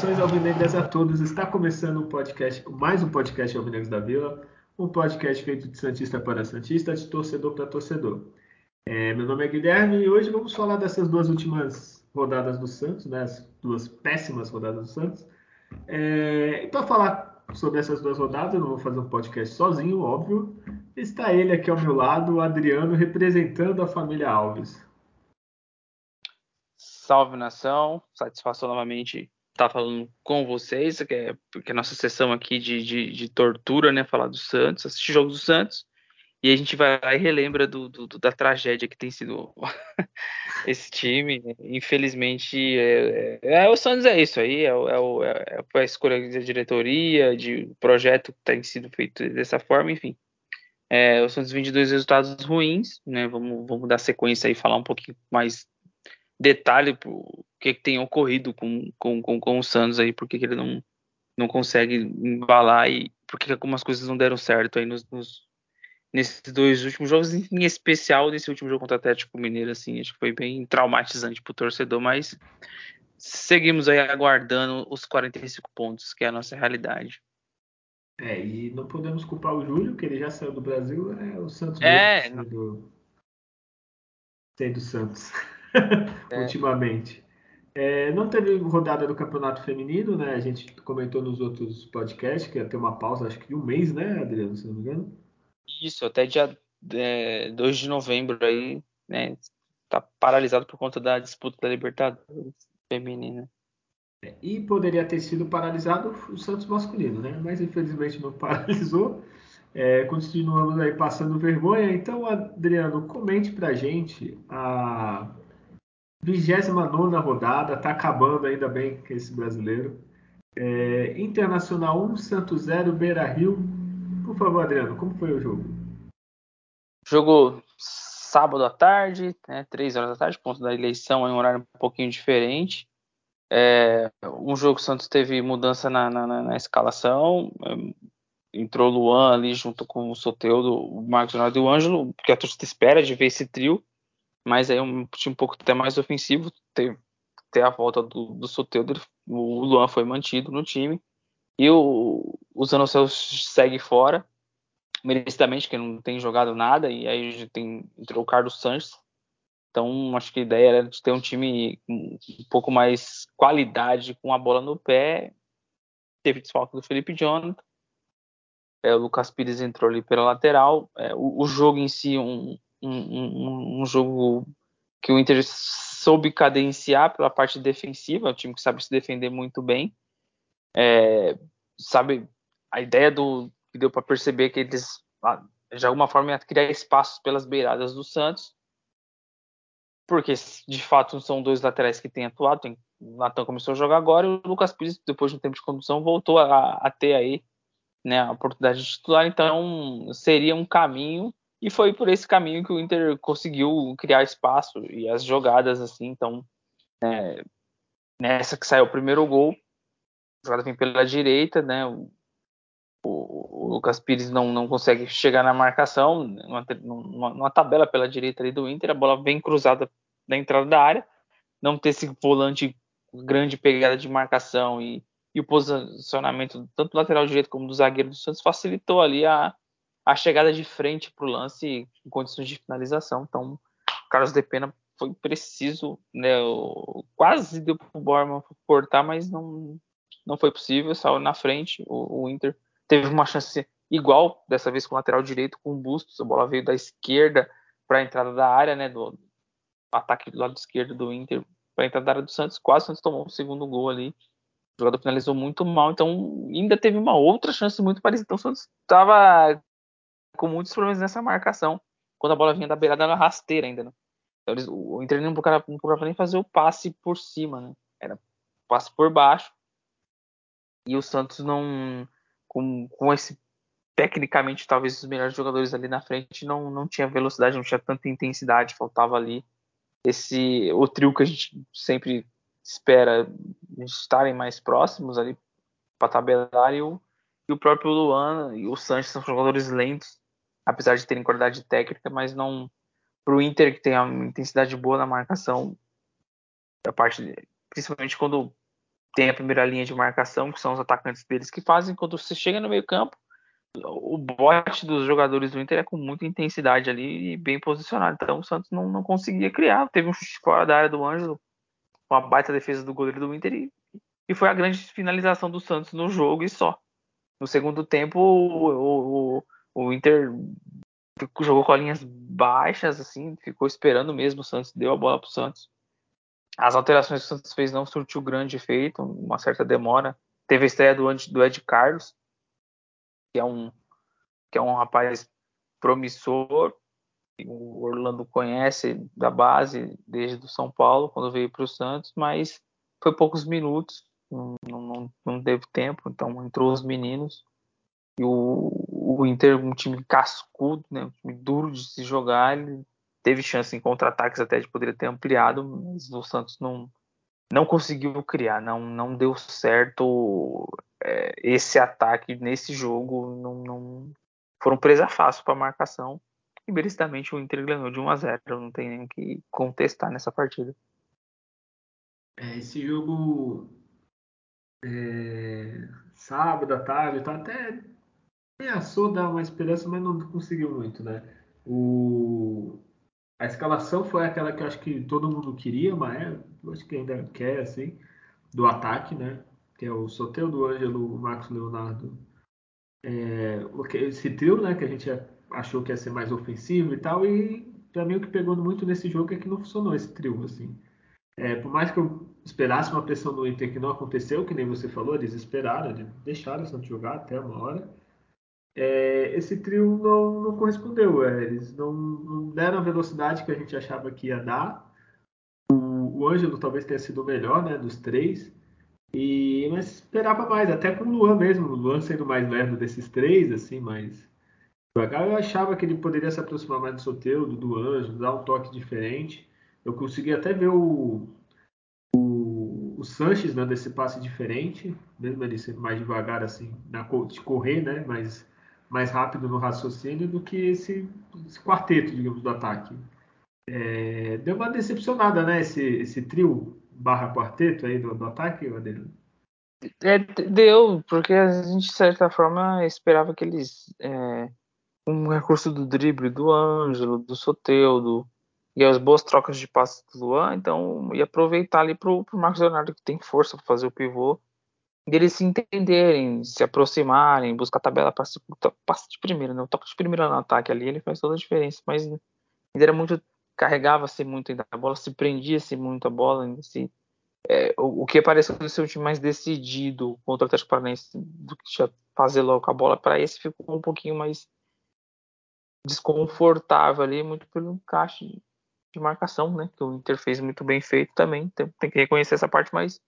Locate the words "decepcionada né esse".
444.68-445.80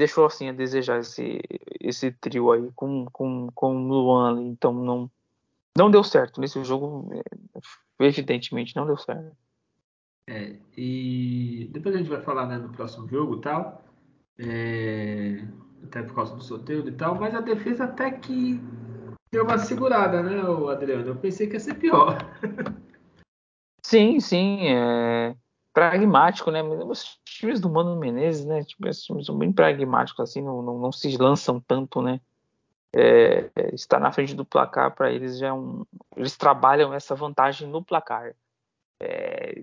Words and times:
deixou 0.00 0.24
assim 0.24 0.48
a 0.48 0.52
desejar 0.52 1.00
esse, 1.00 1.40
esse 1.78 2.10
trio 2.10 2.50
aí 2.50 2.70
com, 2.74 3.04
com, 3.12 3.48
com 3.54 3.76
o 3.76 3.88
Luan 3.88 4.42
então 4.44 4.72
não, 4.72 5.10
não 5.76 5.90
deu 5.90 6.02
certo 6.02 6.40
nesse 6.40 6.62
jogo, 6.64 7.10
é, 7.12 8.06
evidentemente 8.06 8.74
não 8.74 8.86
deu 8.86 8.96
certo. 8.96 9.36
É, 10.26 10.56
e 10.76 11.68
depois 11.70 11.94
a 11.94 11.98
gente 11.98 12.08
vai 12.08 12.22
falar 12.22 12.46
né, 12.46 12.56
no 12.56 12.70
próximo 12.70 13.06
jogo 13.08 13.36
e 13.36 13.40
tal, 13.42 13.84
é, 14.38 15.44
até 15.84 16.02
por 16.02 16.14
causa 16.14 16.34
do 16.34 16.42
sorteio 16.42 16.88
e 16.88 16.92
tal, 16.92 17.14
mas 17.16 17.34
a 17.34 17.40
defesa 17.40 17.84
até 17.84 18.10
que 18.10 18.58
deu 19.30 19.44
uma 19.44 19.58
segurada, 19.58 20.22
né, 20.22 20.40
Adriano? 20.70 21.08
Eu 21.08 21.16
pensei 21.16 21.46
que 21.46 21.54
ia 21.54 21.60
ser 21.60 21.74
pior. 21.74 22.16
sim, 23.84 24.18
sim, 24.18 24.68
é, 24.68 25.36
pragmático, 25.80 26.50
né? 26.50 26.62
Os 26.62 27.18
times 27.24 27.58
do 27.58 27.70
Mano 27.70 27.96
Menezes, 27.96 28.44
né? 28.44 28.62
Tipo, 28.62 28.86
esses 28.86 29.02
times 29.02 29.24
são 29.24 29.38
bem 29.38 29.50
pragmáticos, 29.50 30.28
assim, 30.28 30.42
não, 30.42 30.60
não, 30.60 30.78
não 30.78 30.92
se 30.92 31.16
lançam 31.16 31.58
tanto, 31.58 32.02
né? 32.02 32.20
É, 32.94 33.50
estar 33.72 33.98
na 33.98 34.12
frente 34.12 34.34
do 34.34 34.44
placar 34.44 34.94
para 34.94 35.10
eles 35.10 35.38
já 35.38 35.46
é 35.46 35.52
um. 35.52 35.86
Eles 36.14 36.36
trabalham 36.36 36.92
essa 36.92 37.14
vantagem 37.14 37.66
no 37.66 37.82
placar. 37.82 38.34
É, 39.02 39.54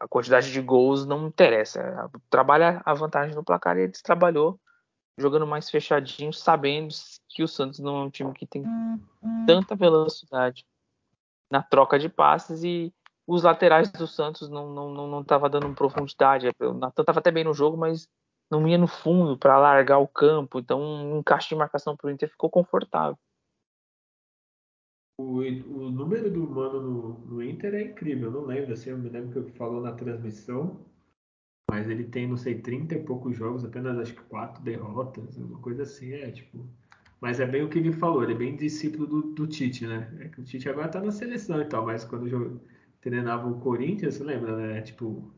a 0.00 0.08
quantidade 0.08 0.50
de 0.50 0.60
gols 0.62 1.04
não 1.04 1.26
interessa. 1.26 2.10
Trabalha 2.30 2.80
a 2.86 2.94
vantagem 2.94 3.34
no 3.34 3.44
placar 3.44 3.76
e 3.76 3.82
eles 3.82 4.00
trabalhou 4.00 4.58
jogando 5.18 5.46
mais 5.46 5.68
fechadinho, 5.68 6.32
sabendo 6.32 6.94
que 7.28 7.42
o 7.42 7.48
Santos 7.48 7.80
não 7.80 7.96
é 7.96 8.04
um 8.04 8.10
time 8.10 8.32
que 8.32 8.46
tem 8.46 8.64
tanta 9.46 9.76
velocidade 9.76 10.64
na 11.50 11.62
troca 11.62 11.98
de 11.98 12.08
passes 12.08 12.62
e 12.62 12.90
os 13.28 13.42
laterais 13.42 13.92
do 13.92 14.06
Santos 14.06 14.48
não 14.48 14.72
não 14.72 14.94
não, 14.94 15.06
não 15.06 15.22
tava 15.22 15.50
dando 15.50 15.74
profundidade. 15.74 16.48
O 16.60 16.72
Natan 16.72 17.02
estava 17.02 17.18
até 17.18 17.30
bem 17.30 17.44
no 17.44 17.52
jogo, 17.52 17.76
mas 17.76 18.08
não 18.50 18.66
ia 18.66 18.78
no 18.78 18.88
fundo 18.88 19.36
para 19.36 19.54
alargar 19.54 20.00
o 20.00 20.08
campo. 20.08 20.58
Então, 20.58 20.80
um 20.80 21.18
encaixe 21.18 21.50
de 21.50 21.54
marcação 21.54 21.94
para 21.94 22.08
o 22.08 22.10
Inter 22.10 22.30
ficou 22.30 22.48
confortável. 22.48 23.18
O, 25.20 25.40
o 25.40 25.90
número 25.90 26.30
do 26.30 26.48
Mano 26.48 26.80
no, 26.80 27.18
no, 27.26 27.42
Inter 27.42 27.74
é 27.74 27.82
incrível. 27.82 28.28
Eu 28.28 28.40
não 28.40 28.46
lembro, 28.46 28.72
assim, 28.72 28.90
eu 28.90 28.98
me 28.98 29.10
lembro 29.10 29.44
que 29.44 29.58
falou 29.58 29.82
na 29.82 29.92
transmissão, 29.92 30.86
mas 31.70 31.90
ele 31.90 32.04
tem, 32.04 32.26
não 32.26 32.36
sei, 32.36 32.62
30 32.62 32.94
e 32.94 33.04
poucos 33.04 33.36
jogos, 33.36 33.64
apenas 33.64 33.98
acho 33.98 34.14
que 34.14 34.22
quatro 34.22 34.62
derrotas, 34.62 35.36
uma 35.36 35.58
coisa 35.58 35.82
assim, 35.82 36.12
é 36.12 36.30
tipo. 36.30 36.66
Mas 37.20 37.40
é 37.40 37.46
bem 37.46 37.64
o 37.64 37.68
que 37.68 37.78
ele 37.78 37.92
falou, 37.92 38.22
ele 38.22 38.32
é 38.32 38.36
bem 38.36 38.56
discípulo 38.56 39.06
do, 39.06 39.22
do 39.32 39.46
Tite, 39.48 39.86
né? 39.86 40.08
É 40.20 40.28
que 40.28 40.40
o 40.40 40.44
Tite 40.44 40.68
agora 40.68 40.88
tá 40.88 41.00
na 41.00 41.10
seleção 41.10 41.60
e 41.60 41.64
tal, 41.64 41.84
mas 41.84 42.04
quando 42.04 42.28
treinava 43.00 43.48
o 43.48 43.60
Corinthians, 43.60 44.14
você 44.14 44.24
lembra, 44.24 44.56
né? 44.56 44.80
Tipo, 44.82 45.30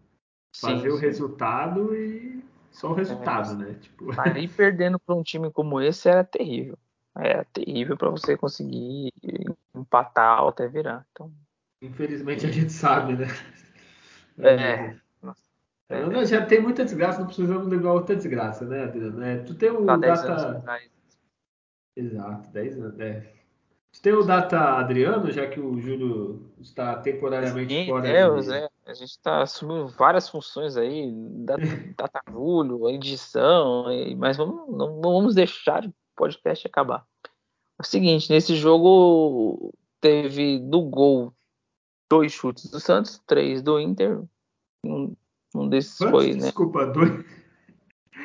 fazer 0.57 0.83
sim, 0.83 0.88
o 0.88 0.97
resultado 0.97 1.95
e 1.95 2.45
só 2.71 2.90
o 2.90 2.95
resultado, 2.95 3.52
é, 3.52 3.67
né? 3.67 3.75
Tipo... 3.81 4.11
Aí 4.21 4.47
perdendo 4.49 4.99
para 4.99 5.14
um 5.14 5.23
time 5.23 5.50
como 5.50 5.81
esse 5.81 6.09
era 6.09 6.25
terrível. 6.25 6.79
Era 7.17 7.45
terrível 7.52 7.97
para 7.97 8.11
você 8.11 8.37
conseguir 8.37 9.12
empatar 9.75 10.43
ou 10.43 10.49
até 10.50 10.69
virar. 10.69 11.05
Então... 11.12 11.31
Infelizmente 11.83 12.47
a 12.47 12.50
gente 12.50 12.73
sabe, 12.73 13.17
né? 13.17 13.26
É. 14.38 14.97
É, 15.90 16.25
já 16.25 16.47
tem 16.47 16.62
muita 16.62 16.85
desgraça, 16.85 17.19
não 17.19 17.26
precisamos 17.26 17.67
levar 17.67 17.93
outra 17.93 18.14
desgraça, 18.14 18.64
né, 18.64 18.85
Adriano? 18.85 19.25
É, 19.25 19.38
tu 19.38 19.55
tem 19.55 19.71
o 19.71 19.85
tá 19.85 19.97
data. 19.97 20.62
Exato, 21.97 22.49
10 22.50 22.79
anos. 22.79 23.00
É. 23.00 23.39
Tu 23.92 24.02
tem 24.02 24.12
o 24.12 24.23
data 24.23 24.78
Adriano, 24.78 25.30
já 25.32 25.49
que 25.49 25.59
o 25.59 25.80
Júlio 25.80 26.52
está 26.61 26.97
temporariamente 26.97 27.75
Sim, 27.75 27.87
fora. 27.87 28.09
É, 28.09 28.40
de... 28.40 28.52
é, 28.52 28.68
a 28.87 28.94
gente 28.94 29.11
está 29.11 29.42
assumindo 29.42 29.88
várias 29.88 30.28
funções 30.28 30.76
aí, 30.76 31.11
data, 31.44 31.62
data 31.97 32.23
Júlio, 32.30 32.88
edição, 32.88 33.87
mas 34.16 34.37
vamos, 34.37 34.68
não, 34.76 35.00
vamos 35.00 35.35
deixar 35.35 35.85
o 35.85 35.92
podcast 36.14 36.66
acabar. 36.66 37.04
É 37.25 37.82
o 37.82 37.85
seguinte, 37.85 38.30
nesse 38.30 38.54
jogo 38.54 39.73
teve 40.00 40.59
do 40.59 40.82
gol 40.82 41.35
dois 42.09 42.32
chutes 42.32 42.70
do 42.70 42.78
Santos, 42.78 43.20
três 43.26 43.62
do 43.62 43.78
Inter, 43.80 44.23
um, 44.85 45.14
um 45.54 45.68
desses 45.68 45.97
Quantos? 45.99 46.11
foi, 46.11 46.35
né? 46.35 46.47
Desculpa, 46.47 46.87
dois. 46.87 47.25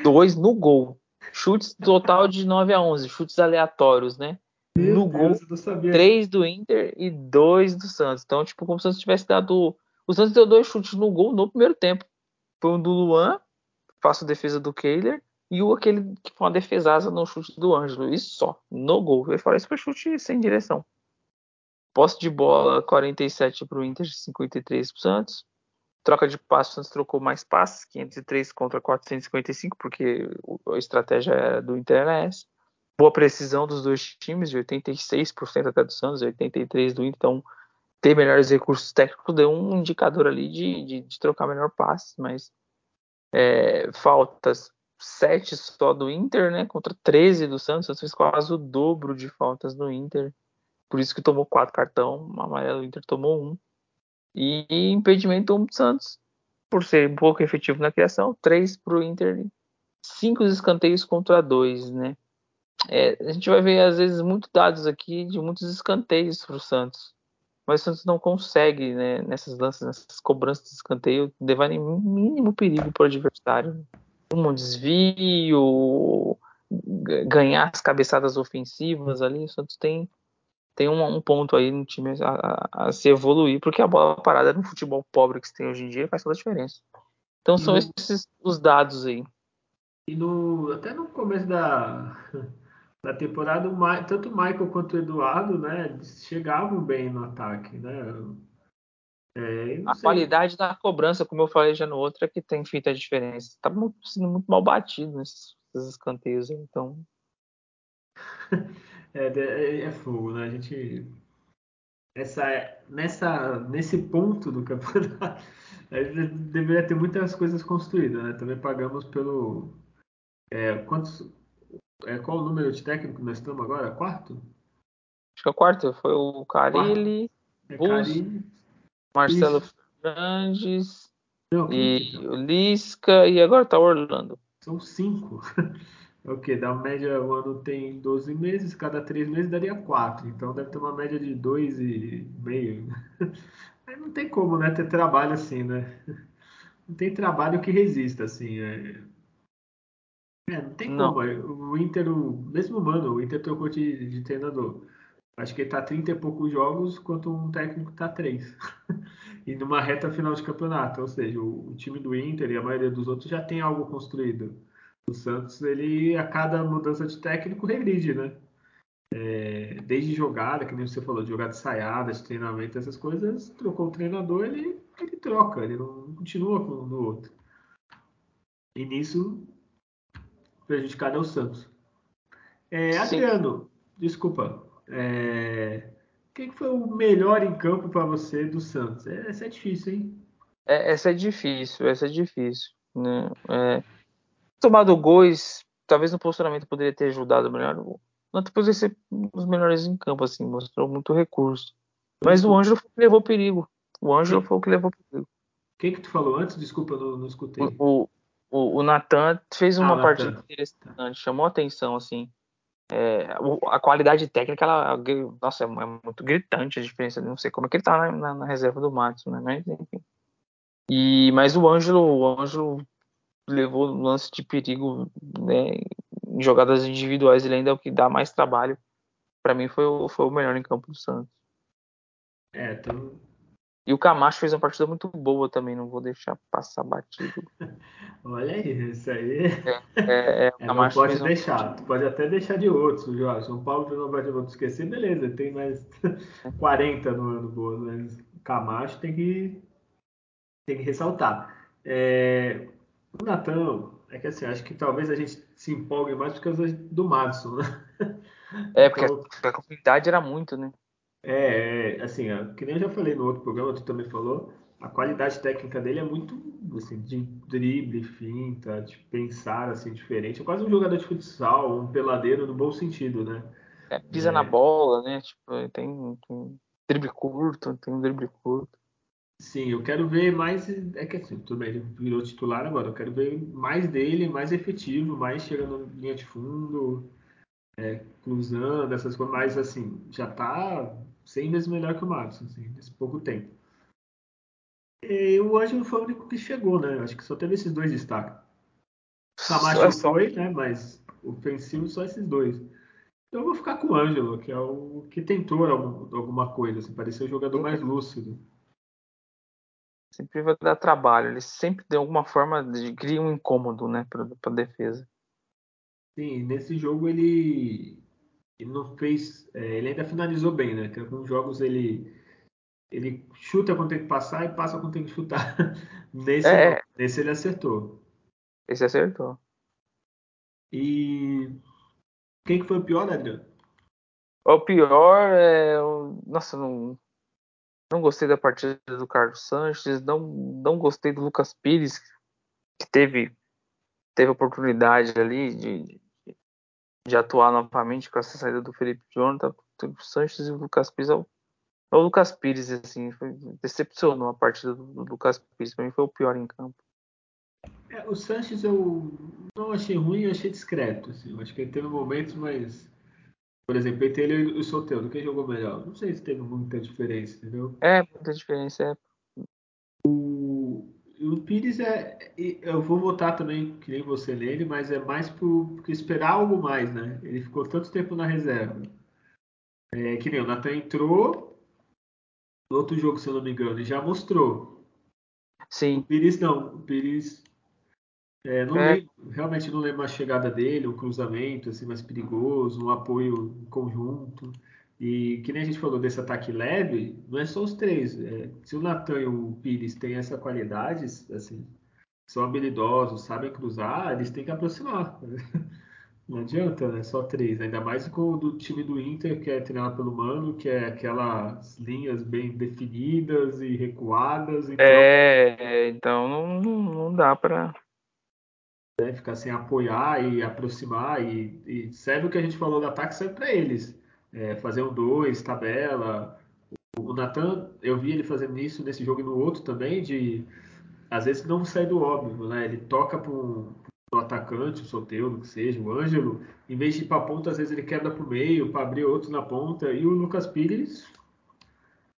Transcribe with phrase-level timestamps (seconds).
[0.03, 0.99] Dois no gol.
[1.31, 4.39] Chutes total de 9 a 11, chutes aleatórios, né?
[4.77, 8.23] Meu no Deus, gol, três do Inter e dois do Santos.
[8.25, 9.75] Então, tipo, como se o Santos tivesse dado.
[10.05, 12.05] O Santos deu dois chutes no gol no primeiro tempo.
[12.61, 13.39] Foi um do Luan,
[14.01, 18.13] faço defesa do Kehler, e o aquele que foi uma defesaça no chute do Ângelo.
[18.13, 19.31] Isso só, no gol.
[19.31, 20.85] Eu falei, isso foi chute sem direção.
[21.93, 25.45] Posse de bola 47 para o Inter, 53 para o Santos.
[26.03, 30.29] Troca de passos, o Santos trocou mais passes, 503 contra 455, porque
[30.67, 32.45] a estratégia era do Inter era essa.
[32.97, 37.17] Boa precisão dos dois times, de 86% até do Santos, 83% do Inter.
[37.17, 37.43] Então,
[38.01, 42.51] ter melhores recursos técnicos deu um indicador ali de, de, de trocar melhor passes, mas
[43.33, 46.65] é, faltas 7 só do Inter, né?
[46.65, 47.85] Contra 13 do Santos.
[47.85, 50.33] O Santos fez quase o dobro de faltas do Inter.
[50.89, 53.57] Por isso que tomou quatro cartão amarelo, o Inter tomou um.
[54.33, 56.19] E impedimento um Santos,
[56.69, 59.45] por ser pouco efetivo na criação, três para o Inter,
[60.03, 62.15] cinco escanteios contra dois, né?
[62.89, 66.59] É, a gente vai ver às vezes muitos dados aqui de muitos escanteios para o
[66.59, 67.13] Santos,
[67.65, 72.53] mas o Santos não consegue, né, nessas lanças, nessas cobranças de escanteio, levar nem mínimo
[72.53, 73.85] perigo para o adversário.
[74.33, 76.37] Um desvio,
[77.27, 80.09] ganhar as cabeçadas ofensivas ali, o Santos tem
[80.75, 84.21] tem um, um, ponto aí no time a, a, a, se evoluir, porque a bola
[84.21, 86.81] parada no futebol pobre que se tem hoje em dia faz toda a diferença.
[87.41, 89.23] Então são no, esses os dados aí.
[90.05, 92.17] E no, até no começo da,
[93.05, 93.69] da temporada,
[94.07, 97.77] tanto o Michael quanto o Eduardo né, chegavam bem no ataque.
[97.77, 97.93] Né?
[99.37, 100.01] É, a sei.
[100.01, 103.49] qualidade da cobrança, como eu falei já no outro, é que tem feito a diferença.
[103.49, 103.71] Está
[104.03, 106.49] sendo muito mal batido nesses, nesses escanteios.
[106.49, 106.99] Então.
[109.17, 110.43] É, é, é, fogo, né?
[110.43, 111.09] A gente.
[112.17, 112.43] Essa,
[112.89, 115.41] nessa, nesse ponto do campeonato,
[115.89, 118.33] a gente deveria ter muitas coisas construídas, né?
[118.33, 119.73] Também pagamos pelo.
[120.51, 121.33] É, quantos,
[122.05, 123.91] é, qual o número de técnico nós estamos agora?
[123.91, 124.33] Quarto?
[125.35, 125.93] Acho que é o quarto.
[125.93, 127.29] Foi o Carilli,
[127.69, 128.43] é, Carilli
[129.13, 129.75] Marcelo Isso.
[130.01, 131.11] Fernandes
[131.51, 132.31] Não, e então?
[132.31, 134.37] o Lisca e agora tá Orlando.
[134.61, 135.41] São cinco.
[136.25, 136.55] É o que?
[136.55, 140.27] Da média, o ano tem 12 meses, cada 3 meses daria 4.
[140.27, 142.89] Então deve ter uma média de 2,5.
[143.85, 144.71] Aí não tem como, né?
[144.71, 145.99] Ter trabalho assim, né?
[146.87, 148.59] Não tem trabalho que resista, assim.
[148.59, 149.01] É,
[150.49, 151.13] é não tem não.
[151.13, 151.21] como.
[151.23, 154.81] É, o Inter, o mesmo mano, o Inter trocou de, de treinador.
[155.37, 158.55] Acho que ele tá 30 e poucos jogos, enquanto um técnico tá 3.
[159.45, 161.01] e numa reta final de campeonato.
[161.01, 163.85] Ou seja, o, o time do Inter e a maioria dos outros já tem algo
[163.87, 164.55] construído
[165.07, 168.35] o Santos, ele a cada mudança de técnico regride, né?
[169.13, 173.87] É, desde jogada, que nem você falou, de jogada ensaiada, de treinamento, essas coisas, trocou
[173.87, 177.31] o treinador, ele, ele troca, ele não continua com o outro.
[178.75, 179.47] E nisso,
[180.67, 181.67] prejudicado é o Santos.
[182.71, 184.63] É, Adriano, desculpa.
[184.87, 185.89] É,
[186.33, 189.07] quem foi o melhor em campo para você do Santos?
[189.07, 190.21] É, essa é difícil, hein?
[190.65, 192.71] É, essa é difícil, essa é difícil.
[192.93, 193.31] Né?
[193.49, 193.83] É,
[194.59, 197.75] tomado gols, talvez no posicionamento poderia ter ajudado melhor.
[197.75, 201.73] Não depois de ser um dos melhores em campo, assim, mostrou muito recurso.
[202.23, 203.69] Mas o Ângelo foi o que levou perigo.
[204.01, 205.27] O Ângelo foi o que levou perigo.
[205.77, 206.57] Quem que tu falou antes?
[206.57, 207.63] Desculpa, não, não escutei.
[207.77, 208.09] O,
[208.55, 210.43] o, o Natan fez uma ah, partida Nathan.
[210.43, 212.31] interessante, chamou atenção, assim.
[212.89, 213.27] É,
[213.67, 214.97] a qualidade técnica, ela,
[215.41, 217.19] nossa, é, é muito gritante a diferença.
[217.19, 219.41] Não sei como é que ele tá na, na, na reserva do Matos, né?
[219.43, 220.01] Mas, enfim.
[220.89, 222.87] E, mas o Ângelo, o Ângelo
[223.47, 225.71] levou lance de perigo né,
[226.27, 228.77] em jogadas individuais, ele ainda é o que dá mais trabalho.
[229.43, 231.29] Para mim foi o, foi o melhor em campo do Santos.
[232.53, 233.19] É, tô...
[233.87, 237.33] E o Camacho fez uma partida muito boa também, não vou deixar passar batido.
[238.25, 239.45] Olha aí, isso aí.
[239.95, 241.75] É, é, é, é não pode deixar, um...
[241.75, 243.45] tu pode até deixar de outros, Jorge.
[243.45, 245.87] São Paulo não vai te esquecer, beleza, tem mais
[246.57, 249.61] 40 no ano boa, mas o Camacho tem que,
[250.65, 251.55] tem que ressaltar.
[251.85, 252.67] É,
[253.21, 256.67] o Natan, é que assim, acho que talvez a gente se empolgue mais por causa
[256.67, 257.85] do Madison, né?
[258.73, 260.71] É, porque então, a, a comunidade era muito, né?
[261.25, 264.87] É, é assim, que nem eu já falei no outro programa, tu também falou, a
[264.87, 266.39] qualidade técnica dele é muito,
[266.77, 270.41] assim, de drible, finta, de pensar assim diferente.
[270.41, 273.43] É quase um jogador de futsal, um peladeiro no bom sentido, né?
[273.89, 274.31] É, pisa é...
[274.31, 275.21] na bola, né?
[275.21, 278.77] Tipo, tem, tem drible curto, tem um drible curto.
[279.39, 280.69] Sim, eu quero ver mais.
[280.95, 282.87] É que assim, tudo bem, ele virou titular agora.
[282.87, 287.09] Eu quero ver mais dele, mais efetivo, mais chegando linha de fundo,
[287.75, 289.35] é, cruzando, essas coisas.
[289.35, 293.53] Mas assim, já tá 100 vezes melhor que o Marcos, assim, nesse pouco tempo.
[295.03, 296.99] E o Ângelo foi o único que chegou, né?
[296.99, 298.43] Acho que só teve esses dois destaques.
[299.47, 300.11] Camacho só...
[300.11, 300.49] foi, né?
[300.49, 302.55] Mas ofensivo só esses dois.
[303.27, 306.93] Então eu vou ficar com o Ângelo, que é o que tentou alguma coisa, assim,
[306.93, 308.39] parecia o jogador mais lúcido.
[310.13, 314.23] Sempre vai dar trabalho, ele sempre de alguma forma de, cria um incômodo, né, para
[314.23, 315.05] a defesa.
[316.17, 318.01] Sim, nesse jogo ele,
[318.59, 320.89] ele não fez, é, ele ainda finalizou bem, né?
[320.89, 322.23] Que alguns jogos ele
[322.91, 325.55] ele chuta quando tem que passar e passa quando tem que chutar.
[326.13, 328.01] nesse, é, nesse ele acertou.
[328.67, 329.37] Esse acertou.
[330.71, 331.49] E
[332.45, 333.45] quem que foi o pior, Adriano?
[334.45, 335.77] O pior é.
[336.25, 336.97] Nossa, não,
[337.91, 341.99] não gostei da partida do Carlos Sanches, não, não gostei do Lucas Pires,
[342.79, 343.35] que teve,
[344.15, 345.99] teve oportunidade ali de,
[347.07, 349.53] de, atuar novamente com essa saída do Felipe Jonathan.
[349.83, 351.09] O Sanches e o Lucas Pires.
[351.09, 351.25] É o,
[351.91, 355.75] é o Lucas Pires, assim, foi, decepcionou a partida do, do Lucas Pires.
[355.75, 356.75] Para mim foi o pior em campo.
[357.89, 359.11] É, o Sanches eu
[359.57, 361.11] não achei ruim, eu achei discreto.
[361.11, 361.31] Assim.
[361.31, 362.89] Eu acho que ele teve momentos, mas
[363.67, 365.85] por exemplo, entre ele e o Soteldo, quem jogou melhor?
[365.85, 367.75] Não sei se teve muita diferença, entendeu?
[367.81, 368.97] É, muita diferença, é.
[371.33, 372.33] O, Pires é.
[372.61, 376.61] Eu vou votar também, que nem você nele, mas é mais por, porque esperar algo
[376.61, 377.19] mais, né?
[377.23, 378.81] Ele ficou tanto tempo na reserva.
[379.93, 381.59] É, que nem o Natan entrou.
[382.71, 384.85] No outro jogo, se eu não me engano, ele já mostrou.
[385.69, 385.99] Sim.
[385.99, 386.75] O Pires não.
[386.75, 387.43] O Pires
[388.45, 388.95] é, não é.
[388.95, 393.65] Lembro, realmente não lembro a chegada dele, um cruzamento assim, mais perigoso, um apoio em
[393.65, 394.51] conjunto.
[394.99, 398.19] E que nem a gente falou desse ataque leve, não é só os três.
[398.19, 401.67] É, se o Natan e o Pires têm essa qualidade, assim,
[402.27, 405.19] são habilidosos, sabem cruzar, eles têm que aproximar.
[406.27, 407.03] Não adianta, né?
[407.03, 407.61] Só três.
[407.61, 410.85] Ainda mais com o do time do Inter, que é treinado pelo Mano, que é
[410.85, 414.67] aquelas linhas bem definidas e recuadas.
[414.67, 414.83] Então...
[414.83, 417.75] É, então não, não dá para
[418.99, 419.13] né?
[419.13, 421.21] Ficar sem apoiar e aproximar.
[421.21, 424.01] E, e serve o que a gente falou do ataque, serve para eles.
[424.35, 426.37] É, fazer um dois, tabela.
[426.99, 430.43] O, Natan, eu vi ele fazendo isso nesse jogo e no outro também, de
[431.09, 432.65] às vezes não sai do óbvio, né?
[432.65, 433.73] Ele toca para o
[434.17, 437.57] atacante, o Soteldo, que seja, o Ângelo, em vez de ir para a ponta, às
[437.57, 439.91] vezes ele quebra para o meio, para abrir outro na ponta.
[439.91, 441.05] E o Lucas Pires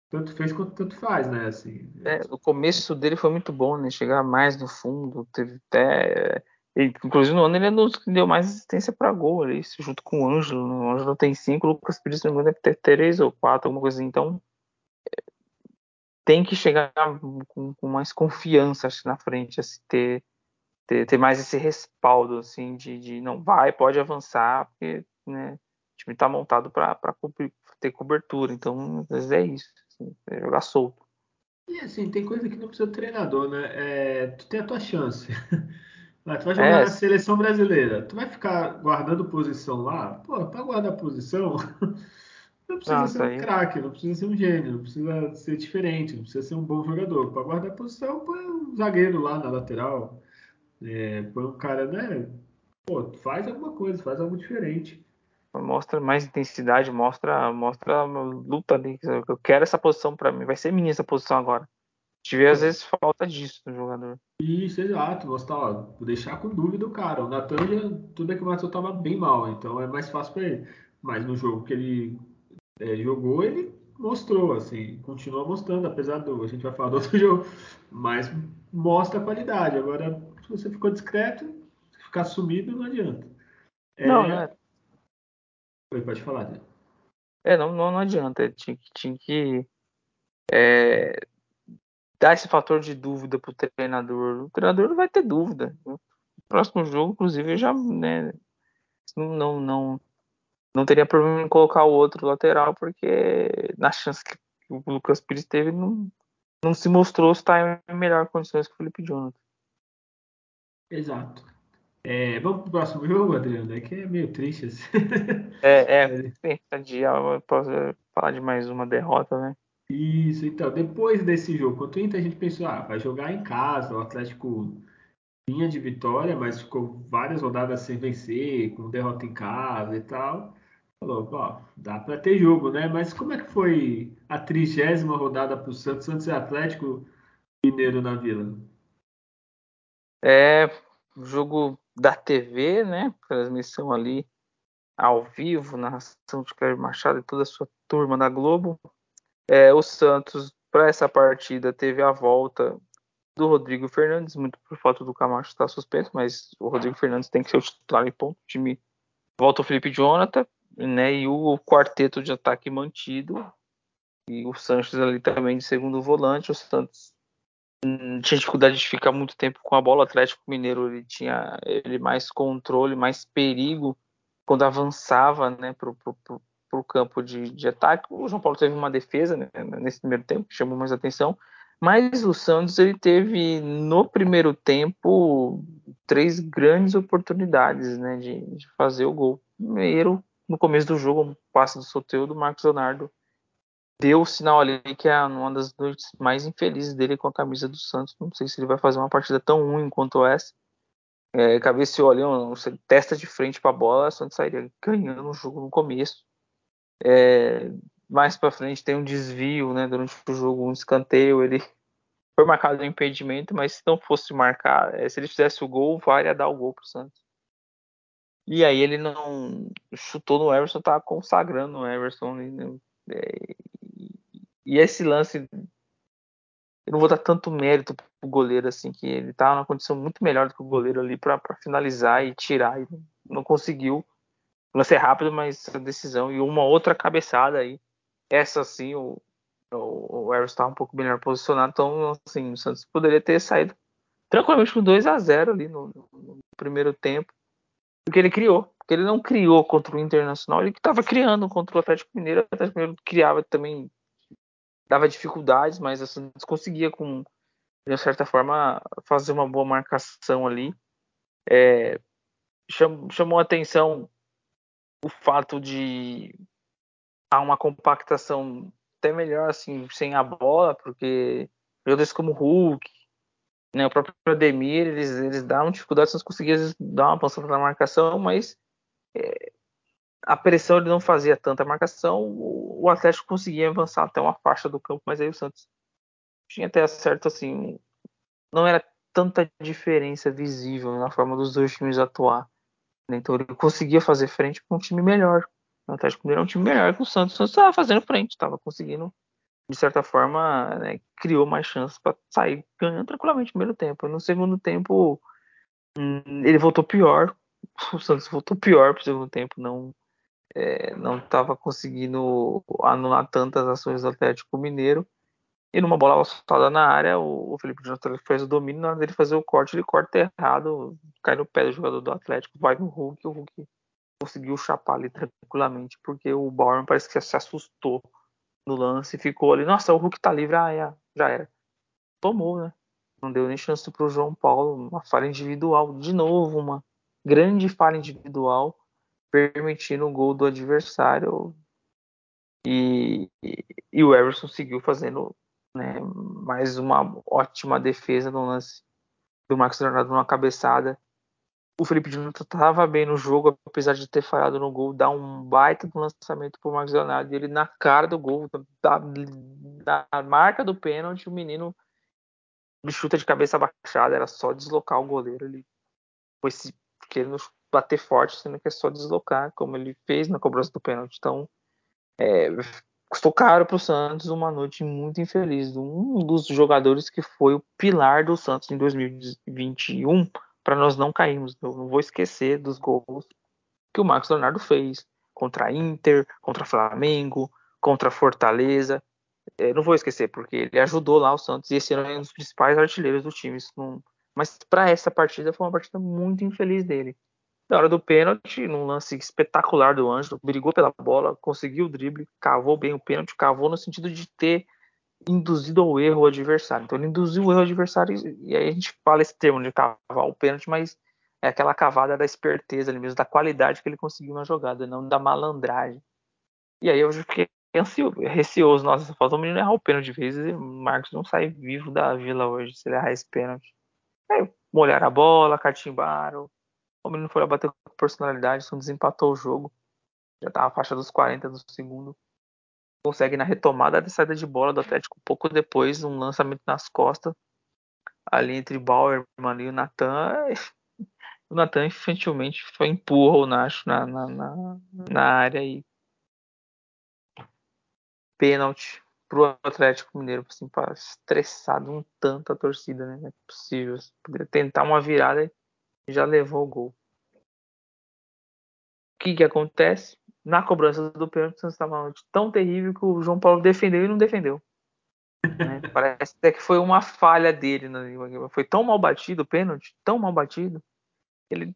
[0.08, 1.46] tanto fez quanto tanto faz, né?
[1.46, 3.90] Assim, é, o começo dele foi muito bom, né?
[3.90, 6.42] Chegar mais no fundo, teve até
[6.76, 10.22] inclusive no ano ele é nos que deu mais assistência para gol ali, junto com
[10.22, 10.62] o Ângelo.
[10.62, 13.98] O Ângelo tem cinco, o Lucas Pires não deve ter três ou quatro, alguma coisa
[13.98, 14.06] assim.
[14.06, 14.40] Então
[16.24, 16.92] tem que chegar
[17.48, 20.24] com, com mais confiança acho, na frente, assim, ter,
[20.86, 25.96] ter, ter, mais esse respaldo assim, de, de não vai, pode avançar, porque né, o
[25.96, 26.98] time está montado para
[27.80, 28.52] ter cobertura.
[28.52, 31.06] Então, às vezes é isso, assim, é jogar solto.
[31.68, 33.70] E assim, tem coisa que não precisa do treinador, né?
[33.72, 35.28] É, tu tem a tua chance.
[36.34, 36.80] Tu vai jogar é.
[36.80, 38.02] na seleção brasileira.
[38.02, 40.14] Tu vai ficar guardando posição lá?
[40.26, 41.54] Pô, pra guardar posição,
[42.68, 46.16] não precisa Nossa, ser um craque, não precisa ser um gênio, não precisa ser diferente,
[46.16, 47.30] não precisa ser um bom jogador.
[47.30, 50.20] Para guardar posição, põe um zagueiro lá na lateral.
[50.82, 52.26] É, põe um cara, né?
[52.84, 55.06] Pô, faz alguma coisa, faz algo diferente.
[55.54, 58.98] Mostra mais intensidade, mostra, mostra luta ali.
[59.02, 60.44] Eu quero essa posição para mim.
[60.44, 61.68] Vai ser minha essa posição agora.
[62.26, 64.18] Tive às vezes falta disso no jogador.
[64.42, 65.28] Isso, exato.
[65.28, 67.24] Mostrar, ó, deixar com dúvida o cara.
[67.24, 67.80] O Natan já,
[68.16, 70.68] tudo bem que o Matheus estava bem mal, então é mais fácil para ele.
[71.00, 72.18] Mas no jogo que ele
[72.80, 76.42] é, jogou, ele mostrou, assim, continua mostrando, apesar do.
[76.42, 77.46] A gente vai falar do outro jogo,
[77.92, 78.28] mas
[78.72, 79.78] mostra a qualidade.
[79.78, 81.54] Agora, se você ficou discreto,
[81.92, 83.24] ficar sumido, não adianta.
[83.96, 84.08] É...
[84.08, 84.52] Não, né?
[85.94, 86.60] Oi, pode falar, né?
[87.44, 88.50] É, não, não, não adianta.
[88.50, 89.64] Tinha, tinha que.
[90.52, 91.16] É,
[92.18, 94.44] dar esse fator de dúvida pro treinador.
[94.44, 95.76] O treinador não vai ter dúvida.
[95.84, 96.00] No
[96.48, 98.32] próximo jogo, inclusive, eu já né,
[99.16, 100.00] não, não,
[100.74, 104.36] não teria problema em colocar o outro lateral, porque na chance que
[104.68, 106.10] o Lucas Pires teve, não,
[106.64, 109.38] não se mostrou estar em melhor condições que o Felipe Jonathan.
[110.90, 111.44] Exato.
[112.08, 113.74] É, vamos pro próximo jogo, Adriano?
[113.74, 114.84] É que é meio triste assim.
[115.60, 116.78] É, é.
[116.78, 117.10] Dia,
[117.48, 117.68] posso
[118.14, 119.56] falar de mais uma derrota, né?
[119.88, 123.44] Isso, então, depois desse jogo contra o Inter, a gente pensou, ah, vai jogar em
[123.44, 124.76] casa, o Atlético
[125.48, 130.56] vinha de vitória, mas ficou várias rodadas sem vencer, com derrota em casa e tal.
[131.00, 132.88] Falou, ó, dá para ter jogo, né?
[132.88, 137.06] Mas como é que foi a trigésima rodada para o Santos, Santos e Atlético
[137.64, 138.58] Mineiro na Vila?
[140.24, 140.68] É,
[141.16, 143.14] jogo da TV, né?
[143.28, 144.26] Transmissão ali
[144.96, 148.80] ao vivo, narração de Cléber Machado e toda a sua turma da Globo.
[149.48, 152.76] É, o Santos, para essa partida, teve a volta
[153.36, 157.42] do Rodrigo Fernandes, muito por falta do Camacho estar suspenso, mas o Rodrigo Fernandes tem
[157.42, 158.36] que ser o titular em ponto.
[158.36, 158.80] O time
[159.38, 161.12] volta o Felipe Jonathan, né?
[161.14, 163.46] E o quarteto de ataque mantido.
[164.28, 166.50] E o Sanches ali também de segundo volante.
[166.50, 167.12] O Santos
[167.84, 170.00] hum, tinha dificuldade de ficar muito tempo com a bola.
[170.00, 173.96] O Atlético Mineiro ele tinha ele mais controle, mais perigo
[174.46, 175.90] quando avançava né, para
[176.72, 178.06] o campo de, de, ataque.
[178.10, 179.48] O João Paulo teve uma defesa né,
[179.80, 181.36] nesse primeiro tempo que chamou mais atenção.
[181.80, 185.62] Mas o Santos ele teve no primeiro tempo
[186.06, 189.42] três grandes oportunidades né, de, de fazer o gol.
[189.56, 193.10] Primeiro, no começo do jogo, um passe do Soteudo, o Marcos Leonardo
[194.00, 197.68] deu o sinal ali que é uma das noites mais infelizes dele com a camisa
[197.68, 198.16] do Santos.
[198.20, 200.52] Não sei se ele vai fazer uma partida tão ruim quanto essa.
[201.34, 202.54] É, cabeceou ali, um,
[202.86, 206.24] testa de frente para a bola, o Santos sairia ganhando o jogo no começo.
[207.04, 207.70] É,
[208.08, 211.58] mais para frente tem um desvio, né, durante o jogo, um escanteio, ele
[212.34, 215.98] foi marcado um impedimento, mas se não fosse marcar, é, se ele fizesse o gol,
[215.98, 217.26] valia dar o gol pro Santos.
[218.46, 222.34] E aí ele não chutou no Everson, tava consagrando o Everson.
[222.34, 222.78] Né?
[223.10, 223.56] É,
[224.64, 225.48] e esse lance,
[226.86, 230.22] eu não vou dar tanto mérito pro goleiro assim, que ele tava numa condição muito
[230.22, 232.86] melhor do que o goleiro ali para finalizar e tirar, e
[233.28, 234.06] não conseguiu.
[234.74, 237.80] O lance é rápido, mas a decisão e uma outra cabeçada aí,
[238.30, 239.20] essa sim, o,
[239.72, 243.74] o, o estava um pouco melhor posicionado, então assim, o Santos poderia ter saído
[244.28, 247.32] tranquilamente com 2 a 0 ali no, no primeiro tempo
[248.06, 248.72] porque ele criou.
[248.78, 252.42] Porque ele não criou contra o Internacional, ele estava criando contra o Atlético Mineiro.
[252.42, 253.90] O Atlético Mineiro criava também,
[254.88, 257.24] dava dificuldades, mas assim, conseguia, com,
[257.86, 260.72] de certa forma, fazer uma boa marcação ali.
[261.50, 262.00] É,
[262.70, 264.08] chamou, chamou atenção
[265.06, 266.34] o fato de
[267.30, 271.48] há uma compactação até melhor assim sem a bola, porque
[271.86, 272.90] jogadores como Hulk,
[273.74, 278.18] né, o próprio Ademir, eles, eles davam dificuldade se conseguiam dar uma passada na marcação,
[278.18, 278.56] mas
[279.16, 279.52] é,
[280.22, 284.68] a pressão ele não fazia tanta marcação, o, o, Atlético conseguia avançar até uma faixa
[284.68, 285.68] do campo, mas aí o Santos
[286.48, 287.78] tinha até certo assim,
[288.52, 292.48] não era tanta diferença visível na forma dos dois times atuar.
[293.10, 293.18] Né?
[293.18, 295.46] Então ele conseguia fazer frente com um time melhor.
[295.88, 297.34] O Atlético Mineiro é um time melhor que o Santos.
[297.34, 299.12] O Santos estava fazendo frente, estava conseguindo
[299.68, 304.06] de certa forma, né, criou mais chances para sair ganhando tranquilamente no primeiro tempo.
[304.06, 305.20] No segundo tempo,
[305.98, 307.36] hum, ele voltou pior.
[307.92, 309.92] O Santos voltou pior para o segundo tempo, não
[310.54, 315.06] é, não estava conseguindo anular tantas ações do Atlético Mineiro.
[315.72, 319.12] E numa bola soltada na área, o, Felipe Jonathan fez o domínio, na hora dele
[319.12, 322.86] fazer o corte, ele corta errado, cai no pé do jogador do Atlético, vai no
[322.86, 323.68] Hulk, o Hulk
[324.22, 328.02] conseguiu chapar ali tranquilamente, porque o Bauerman parece que se assustou
[328.66, 331.50] no lance, ficou ali, nossa, o Hulk tá livre, ah, é, já era.
[332.20, 332.72] Tomou, né?
[333.22, 336.82] Não deu nem chance pro João Paulo, uma falha individual, de novo, uma
[337.24, 338.78] grande falha individual,
[339.30, 341.54] permitindo o gol do adversário.
[342.66, 345.34] E, e, e o Everson seguiu fazendo
[345.76, 348.82] né, mais uma ótima defesa no lance
[349.48, 350.98] do Max Leonardo numa cabeçada
[351.78, 355.44] o Felipe Jonathan estava bem no jogo, apesar de ter falhado no gol, dá um
[355.44, 358.48] baita do lançamento pro Marcos Leonardo, ele na cara do gol,
[358.82, 358.98] da,
[360.08, 361.76] da marca do pênalti, o menino
[362.88, 365.66] chuta de cabeça baixada, era só deslocar o goleiro, ele
[366.40, 366.74] foi se
[367.10, 367.36] querendo
[367.70, 371.16] bater forte, sendo que é só deslocar, como ele fez na cobrança do pênalti.
[371.18, 371.48] Então,
[372.18, 372.48] é,
[373.16, 375.74] custou caro para o Santos uma noite muito infeliz.
[375.74, 380.26] Um dos jogadores que foi o pilar do Santos em 2021
[380.62, 381.56] para nós não cairmos.
[381.62, 383.26] Eu não vou esquecer dos gols
[383.94, 387.50] que o Marcos Leonardo fez contra a Inter, contra Flamengo,
[387.80, 389.02] contra Fortaleza.
[389.56, 392.20] Eu não vou esquecer, porque ele ajudou lá o Santos e esse ano é um
[392.20, 393.56] dos principais artilheiros do time.
[393.78, 394.02] Não...
[394.34, 397.16] Mas para essa partida foi uma partida muito infeliz dele.
[397.68, 402.28] Na hora do pênalti, num lance espetacular do Ângelo, brigou pela bola, conseguiu o drible,
[402.40, 404.66] cavou bem o pênalti, cavou no sentido de ter
[405.28, 406.84] induzido ao erro o adversário.
[406.84, 409.72] Então ele induziu o erro ao adversário e aí a gente fala esse termo de
[409.72, 409.98] cavar
[410.28, 410.96] o pênalti, mas
[411.42, 415.08] é aquela cavada da esperteza ali mesmo, da qualidade que ele conseguiu na jogada, não
[415.08, 416.02] da malandragem.
[416.80, 417.48] E aí eu fiquei
[418.28, 418.84] receoso.
[418.84, 421.90] Nossa, falta o menino errar o pênalti de vez e o Marcos não sai vivo
[421.90, 423.74] da vila hoje se ele errar esse pênalti.
[424.30, 426.48] Aí molharam a bola, catimbaram.
[427.06, 429.72] O menino foi lá bater com personalidade, só desempatou o jogo.
[430.42, 432.16] Já tava a faixa dos 40 do segundo.
[433.04, 437.32] Consegue na retomada da saída de bola do Atlético, pouco depois, um lançamento nas costas.
[438.30, 440.48] Ali entre Bauer e o Natan.
[441.48, 445.84] O Natan infantilmente foi empurra o Nacho na, na, na, na área e
[448.36, 453.16] pênalti pro Atlético Mineiro, assim, para estressado um tanto a torcida, né?
[453.16, 453.96] Não é possível.
[454.24, 455.44] Poderia tentar uma virada
[456.08, 456.95] e já levou o gol.
[459.26, 460.16] O que que acontece?
[460.44, 464.08] Na cobrança do pênalti, o Santos estava tão terrível que o João Paulo defendeu e
[464.08, 464.62] não defendeu.
[465.44, 465.80] Né?
[465.92, 467.88] Parece até que foi uma falha dele.
[467.88, 468.14] Né?
[468.50, 470.80] Foi tão mal batido o pênalti, tão mal batido,
[471.50, 471.74] ele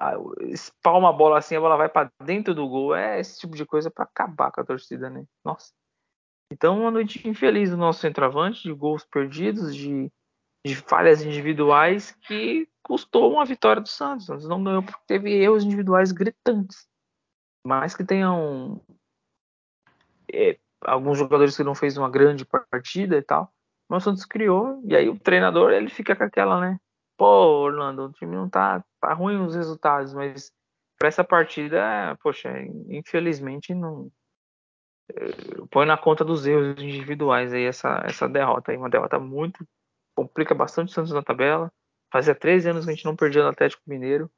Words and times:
ah, 0.00 0.14
espalma 0.48 1.10
a 1.10 1.12
bola 1.12 1.38
assim, 1.38 1.54
a 1.54 1.60
bola 1.60 1.76
vai 1.76 1.88
para 1.88 2.10
dentro 2.24 2.52
do 2.52 2.68
gol. 2.68 2.94
É 2.94 3.20
esse 3.20 3.38
tipo 3.38 3.54
de 3.54 3.64
coisa 3.64 3.88
para 3.88 4.02
acabar 4.02 4.50
com 4.50 4.60
a 4.60 4.64
torcida, 4.64 5.08
né? 5.08 5.24
Nossa. 5.44 5.72
Então, 6.52 6.80
uma 6.80 6.90
noite 6.90 7.26
infeliz 7.26 7.70
do 7.70 7.76
nosso 7.76 8.00
centroavante, 8.00 8.64
de 8.64 8.72
gols 8.72 9.04
perdidos, 9.04 9.74
de, 9.74 10.10
de 10.66 10.74
falhas 10.74 11.22
individuais 11.22 12.12
que 12.22 12.68
custou 12.86 13.32
uma 13.32 13.44
vitória 13.44 13.82
do 13.82 13.88
Santos. 13.88 14.26
Santos 14.26 14.48
não 14.48 14.62
ganhou 14.62 14.82
porque 14.82 15.02
teve 15.08 15.32
erros 15.32 15.64
individuais 15.64 16.12
gritantes. 16.12 16.86
Mais 17.66 17.96
que 17.96 18.04
tenham 18.04 18.80
é, 20.32 20.56
alguns 20.82 21.18
jogadores 21.18 21.56
que 21.56 21.64
não 21.64 21.74
fez 21.74 21.96
uma 21.96 22.08
grande 22.08 22.44
partida 22.70 23.16
e 23.16 23.22
tal. 23.22 23.52
Mas 23.88 24.02
o 24.02 24.04
Santos 24.04 24.24
criou, 24.24 24.80
e 24.84 24.94
aí 24.94 25.08
o 25.08 25.18
treinador 25.18 25.72
ele 25.72 25.88
fica 25.88 26.14
com 26.14 26.22
aquela, 26.22 26.60
né? 26.60 26.78
Pô, 27.16 27.26
Orlando, 27.64 28.04
o 28.04 28.12
time 28.12 28.36
não 28.36 28.48
tá, 28.48 28.84
tá 29.00 29.12
ruim 29.14 29.40
os 29.44 29.56
resultados, 29.56 30.14
mas 30.14 30.52
para 30.98 31.08
essa 31.08 31.24
partida, 31.24 32.16
poxa, 32.22 32.50
infelizmente 32.88 33.74
não 33.74 34.10
eh, 35.10 35.66
põe 35.70 35.86
na 35.86 35.96
conta 35.96 36.24
dos 36.24 36.46
erros 36.46 36.82
individuais 36.82 37.52
aí 37.52 37.64
essa, 37.64 38.02
essa 38.04 38.28
derrota 38.28 38.72
aí, 38.72 38.78
uma 38.78 38.90
derrota 38.90 39.18
muito 39.18 39.66
complica 40.16 40.54
bastante 40.54 40.90
o 40.90 40.92
Santos 40.92 41.12
na 41.12 41.22
tabela. 41.22 41.70
Fazia 42.10 42.34
13 42.34 42.70
anos 42.70 42.84
que 42.84 42.90
a 42.90 42.94
gente 42.94 43.04
não 43.04 43.16
perdia 43.16 43.42
no 43.42 43.48
Atlético 43.48 43.82
Mineiro 43.86 44.30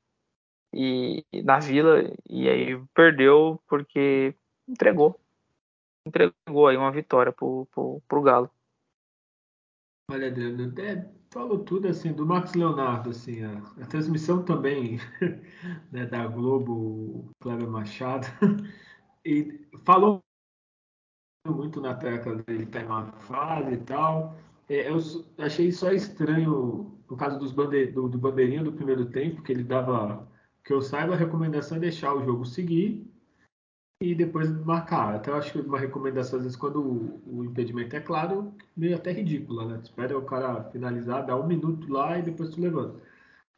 e, 0.72 1.24
na 1.44 1.59
Vila 1.59 2.02
e 2.28 2.48
aí 2.48 2.83
perdeu 2.94 3.61
porque 3.68 4.35
entregou. 4.66 5.18
Entregou 6.07 6.66
aí 6.66 6.76
uma 6.76 6.92
vitória 6.92 7.33
pro, 7.33 7.66
pro, 7.72 8.02
pro 8.09 8.22
Galo. 8.22 8.50
Olha, 10.11 10.28
Adriano, 10.28 10.70
até 10.70 11.07
falou 11.31 11.62
tudo 11.62 11.88
assim 11.88 12.12
do 12.12 12.24
Marcos 12.24 12.54
Leonardo, 12.54 13.11
assim, 13.11 13.44
a, 13.44 13.59
a 13.83 13.87
transmissão 13.87 14.42
também 14.42 14.98
né, 15.92 16.07
da 16.07 16.26
Globo, 16.26 17.31
Cleber 17.40 17.68
Machado, 17.68 18.26
e 19.24 19.66
falou 19.85 20.22
muito 21.46 21.81
na 21.81 21.94
tecla 21.94 22.37
dele 22.37 22.64
estar 22.64 22.83
em 22.83 22.87
uma 22.87 23.12
fase 23.12 23.74
e 23.74 23.78
tal. 23.78 24.37
É, 24.68 24.90
eu 24.90 24.98
achei 25.38 25.72
só 25.72 25.92
estranho 25.92 26.98
no 27.11 27.16
caso 27.16 27.38
dos 27.38 27.53
bande, 27.53 27.87
do, 27.87 28.09
do 28.09 28.18
bandeirinha 28.18 28.62
do 28.62 28.73
primeiro 28.73 29.07
tempo, 29.07 29.42
que 29.42 29.53
ele 29.53 29.64
dava, 29.64 30.29
que 30.64 30.73
eu 30.73 30.83
saiba, 30.83 31.14
a 31.14 31.16
recomendação 31.16 31.79
é 31.79 31.81
deixar 31.81 32.14
o 32.14 32.25
jogo 32.25 32.44
seguir 32.44 33.07
e 34.03 34.14
depois 34.14 34.51
marcar. 34.64 35.16
Até 35.16 35.31
eu 35.31 35.37
acho 35.37 35.53
que 35.53 35.61
uma 35.61 35.79
recomendação, 35.79 36.38
às 36.38 36.44
vezes, 36.44 36.57
quando 36.57 36.81
o, 36.81 37.23
o 37.27 37.44
impedimento 37.44 37.97
é 37.97 38.01
claro, 38.01 38.53
meio 38.77 38.97
até 38.97 39.11
ridícula, 39.12 39.66
né? 39.66 39.79
Tu 39.79 39.85
espera 39.85 40.16
o 40.16 40.25
cara 40.25 40.64
finalizar, 40.64 41.27
dá 41.27 41.37
um 41.37 41.47
minuto 41.47 41.90
lá 41.92 42.18
e 42.18 42.23
depois 42.23 42.51
tu 42.51 42.61
levanta. 42.61 43.01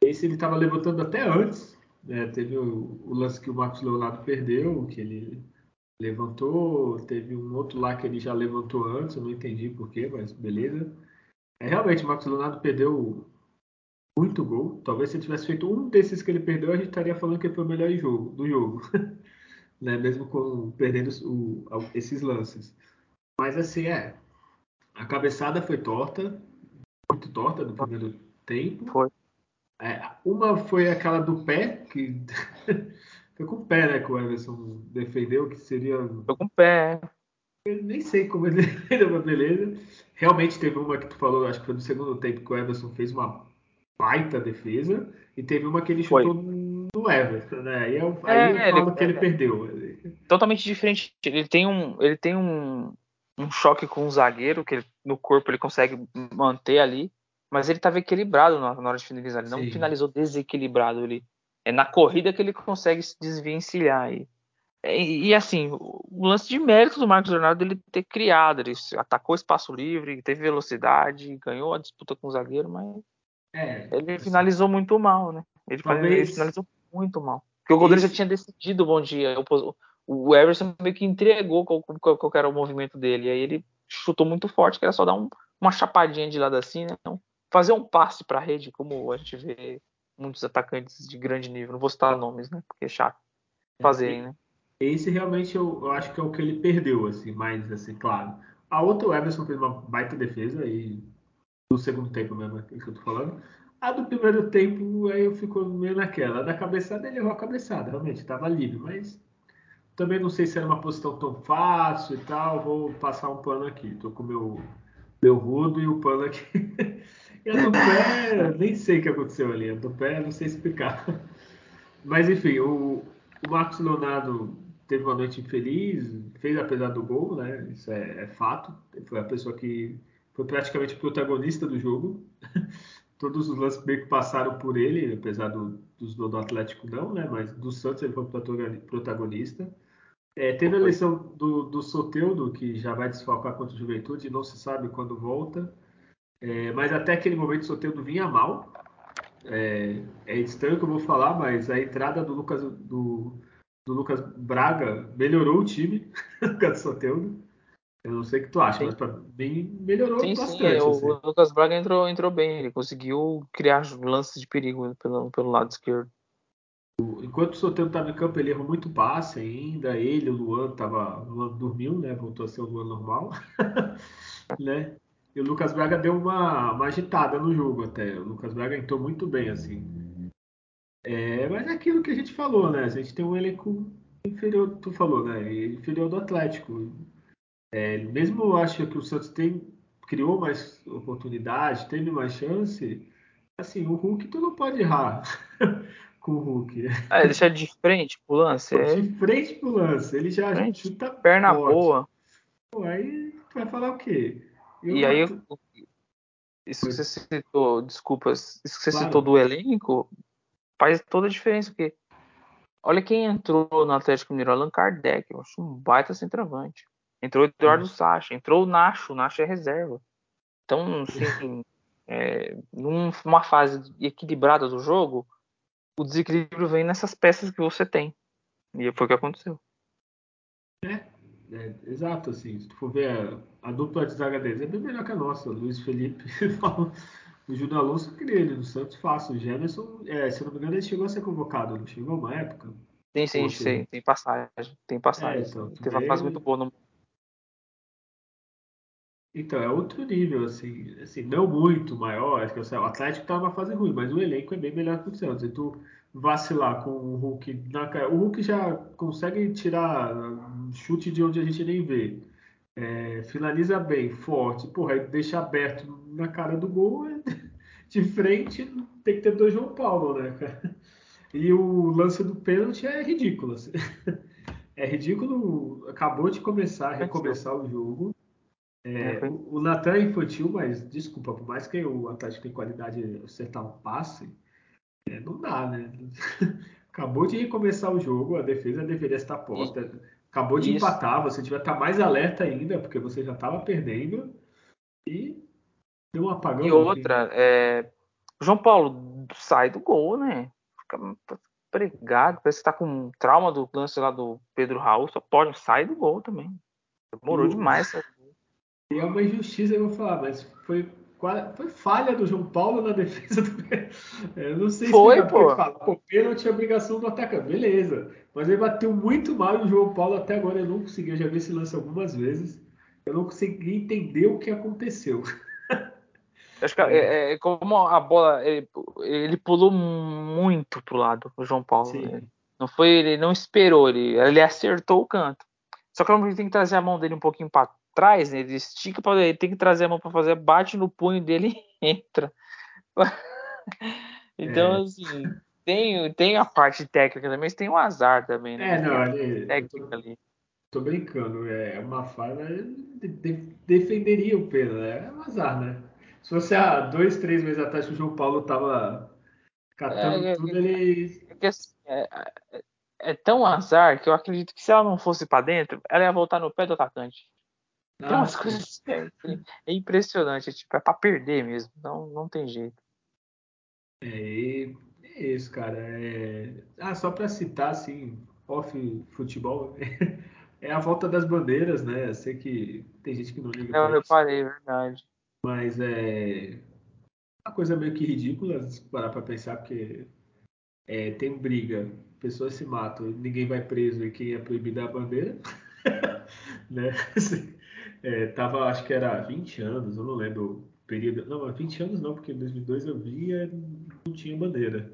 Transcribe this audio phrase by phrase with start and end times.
[0.03, 2.27] Esse ele estava levantando até antes, né?
[2.27, 5.43] Teve o, o, lance que o Marcos Leonardo perdeu, que ele
[6.01, 10.31] levantou, teve um outro lá que ele já levantou antes, eu não entendi porquê, mas
[10.31, 10.91] beleza.
[11.61, 13.23] É, realmente, o Marcos Leonardo perdeu
[14.17, 14.81] muito gol.
[14.83, 17.49] Talvez se ele tivesse feito um desses que ele perdeu, a gente estaria falando que
[17.49, 18.81] foi o melhor jogo, do jogo.
[19.81, 19.97] né?
[19.97, 22.73] mesmo com perdendo o, esses lances.
[23.39, 24.15] Mas assim, é.
[24.93, 26.39] A cabeçada foi torta,
[27.11, 28.13] muito torta no primeiro
[28.45, 28.85] tempo.
[28.91, 29.09] Foi.
[29.81, 32.21] É, uma foi aquela do pé, que
[33.35, 35.97] foi com o pé, né, que o Everson defendeu, que seria.
[36.25, 37.01] Foi com o pé.
[37.65, 39.73] Eu nem sei como ele defendeu, mas beleza.
[40.13, 42.89] Realmente teve uma que tu falou, acho que foi no segundo tempo, que o Everson
[42.89, 43.45] fez uma
[44.01, 47.77] baita defesa, e teve uma que ele chutou foi do Everton, né?
[47.85, 50.15] Aí eu, é, aí eu falo ele, que ele é, perdeu.
[50.27, 51.13] Totalmente diferente.
[51.23, 52.93] Ele tem um, ele tem um,
[53.37, 57.11] um choque com o zagueiro que ele, no corpo ele consegue manter ali,
[57.51, 59.43] mas ele estava equilibrado na, na, hora de finalizar.
[59.43, 59.71] Ele não Sim.
[59.71, 61.03] finalizou desequilibrado.
[61.03, 61.23] Ele
[61.63, 64.11] é na corrida que ele consegue se desvencilhar.
[64.11, 64.27] E,
[64.83, 69.35] e, e, assim, o lance de mérito do Marcos Leonardo ele ter criado, ele atacou
[69.35, 73.03] espaço livre, teve velocidade, ganhou a disputa com o zagueiro, mas
[73.53, 75.43] é, ele assim, finalizou muito mal, né?
[75.69, 77.43] Ele, talvez, ele finalizou muito mal.
[77.61, 79.35] Porque o goleiro já tinha decidido o bom dia.
[80.07, 83.27] O Everson meio que entregou qual, qual, qual, era o movimento dele.
[83.27, 86.55] E aí ele chutou muito forte, que era só dar um, uma chapadinha de lado
[86.55, 86.95] assim, né?
[86.99, 89.81] Então, fazer um passe para a rede, como a gente vê
[90.17, 91.73] muitos atacantes de grande nível.
[91.73, 92.63] Não vou citar nomes, né?
[92.67, 93.19] Porque é chato
[93.81, 94.35] fazerem, né?
[94.79, 98.35] Esse realmente eu, eu, acho que é o que ele perdeu, assim, mais assim, claro.
[98.69, 101.03] A outra, o Everson fez uma baita defesa e
[101.71, 103.41] no segundo tempo mesmo, é que eu tô falando.
[103.79, 106.39] A do primeiro tempo, aí eu fico meio naquela.
[106.39, 109.19] A da cabeçada, ele errou a cabeçada, realmente, estava livre, mas
[109.95, 112.61] também não sei se era uma posição tão fácil e tal.
[112.61, 113.87] Vou passar um pano aqui.
[113.87, 114.61] Estou com meu
[115.21, 116.45] meu rudo e o pano aqui.
[117.45, 119.69] e a do pé, nem sei o que aconteceu ali.
[119.69, 121.05] A do pé, não sei explicar.
[122.03, 123.03] Mas enfim, o,
[123.47, 124.55] o Marcos Leonardo
[124.87, 127.67] teve uma noite infeliz, fez apesar do gol, né?
[127.71, 128.73] Isso é, é fato.
[129.05, 129.99] Foi a pessoa que
[130.41, 132.25] foi praticamente protagonista do jogo
[133.21, 137.27] todos os lances meio que passaram por ele, apesar do, dos do Atlético não, né?
[137.29, 139.71] Mas do Santos ele foi protagonista.
[140.35, 144.43] É, teve a eleição do, do Soteudo, que já vai desfalcar contra o Juventude, não
[144.43, 145.71] se sabe quando volta.
[146.41, 148.73] É, mas até aquele momento o Soteudo vinha mal.
[149.45, 153.39] É, é, estranho que eu vou falar, mas a entrada do Lucas, do,
[153.85, 157.50] do Lucas Braga melhorou o time do Soteudo.
[158.03, 158.85] Eu não sei o que tu acha, sim.
[158.85, 160.79] mas para mim melhorou sim, bastante.
[160.79, 161.05] Sim, o, assim.
[161.05, 165.69] o Lucas Braga entrou, entrou bem, ele conseguiu criar lances de perigo pelo, pelo lado
[165.69, 166.09] esquerdo.
[167.23, 169.97] Enquanto o Soteldo estava em campo, ele errou muito passe ainda.
[169.97, 172.13] Ele, o Luan, tava, o Luan dormiu, né?
[172.13, 173.31] Voltou a ser o Luan normal.
[174.59, 174.95] né?
[175.35, 178.19] E o Lucas Braga deu uma, uma agitada no jogo até.
[178.19, 180.31] O Lucas Braga entrou muito bem, assim.
[181.03, 182.83] É, mas é aquilo que a gente falou, né?
[182.83, 183.91] A gente tem um elenco
[184.25, 185.65] inferior, tu falou, né?
[185.65, 186.91] Inferior do Atlético.
[187.71, 189.61] É, mesmo eu acho que o Santos tem,
[190.07, 193.07] criou mais oportunidade, teve mais chance,
[193.57, 195.23] assim, o Hulk tu não pode errar
[196.19, 196.87] com o Hulk.
[197.09, 198.75] Ah, deixar de frente pro lance.
[198.75, 198.95] É...
[198.95, 201.73] De frente pro lance, ele já frente, chuta perna forte.
[201.73, 202.09] boa.
[202.71, 204.45] Pô, aí tu vai falar o quê?
[204.83, 205.25] Eu e aí,
[206.65, 209.05] isso que você citou, desculpas, isso que você claro.
[209.05, 210.09] citou do elenco,
[210.77, 211.93] faz toda a diferença, porque
[212.83, 216.85] olha quem entrou no Atlético Mineiro, Allan Kardec, eu acho um baita centroavante.
[217.21, 217.89] Entrou o Eduardo uhum.
[217.89, 220.01] Sacha, entrou o Nacho, o Nacho é reserva.
[220.65, 221.63] Então, assim,
[222.07, 225.27] é, numa fase equilibrada do jogo,
[225.97, 228.13] o desequilíbrio vem nessas peças que você tem.
[228.73, 229.59] E foi o que aconteceu.
[230.83, 231.05] É,
[231.51, 234.79] é exato, assim, se tu for ver a, a, dupla de zaga deles, é bem
[234.79, 235.49] melhor que a nossa.
[235.49, 236.23] O Luiz Felipe
[237.47, 239.35] o Júnior Alonso queria ele no Santos fácil.
[239.35, 242.33] O Jefferson, é, se não me engano, ele chegou a ser convocado, não chegou uma
[242.33, 242.73] época?
[243.15, 244.77] Sim, sim, sim, tem passagem.
[244.87, 245.43] Tem passagem.
[245.43, 246.71] É, então, Teve uma fase muito boa no
[249.33, 252.41] então, é outro nível, assim, assim não muito maior.
[252.41, 255.09] Acho que o Atlético tá numa fase ruim, mas o elenco é bem melhor que
[255.09, 255.43] o Santos.
[255.43, 255.81] E tu
[256.13, 260.13] vacilar com o Hulk na O Hulk já consegue tirar
[260.73, 262.17] chute de onde a gente nem vê.
[262.75, 267.07] É, finaliza bem, forte, porra, deixa aberto na cara do gol,
[267.89, 268.65] de frente
[269.03, 270.75] tem que ter dois João Paulo, né, cara?
[271.33, 273.53] E o lance do pênalti é ridículo.
[273.53, 273.71] Assim.
[274.73, 278.15] É ridículo, acabou de começar, recomeçar o jogo.
[278.83, 283.01] É, é o, Natan é infantil, mas desculpa, por mais que o Atlético tenha qualidade
[283.01, 284.29] de acertar um passe,
[285.07, 285.91] é, não dá, né?
[286.91, 289.91] Acabou de recomeçar o jogo, a defesa deveria estar posta.
[290.29, 290.85] Acabou de Isso.
[290.85, 294.33] empatar, você devia estar mais alerta ainda, porque você já estava perdendo.
[295.07, 295.41] E
[296.13, 296.65] deu um apagão.
[296.65, 297.89] E outra, é...
[298.41, 300.51] João Paulo sai do gol, né?
[300.81, 300.97] Fica
[301.71, 305.85] pregado, parece que tá com trauma do lance lá do Pedro Raul, só pode, sai
[305.85, 306.53] do gol também.
[307.21, 307.93] Demorou demais.
[307.93, 308.03] E
[308.99, 310.87] é uma injustiça, eu vou falar, mas foi,
[311.55, 313.51] foi falha do João Paulo na defesa do.
[314.35, 315.55] Eu não sei foi, explicar pô.
[315.55, 318.11] fala, pô, pênalti é obrigação do atacante, beleza.
[318.33, 321.17] Mas ele bateu muito mal e o João Paulo até agora eu não consegui, eu
[321.17, 322.61] já vi esse lance algumas vezes.
[323.05, 325.23] Eu não consegui entender o que aconteceu.
[326.61, 328.67] Acho que é, é, como a bola, ele,
[328.99, 331.91] ele, pulou muito pro lado, o João Paulo.
[331.99, 332.21] Né?
[332.59, 335.43] Não foi, ele não esperou, ele, ele acertou o canto.
[335.91, 338.39] Só que ele tem que trazer a mão dele um pouquinho para trás, né?
[338.39, 341.53] ele estica para ele tem que trazer a mão para fazer, bate no punho dele
[341.81, 342.31] e entra.
[344.37, 344.81] então, é.
[344.81, 345.23] assim,
[345.65, 348.75] tem, tem a parte técnica também, mas tem o azar também, né?
[348.75, 350.19] É, não, ali, técnica tô, ali.
[350.71, 353.33] Tô brincando, é uma falha, de, de,
[353.67, 355.07] defenderia o pênalti, né?
[355.07, 355.77] É um azar, né?
[356.23, 359.11] Se fosse há dois, três meses atrás que o João Paulo tava
[359.75, 361.27] catando é, é tudo, é, ele.
[361.41, 362.07] É, assim, é,
[362.53, 362.61] é,
[362.99, 366.11] é, tão azar que eu acredito que se ela não fosse para dentro, ela ia
[366.11, 367.27] voltar no pé do atacante.
[368.01, 369.11] Tem umas ah, coisas é,
[369.67, 372.81] é impressionante, é, tipo, é pra perder mesmo, não, não tem jeito.
[374.03, 374.63] É,
[375.03, 375.77] é isso, cara.
[375.77, 376.63] É...
[376.79, 379.77] Ah, só para citar, assim, off futebol,
[380.59, 382.09] é a volta das bandeiras, né?
[382.09, 385.05] Eu sei que tem gente que não liga Não, eu parei, é verdade.
[385.45, 386.59] Mas é
[387.45, 390.07] uma coisa meio que ridícula se parar para pensar, porque
[390.87, 394.87] é, tem briga, pessoas se matam, ninguém vai preso e quem é proibido é a
[394.87, 395.37] bandeira,
[396.69, 396.89] né?
[397.15, 397.60] Assim,
[398.03, 401.25] é, tava, acho que era 20 anos, eu não lembro o período.
[401.25, 403.49] Não, 20 anos não, porque em 2002 eu via
[404.05, 404.91] não tinha bandeira.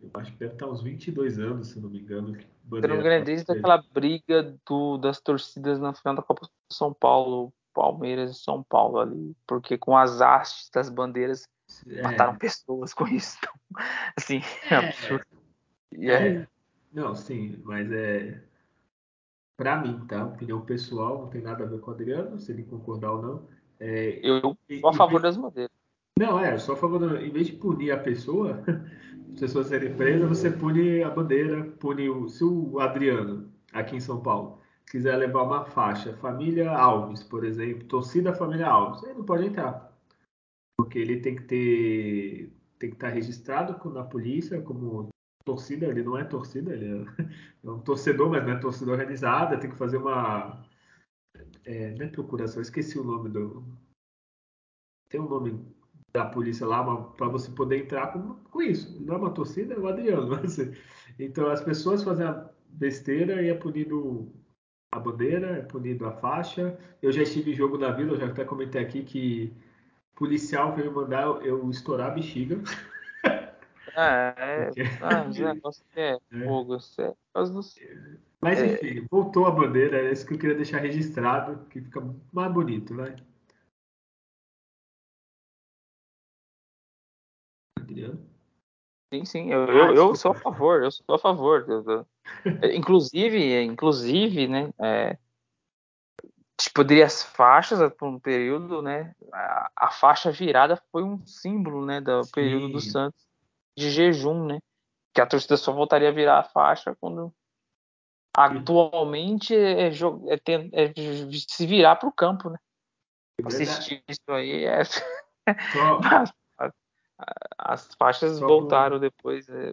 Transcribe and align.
Eu 0.00 0.10
acho 0.14 0.32
que 0.32 0.38
deve 0.38 0.52
estar 0.52 0.66
uns 0.66 0.82
22 0.82 1.38
anos, 1.38 1.68
se 1.68 1.80
não 1.80 1.88
me 1.88 2.00
engano. 2.00 2.36
Que 2.36 2.46
bandeira 2.64 3.14
é 3.14 3.22
desde 3.22 3.50
aquela 3.50 3.82
briga 3.92 4.54
do, 4.66 4.98
das 4.98 5.20
torcidas 5.20 5.80
na 5.80 5.94
final 5.94 6.16
da 6.16 6.22
Copa 6.22 6.48
São 6.70 6.92
Paulo, 6.92 7.52
Palmeiras 7.72 8.30
e 8.32 8.42
São 8.42 8.62
Paulo 8.62 8.98
ali, 8.98 9.34
porque 9.46 9.78
com 9.78 9.96
as 9.96 10.20
hastes 10.20 10.70
das 10.70 10.90
bandeiras 10.90 11.48
é. 11.88 12.02
mataram 12.02 12.36
pessoas 12.36 12.92
com 12.92 13.06
isso. 13.08 13.38
Então, 13.38 13.54
assim, 14.16 14.42
é, 14.70 14.74
absurdo. 14.74 15.26
E 15.92 16.10
é. 16.10 16.46
Não, 16.92 17.14
sim, 17.14 17.60
mas 17.64 17.90
é 17.90 18.40
para 19.56 19.80
mim, 19.80 20.04
tá? 20.06 20.24
Opinião 20.26 20.60
pessoal, 20.60 21.22
não 21.22 21.28
tem 21.28 21.42
nada 21.42 21.64
a 21.64 21.66
ver 21.66 21.80
com 21.80 21.90
o 21.90 21.94
Adriano, 21.94 22.38
se 22.38 22.52
ele 22.52 22.64
concordar 22.64 23.12
ou 23.12 23.22
não. 23.22 23.48
É, 23.78 24.20
eu 24.22 24.40
sou 24.80 24.90
a 24.90 24.94
favor 24.94 25.20
das 25.20 25.36
bandeiras. 25.36 25.70
Não, 26.18 26.38
é, 26.38 26.54
eu 26.54 26.58
sou 26.58 26.74
a 26.74 26.78
favor, 26.78 27.20
em 27.20 27.30
vez 27.30 27.48
de 27.48 27.54
punir 27.54 27.90
a 27.90 27.98
pessoa, 27.98 28.62
as 29.32 29.40
pessoas 29.40 29.66
serem 29.66 29.96
presas, 29.96 30.28
você 30.28 30.50
pune 30.50 31.02
a 31.02 31.10
bandeira, 31.10 31.64
pune 31.80 32.08
o, 32.08 32.28
se 32.28 32.44
o 32.44 32.78
Adriano, 32.78 33.52
aqui 33.72 33.96
em 33.96 34.00
São 34.00 34.20
Paulo, 34.20 34.60
quiser 34.90 35.16
levar 35.16 35.42
uma 35.42 35.64
faixa, 35.64 36.16
família 36.18 36.70
Alves, 36.70 37.22
por 37.24 37.44
exemplo, 37.44 37.84
torcida 37.88 38.32
família 38.32 38.68
Alves, 38.68 39.02
ele 39.02 39.14
não 39.14 39.24
pode 39.24 39.46
entrar. 39.46 39.92
Porque 40.78 40.98
ele 40.98 41.20
tem 41.20 41.34
que 41.34 41.42
ter, 41.42 42.52
tem 42.78 42.90
que 42.90 42.96
estar 42.96 43.08
registrado 43.08 43.90
na 43.90 44.04
polícia 44.04 44.60
como 44.60 45.08
torcida, 45.44 45.86
ele 45.86 46.02
não 46.02 46.18
é 46.18 46.24
torcida, 46.24 46.72
ele 46.72 46.86
é, 46.86 47.06
é 47.64 47.70
um 47.70 47.80
torcedor, 47.80 48.30
mas 48.30 48.44
não 48.44 48.52
é 48.52 48.58
torcida 48.58 48.90
organizada, 48.90 49.58
tem 49.58 49.70
que 49.70 49.76
fazer 49.76 49.98
uma. 49.98 50.64
É, 51.64 51.94
não 51.94 52.06
é 52.06 52.08
procuração, 52.08 52.62
esqueci 52.62 52.98
o 52.98 53.04
nome 53.04 53.28
do. 53.28 53.64
Tem 55.08 55.20
um 55.20 55.28
nome 55.28 55.64
da 56.12 56.24
polícia 56.24 56.66
lá 56.66 56.84
para 57.12 57.28
você 57.28 57.50
poder 57.50 57.84
entrar 57.84 58.12
com, 58.12 58.34
com, 58.50 58.62
isso. 58.62 59.00
Não 59.04 59.14
é 59.14 59.18
uma 59.18 59.34
torcida, 59.34 59.74
é 59.74 59.78
o 59.78 59.86
Adriano. 59.86 60.30
Então 61.16 61.48
as 61.48 61.60
pessoas 61.60 62.02
fazem 62.02 62.26
a 62.26 62.50
besteira 62.68 63.40
e 63.40 63.48
é 63.48 63.54
punido 63.54 64.32
a 64.92 64.98
bandeira, 64.98 65.58
é 65.58 65.62
punido 65.62 66.06
a 66.06 66.12
faixa. 66.12 66.76
Eu 67.00 67.12
já 67.12 67.22
estive 67.22 67.52
em 67.52 67.54
jogo 67.54 67.78
da 67.78 67.92
vila, 67.92 68.12
eu 68.12 68.16
já 68.16 68.26
até 68.26 68.44
comentei 68.44 68.82
aqui 68.82 69.04
que 69.04 69.52
policial 70.16 70.74
veio 70.74 70.92
mandar 70.92 71.24
eu 71.44 71.70
estourar 71.70 72.10
a 72.10 72.14
bexiga. 72.14 72.60
Ah, 73.96 74.34
é. 74.36 74.64
Porque... 74.66 74.82
Ah, 75.00 75.24
negócio 75.24 75.84
é, 75.94 76.18
é. 76.32 76.44
fogo, 76.44 76.76
é. 76.98 77.14
Mas 78.40 78.58
é. 78.58 78.74
enfim, 78.74 79.06
voltou 79.10 79.46
a 79.46 79.50
bandeira, 79.50 80.02
é 80.02 80.12
isso 80.12 80.26
que 80.26 80.34
eu 80.34 80.38
queria 80.38 80.56
deixar 80.56 80.78
registrado, 80.78 81.64
que 81.66 81.80
fica 81.80 82.02
mais 82.32 82.52
bonito, 82.52 82.92
né? 82.92 83.14
Adriano? 87.78 88.18
Sim, 89.12 89.24
sim, 89.24 89.52
eu, 89.52 89.62
ah, 89.62 89.72
eu, 89.72 89.94
eu, 89.94 90.16
sou 90.16 90.32
a 90.32 90.34
favor, 90.34 90.82
eu 90.82 90.90
sou 90.90 91.14
a 91.14 91.18
favor. 91.18 91.64
inclusive, 92.74 93.62
inclusive, 93.62 94.48
né, 94.48 94.70
é, 94.80 95.16
poderia 96.74 97.06
as 97.06 97.22
faixas 97.22 97.92
por 97.94 98.08
um 98.08 98.18
período, 98.18 98.82
né, 98.82 99.14
a, 99.32 99.70
a, 99.76 99.90
faixa 99.90 100.32
virada 100.32 100.82
foi 100.90 101.04
um 101.04 101.24
símbolo, 101.24 101.86
né, 101.86 102.00
do 102.00 102.22
período 102.32 102.66
sim. 102.66 102.72
do 102.72 102.80
Santos 102.80 103.23
de 103.76 103.90
jejum, 103.90 104.46
né, 104.46 104.58
que 105.14 105.20
a 105.20 105.26
torcida 105.26 105.56
só 105.56 105.72
voltaria 105.72 106.08
a 106.08 106.12
virar 106.12 106.38
a 106.40 106.44
faixa 106.44 106.96
quando 107.00 107.32
atualmente 108.36 109.54
é, 109.54 109.88
é, 109.88 109.90
é, 110.26 110.84
é 110.84 110.92
se 111.48 111.66
virar 111.66 111.96
para 111.96 112.08
o 112.08 112.12
campo, 112.12 112.50
né. 112.50 112.58
Assistir 113.44 114.02
isso 114.08 114.30
aí 114.30 114.64
é. 114.64 114.82
Só, 115.72 116.00
as 117.58 117.94
faixas 117.94 118.38
Só 118.38 118.46
voltaram 118.46 118.98
depois. 118.98 119.46
Né? 119.48 119.72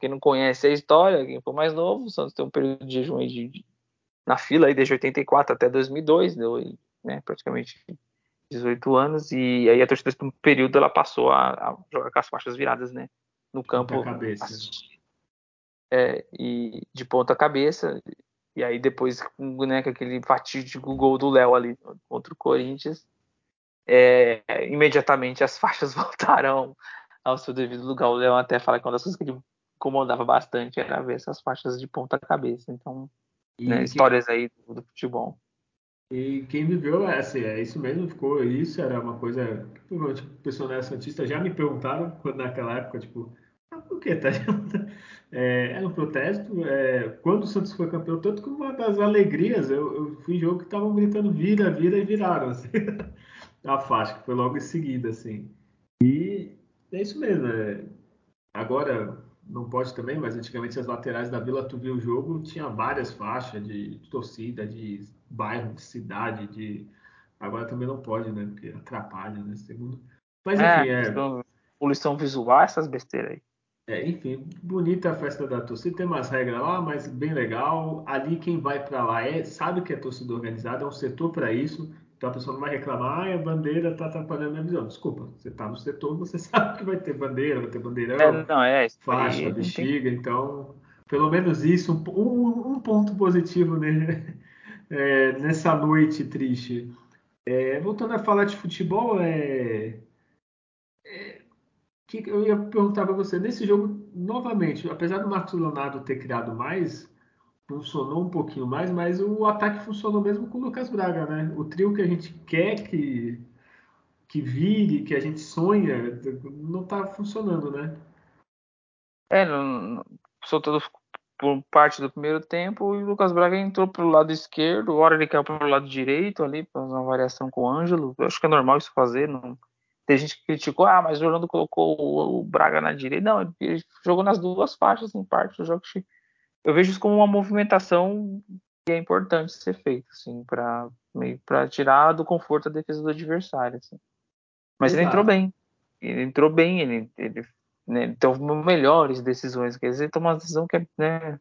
Quem 0.00 0.08
não 0.08 0.20
conhece 0.20 0.66
a 0.66 0.70
história, 0.70 1.24
quem 1.24 1.40
for 1.40 1.52
mais 1.52 1.72
novo, 1.72 2.04
o 2.04 2.10
Santos 2.10 2.34
tem 2.34 2.44
um 2.44 2.50
período 2.50 2.84
de 2.84 2.92
jejum 2.92 3.18
de, 3.26 3.48
de, 3.48 3.64
na 4.26 4.36
fila 4.36 4.66
aí 4.66 4.74
desde 4.74 4.94
84 4.94 5.54
até 5.54 5.68
2002, 5.68 6.36
deu 6.36 6.58
né, 7.02 7.20
praticamente 7.24 7.82
18 8.50 8.96
anos, 8.96 9.32
e 9.32 9.68
aí 9.68 9.82
a 9.82 9.86
torcida 9.86 10.12
por 10.16 10.26
um 10.26 10.30
período 10.30 10.76
ela 10.78 10.88
passou 10.88 11.30
a, 11.30 11.50
a, 11.50 11.76
jogar 11.92 12.10
com 12.10 12.18
as 12.18 12.28
faixas 12.28 12.56
viradas, 12.56 12.92
né, 12.92 13.08
no 13.54 13.62
campo. 13.62 14.02
Cabeça. 14.02 14.70
É, 15.90 16.26
e 16.36 16.82
de 16.92 17.04
ponta 17.04 17.36
cabeça, 17.36 18.02
e 18.56 18.64
aí 18.64 18.78
depois, 18.80 19.22
né, 19.38 19.82
com 19.82 19.90
aquele 19.90 20.20
fatídico 20.22 20.94
gol 20.96 21.16
do 21.16 21.30
Léo 21.30 21.54
ali 21.54 21.78
contra 22.08 22.34
o 22.34 22.36
Corinthians, 22.36 23.06
é, 23.86 24.42
imediatamente 24.66 25.44
as 25.44 25.56
faixas 25.58 25.94
voltaram 25.94 26.76
ao 27.22 27.38
seu 27.38 27.54
devido 27.54 27.86
lugar. 27.86 28.08
O 28.08 28.14
Leão 28.14 28.36
até 28.36 28.58
fala 28.58 28.80
que 28.80 28.86
uma 28.86 28.92
das 28.92 29.04
coisas 29.04 29.16
que 29.16 29.24
ele 29.24 29.38
incomodava 29.76 30.24
bastante 30.24 30.80
era 30.80 31.00
ver 31.00 31.14
essas 31.14 31.40
faixas 31.40 31.78
de 31.78 31.86
ponta 31.86 32.18
cabeça. 32.18 32.72
Então, 32.72 33.08
né, 33.60 33.76
quem, 33.76 33.84
histórias 33.84 34.28
aí 34.28 34.50
do, 34.66 34.74
do, 34.74 34.82
futebol. 34.82 35.38
E 36.10 36.44
quem 36.48 36.66
viveu, 36.66 37.08
é, 37.08 37.18
assim, 37.18 37.40
é 37.40 37.60
isso 37.60 37.78
mesmo, 37.78 38.08
ficou 38.08 38.42
isso, 38.42 38.80
era 38.80 39.00
uma 39.00 39.18
coisa 39.18 39.66
que 39.74 39.80
tipo, 39.80 40.10
o 40.10 40.38
pessoal 40.42 40.68
da 40.68 40.82
Santista 40.82 41.26
já 41.26 41.40
me 41.40 41.52
perguntaram 41.52 42.10
quando 42.22 42.36
naquela 42.36 42.76
época, 42.76 43.00
tipo, 43.00 43.32
por 43.82 44.00
que 44.00 44.16
tá? 44.16 44.28
É, 45.36 45.72
era 45.72 45.88
um 45.88 45.92
protesto. 45.92 46.64
É, 46.64 47.08
quando 47.22 47.42
o 47.42 47.46
Santos 47.46 47.72
foi 47.72 47.90
campeão, 47.90 48.20
tanto 48.20 48.40
que 48.40 48.48
uma 48.48 48.72
das 48.72 49.00
alegrias, 49.00 49.68
eu, 49.68 49.94
eu 49.94 50.16
fui 50.22 50.36
em 50.36 50.40
jogo 50.40 50.58
que 50.58 50.64
estavam 50.64 50.94
gritando 50.94 51.32
vira, 51.32 51.70
vira 51.70 51.98
e 51.98 52.04
viraram. 52.04 52.50
Assim. 52.50 52.68
a 53.66 53.78
faixa, 53.80 54.14
que 54.14 54.24
foi 54.24 54.34
logo 54.34 54.56
em 54.56 54.60
seguida, 54.60 55.08
assim. 55.08 55.50
E 56.02 56.52
é 56.92 57.02
isso 57.02 57.18
mesmo. 57.18 57.48
É... 57.48 57.84
Agora 58.54 59.18
não 59.46 59.68
pode 59.68 59.94
também, 59.94 60.18
mas 60.18 60.36
antigamente 60.36 60.78
as 60.78 60.86
laterais 60.86 61.30
da 61.30 61.40
Vila 61.40 61.68
tu 61.68 61.76
viu 61.76 61.96
o 61.96 62.00
jogo, 62.00 62.42
tinha 62.42 62.68
várias 62.68 63.12
faixas 63.12 63.66
de 63.66 63.98
torcida, 64.10 64.66
de 64.66 65.06
bairro, 65.28 65.74
de 65.74 65.82
cidade, 65.82 66.46
de. 66.46 66.86
Agora 67.40 67.66
também 67.66 67.88
não 67.88 68.00
pode, 68.00 68.30
né? 68.30 68.46
Porque 68.46 68.68
atrapalha, 68.68 69.42
né? 69.42 69.56
Segundo. 69.56 70.00
Mas 70.44 70.60
é, 70.60 70.80
enfim, 70.80 70.90
é. 70.90 71.02
é... 71.08 71.44
Poluição 71.78 72.16
visual, 72.16 72.62
essas 72.62 72.86
besteiras 72.86 73.32
aí. 73.32 73.42
É, 73.86 74.08
enfim, 74.08 74.48
bonita 74.62 75.10
a 75.10 75.14
festa 75.14 75.46
da 75.46 75.60
torcida, 75.60 75.96
tem 75.96 76.06
umas 76.06 76.30
regras 76.30 76.60
lá, 76.60 76.80
mas 76.80 77.06
bem 77.06 77.34
legal. 77.34 78.02
Ali 78.06 78.36
quem 78.36 78.58
vai 78.58 78.82
para 78.82 79.04
lá 79.04 79.22
é 79.22 79.44
sabe 79.44 79.82
que 79.82 79.92
é 79.92 79.96
torcida 79.96 80.32
organizada, 80.32 80.84
é 80.84 80.86
um 80.86 80.92
setor 80.92 81.30
para 81.30 81.52
isso. 81.52 81.94
Então 82.16 82.30
a 82.30 82.32
pessoa 82.32 82.54
não 82.54 82.60
vai 82.60 82.70
reclamar, 82.70 83.28
ah, 83.28 83.34
a 83.34 83.38
bandeira 83.38 83.90
está 83.90 84.06
atrapalhando 84.06 84.48
a 84.48 84.52
minha 84.52 84.62
visão. 84.62 84.86
Desculpa, 84.86 85.28
você 85.36 85.48
está 85.48 85.68
no 85.68 85.76
setor, 85.76 86.16
você 86.18 86.38
sabe 86.38 86.78
que 86.78 86.84
vai 86.84 86.96
ter 86.96 87.12
bandeira, 87.12 87.60
vai 87.60 87.68
ter 87.68 87.78
bandeirão, 87.78 88.16
é, 88.16 88.46
não, 88.48 88.62
é, 88.62 88.88
faixa, 89.00 89.50
bexiga, 89.50 90.08
tem... 90.08 90.18
então 90.18 90.74
pelo 91.08 91.30
menos 91.30 91.64
isso, 91.64 91.92
um, 92.08 92.72
um 92.72 92.80
ponto 92.80 93.14
positivo 93.14 93.76
né? 93.76 94.34
é, 94.90 95.38
nessa 95.38 95.74
noite 95.74 96.24
triste. 96.24 96.90
É, 97.46 97.78
voltando 97.80 98.14
a 98.14 98.18
falar 98.18 98.46
de 98.46 98.56
futebol, 98.56 99.20
é, 99.20 99.28
é 99.28 99.98
que 102.22 102.30
eu 102.30 102.46
ia 102.46 102.56
perguntar 102.56 103.04
para 103.04 103.14
você, 103.14 103.38
nesse 103.38 103.66
jogo, 103.66 104.08
novamente, 104.14 104.88
apesar 104.90 105.18
do 105.18 105.28
Marcos 105.28 105.54
Leonardo 105.54 106.00
ter 106.00 106.16
criado 106.16 106.54
mais, 106.54 107.10
funcionou 107.66 108.24
um 108.24 108.30
pouquinho 108.30 108.66
mais, 108.66 108.90
mas 108.90 109.20
o 109.20 109.46
ataque 109.46 109.84
funcionou 109.84 110.20
mesmo 110.20 110.48
com 110.48 110.58
o 110.58 110.60
Lucas 110.62 110.88
Braga, 110.88 111.26
né? 111.26 111.52
O 111.56 111.64
trio 111.64 111.94
que 111.94 112.02
a 112.02 112.06
gente 112.06 112.32
quer 112.46 112.88
que, 112.88 113.40
que 114.28 114.40
vire, 114.40 115.02
que 115.02 115.14
a 115.14 115.20
gente 115.20 115.40
sonha, 115.40 116.20
não 116.44 116.82
está 116.82 117.06
funcionando, 117.06 117.70
né? 117.70 117.96
É, 119.30 119.44
não, 119.44 120.04
soltou 120.44 120.80
por 121.38 121.62
parte 121.70 122.00
do 122.00 122.10
primeiro 122.10 122.40
tempo 122.40 122.94
e 122.94 123.02
o 123.02 123.06
Lucas 123.06 123.32
Braga 123.32 123.56
entrou 123.56 123.88
pelo 123.88 124.10
lado 124.10 124.32
esquerdo, 124.32 124.96
hora 124.96 125.14
ele 125.14 125.26
caiu 125.26 125.44
pelo 125.44 125.66
lado 125.66 125.88
direito 125.88 126.44
ali, 126.44 126.68
fazer 126.72 126.92
uma 126.92 127.02
variação 127.02 127.50
com 127.50 127.62
o 127.62 127.68
Ângelo. 127.68 128.14
Eu 128.18 128.26
acho 128.26 128.38
que 128.38 128.46
é 128.46 128.48
normal 128.48 128.78
isso 128.78 128.92
fazer, 128.94 129.28
não. 129.28 129.58
Tem 130.06 130.18
gente 130.18 130.36
que 130.36 130.44
criticou, 130.44 130.86
ah, 130.86 131.00
mas 131.00 131.20
o 131.20 131.26
Orlando 131.26 131.48
colocou 131.48 132.38
o 132.40 132.44
Braga 132.44 132.80
na 132.80 132.92
direita. 132.92 133.24
Não, 133.24 133.54
ele 133.60 133.82
jogou 134.04 134.22
nas 134.22 134.38
duas 134.38 134.74
faixas 134.74 135.14
em 135.14 135.24
parte 135.24 135.56
do 135.56 135.64
jogo 135.64 135.82
eu 136.64 136.72
vejo 136.72 136.90
isso 136.90 137.00
como 137.00 137.16
uma 137.16 137.26
movimentação 137.26 138.42
que 138.86 138.92
é 138.92 138.96
importante 138.96 139.52
ser 139.52 139.74
feita, 139.74 140.08
assim, 140.10 140.42
para 140.44 140.88
para 141.46 141.68
tirar 141.68 142.12
do 142.12 142.24
conforto 142.24 142.68
a 142.68 142.72
defesa 142.72 143.00
do 143.00 143.08
adversário, 143.08 143.76
assim. 143.76 143.96
Mas 144.78 144.92
Exato. 144.92 145.00
ele 145.00 145.08
entrou 145.08 145.24
bem, 145.24 145.54
ele 146.00 146.22
entrou 146.22 146.50
bem, 146.50 146.80
ele, 146.80 147.10
ele, 147.16 147.46
né, 147.86 148.02
ele 148.02 148.16
tomou 148.16 148.64
melhores 148.64 149.22
decisões, 149.22 149.76
quer 149.76 149.90
dizer, 149.90 150.04
ele 150.04 150.10
tomou 150.10 150.30
uma 150.30 150.38
decisão 150.38 150.66
que 150.66 150.76
é, 150.76 150.86
né, 150.98 151.38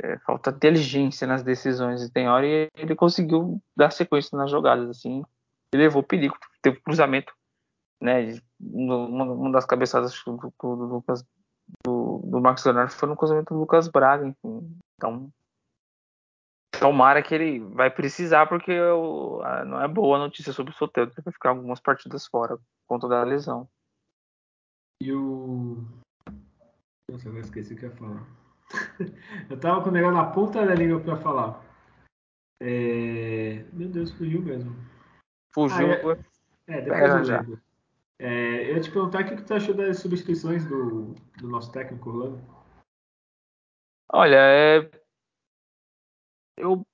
é, 0.00 0.18
falta 0.18 0.50
inteligência 0.50 1.26
nas 1.26 1.42
decisões, 1.42 2.02
e 2.02 2.12
tem 2.12 2.28
hora 2.28 2.46
e 2.46 2.68
ele 2.76 2.94
conseguiu 2.94 3.60
dar 3.76 3.90
sequência 3.90 4.38
nas 4.38 4.52
jogadas, 4.52 4.88
assim, 4.88 5.24
e 5.74 5.76
levou 5.76 6.02
perigo, 6.04 6.36
teve 6.62 6.80
cruzamento, 6.80 7.34
né, 8.00 8.38
uma, 8.60 9.24
uma 9.24 9.52
das 9.52 9.64
cabeçadas 9.64 10.12
do, 10.24 10.36
do, 10.36 10.52
do 10.60 10.84
Lucas 10.86 11.24
do, 11.84 12.20
do 12.24 12.40
Marcos 12.40 12.64
Leonardo 12.64 12.92
foi 12.92 13.08
no 13.08 13.16
cruzamento 13.16 13.54
do 13.54 13.60
Lucas 13.60 13.88
Braga, 13.88 14.26
enfim. 14.26 14.78
Então, 14.96 15.30
tomara 16.78 17.22
que 17.22 17.34
ele 17.34 17.60
vai 17.60 17.90
precisar, 17.90 18.46
porque 18.46 18.70
eu, 18.70 19.40
não 19.66 19.82
é 19.82 19.88
boa 19.88 20.16
a 20.16 20.20
notícia 20.20 20.52
sobre 20.52 20.72
o 20.72 20.76
Soteldo, 20.76 21.14
que 21.14 21.22
vai 21.22 21.32
ficar 21.32 21.50
algumas 21.50 21.80
partidas 21.80 22.26
fora 22.26 22.56
por 22.56 22.64
conta 22.88 23.08
da 23.08 23.22
lesão. 23.22 23.68
E 25.02 25.12
o. 25.12 25.84
Nossa, 27.10 27.28
eu 27.28 27.38
esqueci 27.38 27.74
o 27.74 27.76
que 27.76 27.84
ia 27.84 27.90
falar. 27.92 28.26
eu 29.50 29.60
tava 29.60 29.82
com 29.82 29.90
o 29.90 29.92
negócio 29.92 30.16
na 30.16 30.30
ponta 30.30 30.64
da 30.64 30.74
língua 30.74 31.00
pra 31.00 31.16
falar. 31.16 31.62
É... 32.60 33.64
Meu 33.72 33.88
Deus, 33.88 34.10
fugiu 34.12 34.40
mesmo. 34.42 34.74
Fugiu. 35.52 35.86
Ah, 35.86 36.18
é... 36.68 36.78
é, 36.78 36.80
depois 36.80 37.14
eu 37.14 37.24
já. 37.24 37.40
lembro. 37.40 37.65
É, 38.18 38.70
eu 38.70 38.76
ia 38.76 38.80
te 38.80 38.90
perguntar 38.90 39.22
o 39.22 39.26
que, 39.26 39.42
tu 39.42 39.54
achou 39.54 39.74
das 39.74 39.98
substituições 39.98 40.66
do, 40.66 41.14
do 41.38 41.48
nosso 41.48 41.70
técnico 41.70 42.08
Orlando. 42.08 42.42
Olha, 44.12 44.36
é... 44.36 44.90
eu... 46.56 46.86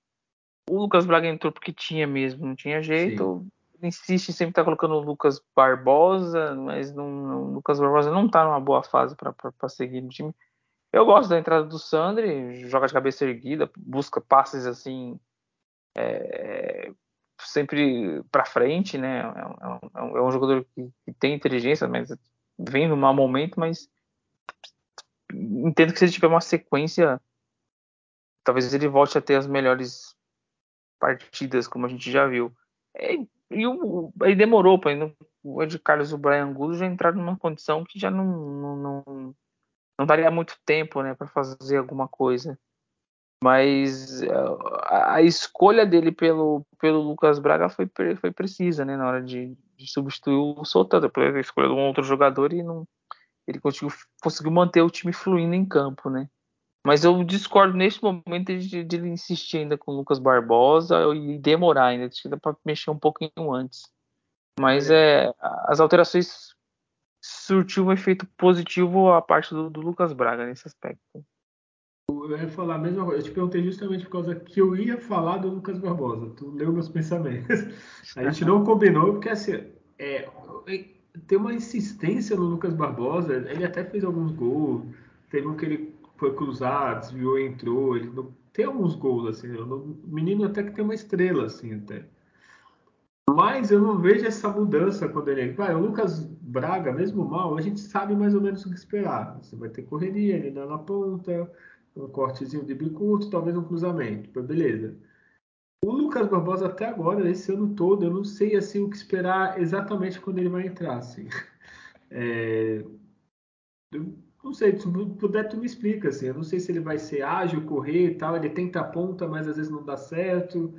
o 0.69 0.79
Lucas 0.79 1.07
Braga 1.07 1.29
entrou 1.29 1.53
porque 1.53 1.73
tinha 1.73 2.07
mesmo, 2.07 2.47
não 2.47 2.57
tinha 2.57 2.83
jeito. 2.83 3.41
Sim. 3.41 3.51
Ele 3.79 3.89
insiste 3.89 4.33
sempre 4.33 4.55
tá 4.55 4.65
colocando 4.65 4.95
o 4.95 5.01
Lucas 5.01 5.41
Barbosa, 5.55 6.55
mas 6.55 6.93
não, 6.93 7.51
o 7.51 7.55
Lucas 7.55 7.79
Barbosa 7.79 8.11
não 8.11 8.29
tá 8.29 8.45
numa 8.45 8.61
boa 8.61 8.83
fase 8.83 9.17
para 9.17 9.69
seguir 9.69 10.01
no 10.01 10.09
time. 10.09 10.35
Eu 10.93 11.05
gosto 11.05 11.31
da 11.31 11.39
entrada 11.39 11.67
do 11.67 11.79
Sandri, 11.79 12.69
joga 12.69 12.87
de 12.87 12.93
cabeça 12.93 13.25
erguida, 13.25 13.71
busca 13.77 14.21
passes 14.21 14.67
assim 14.67 15.19
é, 15.97 16.93
sempre 17.47 18.23
para 18.31 18.45
frente, 18.45 18.99
né? 18.99 19.21
É, 19.21 20.01
é, 20.01 20.19
é, 20.19 20.23
um 20.23 20.31
jogador 20.31 20.67
que, 20.75 20.91
tem 21.19 21.35
inteligência, 21.35 21.87
mas 21.89 22.15
vem 22.59 22.89
no 22.89 22.97
mau 22.97 23.15
momento, 23.15 23.59
mas 23.59 23.89
entendo 25.33 25.93
que 25.93 25.99
se 25.99 26.05
ele 26.05 26.13
tiver 26.13 26.27
uma 26.27 26.41
sequência, 26.41 27.21
talvez 28.45 28.73
ele 28.73 28.89
volte 28.89 29.17
a 29.17 29.21
ter 29.21 29.37
as 29.37 29.47
melhores 29.47 30.17
partidas, 30.99 31.67
como 31.67 31.87
a 31.87 31.89
gente 31.89 32.11
já 32.11 32.27
viu. 32.27 32.53
É, 32.95 33.15
e 33.51 33.67
o, 33.67 34.13
aí 34.23 34.35
demorou, 34.35 34.79
para 34.79 34.93
o 35.43 35.63
Ed 35.63 35.79
Carlos 35.81 36.11
e 36.11 36.15
o 36.15 36.19
Brian 36.19 36.45
Angulo 36.45 36.75
já 36.75 36.87
entraram 36.87 37.19
numa 37.19 37.37
condição 37.37 37.85
que 37.85 37.99
já 37.99 38.11
não, 38.11 38.25
não, 38.25 38.77
não, 38.77 39.35
não 39.99 40.07
daria 40.07 40.31
muito 40.31 40.59
tempo 40.65 41.03
né, 41.03 41.15
para 41.15 41.27
fazer 41.27 41.77
alguma 41.77 42.09
coisa. 42.09 42.59
Mas 43.43 44.23
a, 44.23 45.15
a, 45.15 45.23
escolha 45.23 45.85
dele 45.85 46.13
pelo, 46.13 46.65
pelo 46.79 47.01
Lucas 47.01 47.39
Braga 47.39 47.69
foi, 47.69 47.91
foi 48.21 48.31
precisa 48.31 48.85
né, 48.85 48.97
na 48.97 49.07
hora 49.07 49.23
de, 49.23 49.57
de 49.77 49.91
substituir 49.91 50.37
o 50.37 50.65
Soltando. 50.65 51.09
Depois 51.09 51.35
a 51.35 51.41
escolha 51.41 51.69
de 51.69 51.75
um 51.75 51.87
outro 51.87 52.05
jogador 52.05 52.53
e 52.53 52.63
não, 52.63 52.87
ele 53.47 53.59
conseguiu, 53.59 53.91
conseguiu 54.23 54.53
manter 54.53 54.83
o 54.83 54.91
time 54.91 55.13
fluindo 55.13 55.55
em 55.55 55.65
campo. 55.65 56.09
Né? 56.09 56.29
Mas 56.87 57.05
eu 57.05 57.23
discordo 57.25 57.77
neste 57.77 58.03
momento 58.03 58.57
de, 58.57 58.85
de 58.85 58.97
ele 58.97 59.09
insistir 59.09 59.59
ainda 59.59 59.77
com 59.77 59.93
o 59.93 59.97
Lucas 59.97 60.19
Barbosa 60.19 61.01
e 61.15 61.39
demorar 61.39 61.87
ainda. 61.87 62.07
Acho 62.07 62.23
que 62.23 62.29
dá 62.29 62.37
para 62.37 62.57
mexer 62.65 62.91
um 62.91 62.99
pouquinho 62.99 63.53
antes. 63.53 63.83
Mas 64.61 64.91
é. 64.91 65.27
é, 65.27 65.35
as 65.67 65.81
alterações 65.81 66.55
surtiu 67.23 67.87
um 67.87 67.93
efeito 67.93 68.27
positivo 68.37 69.13
a 69.13 69.23
parte 69.23 69.55
do, 69.55 69.71
do, 69.71 69.81
Lucas 69.81 70.13
Braga 70.13 70.47
nesse 70.47 70.67
aspecto. 70.67 71.25
Eu 72.09 72.39
ia 72.39 72.49
falar 72.49 72.77
a 72.77 72.79
mesma 72.79 73.05
coisa. 73.05 73.21
Eu 73.21 73.25
te 73.25 73.31
perguntei 73.31 73.63
justamente 73.63 74.05
por 74.05 74.13
causa 74.13 74.35
que 74.35 74.61
eu 74.61 74.75
ia 74.77 74.99
falar 74.99 75.39
do 75.39 75.49
Lucas 75.49 75.79
Barbosa. 75.79 76.31
Tu 76.37 76.51
leu 76.51 76.73
meus 76.73 76.89
pensamentos. 76.89 77.65
A 78.17 78.25
gente 78.25 78.45
não 78.45 78.65
combinou 78.65 79.13
porque 79.13 79.29
assim, 79.29 79.65
é, 79.99 80.29
tem 81.27 81.39
uma 81.39 81.55
insistência 81.55 82.37
no 82.37 82.45
Lucas 82.45 82.75
Barbosa. 82.75 83.35
Ele 83.49 83.65
até 83.65 83.85
fez 83.85 84.05
alguns 84.05 84.33
gols. 84.33 84.85
Teve 85.31 85.47
um 85.47 85.57
que 85.57 85.65
ele 85.65 85.95
foi 86.17 86.35
cruzado, 86.35 87.01
desviou 87.01 87.39
e 87.39 87.47
entrou. 87.47 87.97
Ele 87.97 88.11
não, 88.11 88.33
tem 88.53 88.65
alguns 88.65 88.95
gols, 88.95 89.29
assim. 89.29 89.55
O 89.57 89.97
menino 90.05 90.45
até 90.45 90.63
que 90.63 90.73
tem 90.73 90.85
uma 90.85 90.95
estrela, 90.95 91.47
assim, 91.47 91.75
até. 91.75 92.05
Mas 93.31 93.71
eu 93.71 93.81
não 93.81 93.99
vejo 93.99 94.27
essa 94.27 94.49
mudança 94.49 95.09
quando 95.09 95.29
ele. 95.29 95.53
Vai, 95.53 95.75
o 95.75 95.79
Lucas 95.79 96.21
Braga, 96.21 96.93
mesmo 96.93 97.25
mal, 97.25 97.57
a 97.57 97.61
gente 97.61 97.81
sabe 97.81 98.15
mais 98.15 98.35
ou 98.35 98.41
menos 98.41 98.65
o 98.65 98.69
que 98.69 98.75
esperar. 98.75 99.39
Você 99.41 99.57
vai 99.57 99.69
ter 99.71 99.83
correria, 99.83 100.37
ele 100.37 100.51
dá 100.51 100.67
na 100.67 100.79
ponta, 100.79 101.51
um 101.97 102.09
cortezinho 102.09 102.65
de 102.65 102.75
bicurto, 102.75 103.31
talvez 103.31 103.57
um 103.57 103.65
cruzamento. 103.65 104.43
Beleza. 104.43 104.97
O 105.85 105.91
Lucas 105.91 106.29
Barbosa, 106.29 106.67
até 106.67 106.87
agora, 106.87 107.29
esse 107.29 107.53
ano 107.53 107.75
todo, 107.75 108.05
eu 108.05 108.11
não 108.11 108.25
sei 108.25 108.55
assim, 108.57 108.85
o 108.85 108.89
que 108.91 108.97
esperar 108.97 109.61
exatamente 109.61 110.21
quando 110.21 110.39
ele 110.39 110.49
vai 110.49 110.67
entrar. 110.67 110.99
Assim. 110.99 111.29
É... 112.15 112.85
Eu 113.91 114.15
não 114.45 114.53
sei, 114.53 114.77
se 114.77 114.87
puder, 115.19 115.49
tu 115.49 115.57
me 115.57 115.65
explica, 115.65 116.11
assim. 116.11 116.27
Eu 116.27 116.35
não 116.35 116.43
sei 116.43 116.61
se 116.61 116.71
ele 116.71 116.81
vai 116.81 116.99
ser 116.99 117.23
ágil, 117.23 117.65
correr 117.65 118.11
e 118.11 118.15
tal. 118.17 118.37
Ele 118.37 118.51
tenta 118.51 118.81
a 118.81 118.85
ponta, 118.85 119.27
mas 119.27 119.49
às 119.49 119.57
vezes 119.57 119.71
não 119.71 119.83
dá 119.83 119.97
certo. 119.97 120.75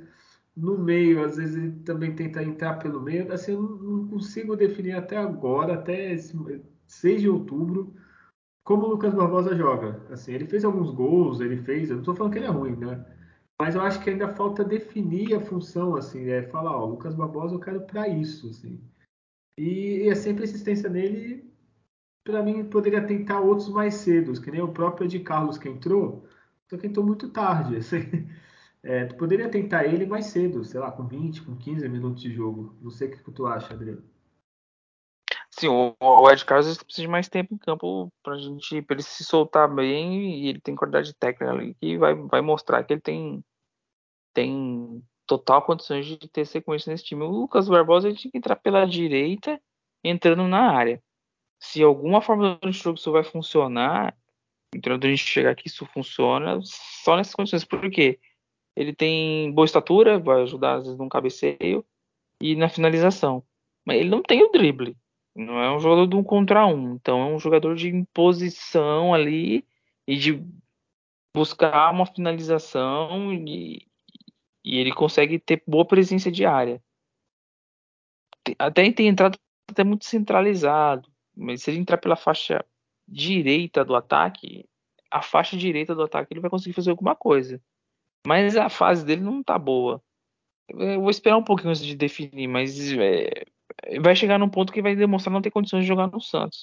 No 0.56 0.78
meio, 0.78 1.24
às 1.24 1.36
vezes 1.36 1.56
ele 1.56 1.72
também 1.84 2.14
tenta 2.14 2.42
entrar 2.42 2.74
pelo 2.74 3.00
meio. 3.00 3.32
Assim, 3.32 3.52
eu 3.52 3.62
não 3.62 4.06
consigo 4.06 4.54
definir 4.54 4.92
até 4.92 5.16
agora, 5.16 5.74
até 5.74 6.16
6 6.86 7.22
de 7.22 7.28
outubro, 7.28 7.94
como 8.64 8.86
o 8.86 8.88
Lucas 8.90 9.14
Barbosa 9.14 9.54
joga. 9.54 10.00
Assim, 10.10 10.32
ele 10.32 10.46
fez 10.46 10.64
alguns 10.64 10.90
gols, 10.90 11.40
ele 11.40 11.58
fez. 11.58 11.90
Eu 11.90 11.96
não 11.96 12.02
estou 12.02 12.14
falando 12.14 12.32
que 12.32 12.38
ele 12.38 12.46
é 12.46 12.50
ruim, 12.50 12.76
né? 12.76 13.04
Mas 13.60 13.74
eu 13.74 13.82
acho 13.82 14.00
que 14.02 14.10
ainda 14.10 14.34
falta 14.34 14.64
definir 14.64 15.34
a 15.34 15.40
função, 15.40 15.96
assim, 15.96 16.28
é 16.28 16.42
falar, 16.44 16.76
ó, 16.76 16.84
Lucas 16.86 17.14
Barbosa 17.14 17.54
eu 17.54 17.60
quero 17.60 17.82
para 17.82 18.08
isso, 18.08 18.48
assim. 18.50 18.80
E, 19.58 20.04
e 20.04 20.08
é 20.08 20.14
sempre 20.14 20.42
a 20.44 20.46
insistência 20.46 20.88
nele 20.90 21.54
para 22.24 22.42
mim, 22.42 22.64
poderia 22.64 23.06
tentar 23.06 23.40
outros 23.40 23.68
mais 23.68 23.94
cedos, 23.96 24.38
que 24.38 24.50
nem 24.50 24.62
o 24.62 24.72
próprio 24.72 25.06
de 25.06 25.20
Carlos 25.20 25.58
que 25.58 25.68
entrou, 25.68 26.26
só 26.68 26.78
que 26.78 26.86
entrou 26.86 27.04
muito 27.04 27.28
tarde. 27.28 27.76
Assim. 27.76 28.26
É, 28.82 29.06
tu 29.06 29.14
poderia 29.16 29.48
tentar 29.48 29.86
ele 29.86 30.06
mais 30.06 30.26
cedo, 30.26 30.64
sei 30.64 30.78
lá, 30.80 30.90
com 30.92 31.06
20, 31.06 31.42
com 31.42 31.56
15 31.56 31.88
minutos 31.88 32.22
de 32.22 32.30
jogo. 32.32 32.76
Não 32.82 32.90
sei 32.90 33.08
o 33.08 33.10
que 33.12 33.30
tu 33.30 33.46
acha, 33.46 33.72
Adriano. 33.72 34.02
Sim, 35.64 35.68
o, 35.68 35.96
o 36.00 36.30
Ed 36.30 36.44
Carlos 36.44 36.82
precisa 36.82 37.02
de 37.02 37.08
mais 37.08 37.28
tempo 37.28 37.54
em 37.54 37.58
campo 37.58 38.12
para 38.22 38.36
gente, 38.38 38.82
para 38.82 38.96
ele 38.96 39.02
se 39.02 39.24
soltar 39.24 39.72
bem 39.72 40.42
e 40.42 40.48
ele 40.48 40.60
tem 40.60 40.74
qualidade 40.74 41.14
técnica 41.14 41.52
ali 41.52 41.74
que 41.74 41.98
vai, 41.98 42.14
vai 42.14 42.40
mostrar 42.40 42.84
que 42.84 42.94
ele 42.94 43.00
tem, 43.00 43.44
tem 44.32 45.02
total 45.26 45.62
condições 45.62 46.06
de 46.06 46.16
ter 46.16 46.46
sequência 46.46 46.90
nesse 46.90 47.04
time. 47.04 47.22
O 47.22 47.28
Lucas 47.28 47.68
Barbosa 47.68 48.12
tinha 48.14 48.30
que 48.30 48.38
entrar 48.38 48.56
pela 48.56 48.86
direita, 48.86 49.60
entrando 50.02 50.46
na 50.46 50.70
área 50.70 51.02
se 51.64 51.82
alguma 51.82 52.20
forma 52.20 52.58
do 52.62 52.70
jogo 52.70 52.98
isso 52.98 53.10
vai 53.10 53.24
funcionar, 53.24 54.14
então 54.74 54.94
a 54.94 55.06
gente 55.06 55.18
chegar 55.24 55.52
aqui 55.52 55.66
isso 55.66 55.86
funciona 55.86 56.60
só 56.62 57.16
nessas 57.16 57.34
condições. 57.34 57.64
Por 57.64 57.90
quê? 57.90 58.18
Ele 58.76 58.94
tem 58.94 59.50
boa 59.52 59.64
estatura, 59.64 60.18
vai 60.18 60.42
ajudar 60.42 60.74
às 60.74 60.84
vezes 60.84 60.98
no 60.98 61.08
cabeceio 61.08 61.84
e 62.40 62.54
na 62.54 62.68
finalização. 62.68 63.42
Mas 63.84 63.98
ele 63.98 64.10
não 64.10 64.22
tem 64.22 64.42
o 64.42 64.50
drible. 64.50 64.96
Não 65.34 65.60
é 65.60 65.74
um 65.74 65.80
jogador 65.80 66.06
de 66.06 66.16
um 66.16 66.22
contra 66.22 66.66
um. 66.66 66.94
Então 66.94 67.20
é 67.20 67.26
um 67.34 67.38
jogador 67.38 67.74
de 67.74 67.88
imposição 67.88 69.12
ali 69.12 69.66
e 70.06 70.16
de 70.16 70.42
buscar 71.34 71.90
uma 71.90 72.06
finalização 72.06 73.32
e, 73.32 73.86
e 74.64 74.78
ele 74.78 74.92
consegue 74.92 75.38
ter 75.38 75.62
boa 75.66 75.84
presença 75.84 76.30
de 76.30 76.46
área. 76.46 76.80
Até 78.58 78.90
tem 78.92 79.08
entrado 79.08 79.38
até 79.68 79.82
muito 79.82 80.04
centralizado. 80.04 81.10
Mas 81.36 81.62
se 81.62 81.70
ele 81.70 81.80
entrar 81.80 81.98
pela 81.98 82.14
faixa 82.14 82.64
direita 83.08 83.84
do 83.84 83.96
ataque, 83.96 84.68
a 85.10 85.20
faixa 85.20 85.56
direita 85.56 85.94
do 85.94 86.02
ataque 86.02 86.32
ele 86.32 86.40
vai 86.40 86.50
conseguir 86.50 86.74
fazer 86.74 86.90
alguma 86.90 87.16
coisa. 87.16 87.60
Mas 88.26 88.56
a 88.56 88.68
fase 88.68 89.04
dele 89.04 89.22
não 89.22 89.42
tá 89.42 89.58
boa. 89.58 90.02
Eu 90.68 91.00
vou 91.00 91.10
esperar 91.10 91.36
um 91.36 91.44
pouquinho 91.44 91.70
antes 91.70 91.84
de 91.84 91.94
definir, 91.94 92.46
mas 92.46 92.92
é, 92.92 93.44
vai 94.00 94.14
chegar 94.14 94.38
num 94.38 94.48
ponto 94.48 94.72
que 94.72 94.82
vai 94.82 94.94
demonstrar 94.96 95.32
não 95.32 95.42
ter 95.42 95.50
condições 95.50 95.82
de 95.82 95.88
jogar 95.88 96.08
no 96.08 96.20
Santos. 96.20 96.60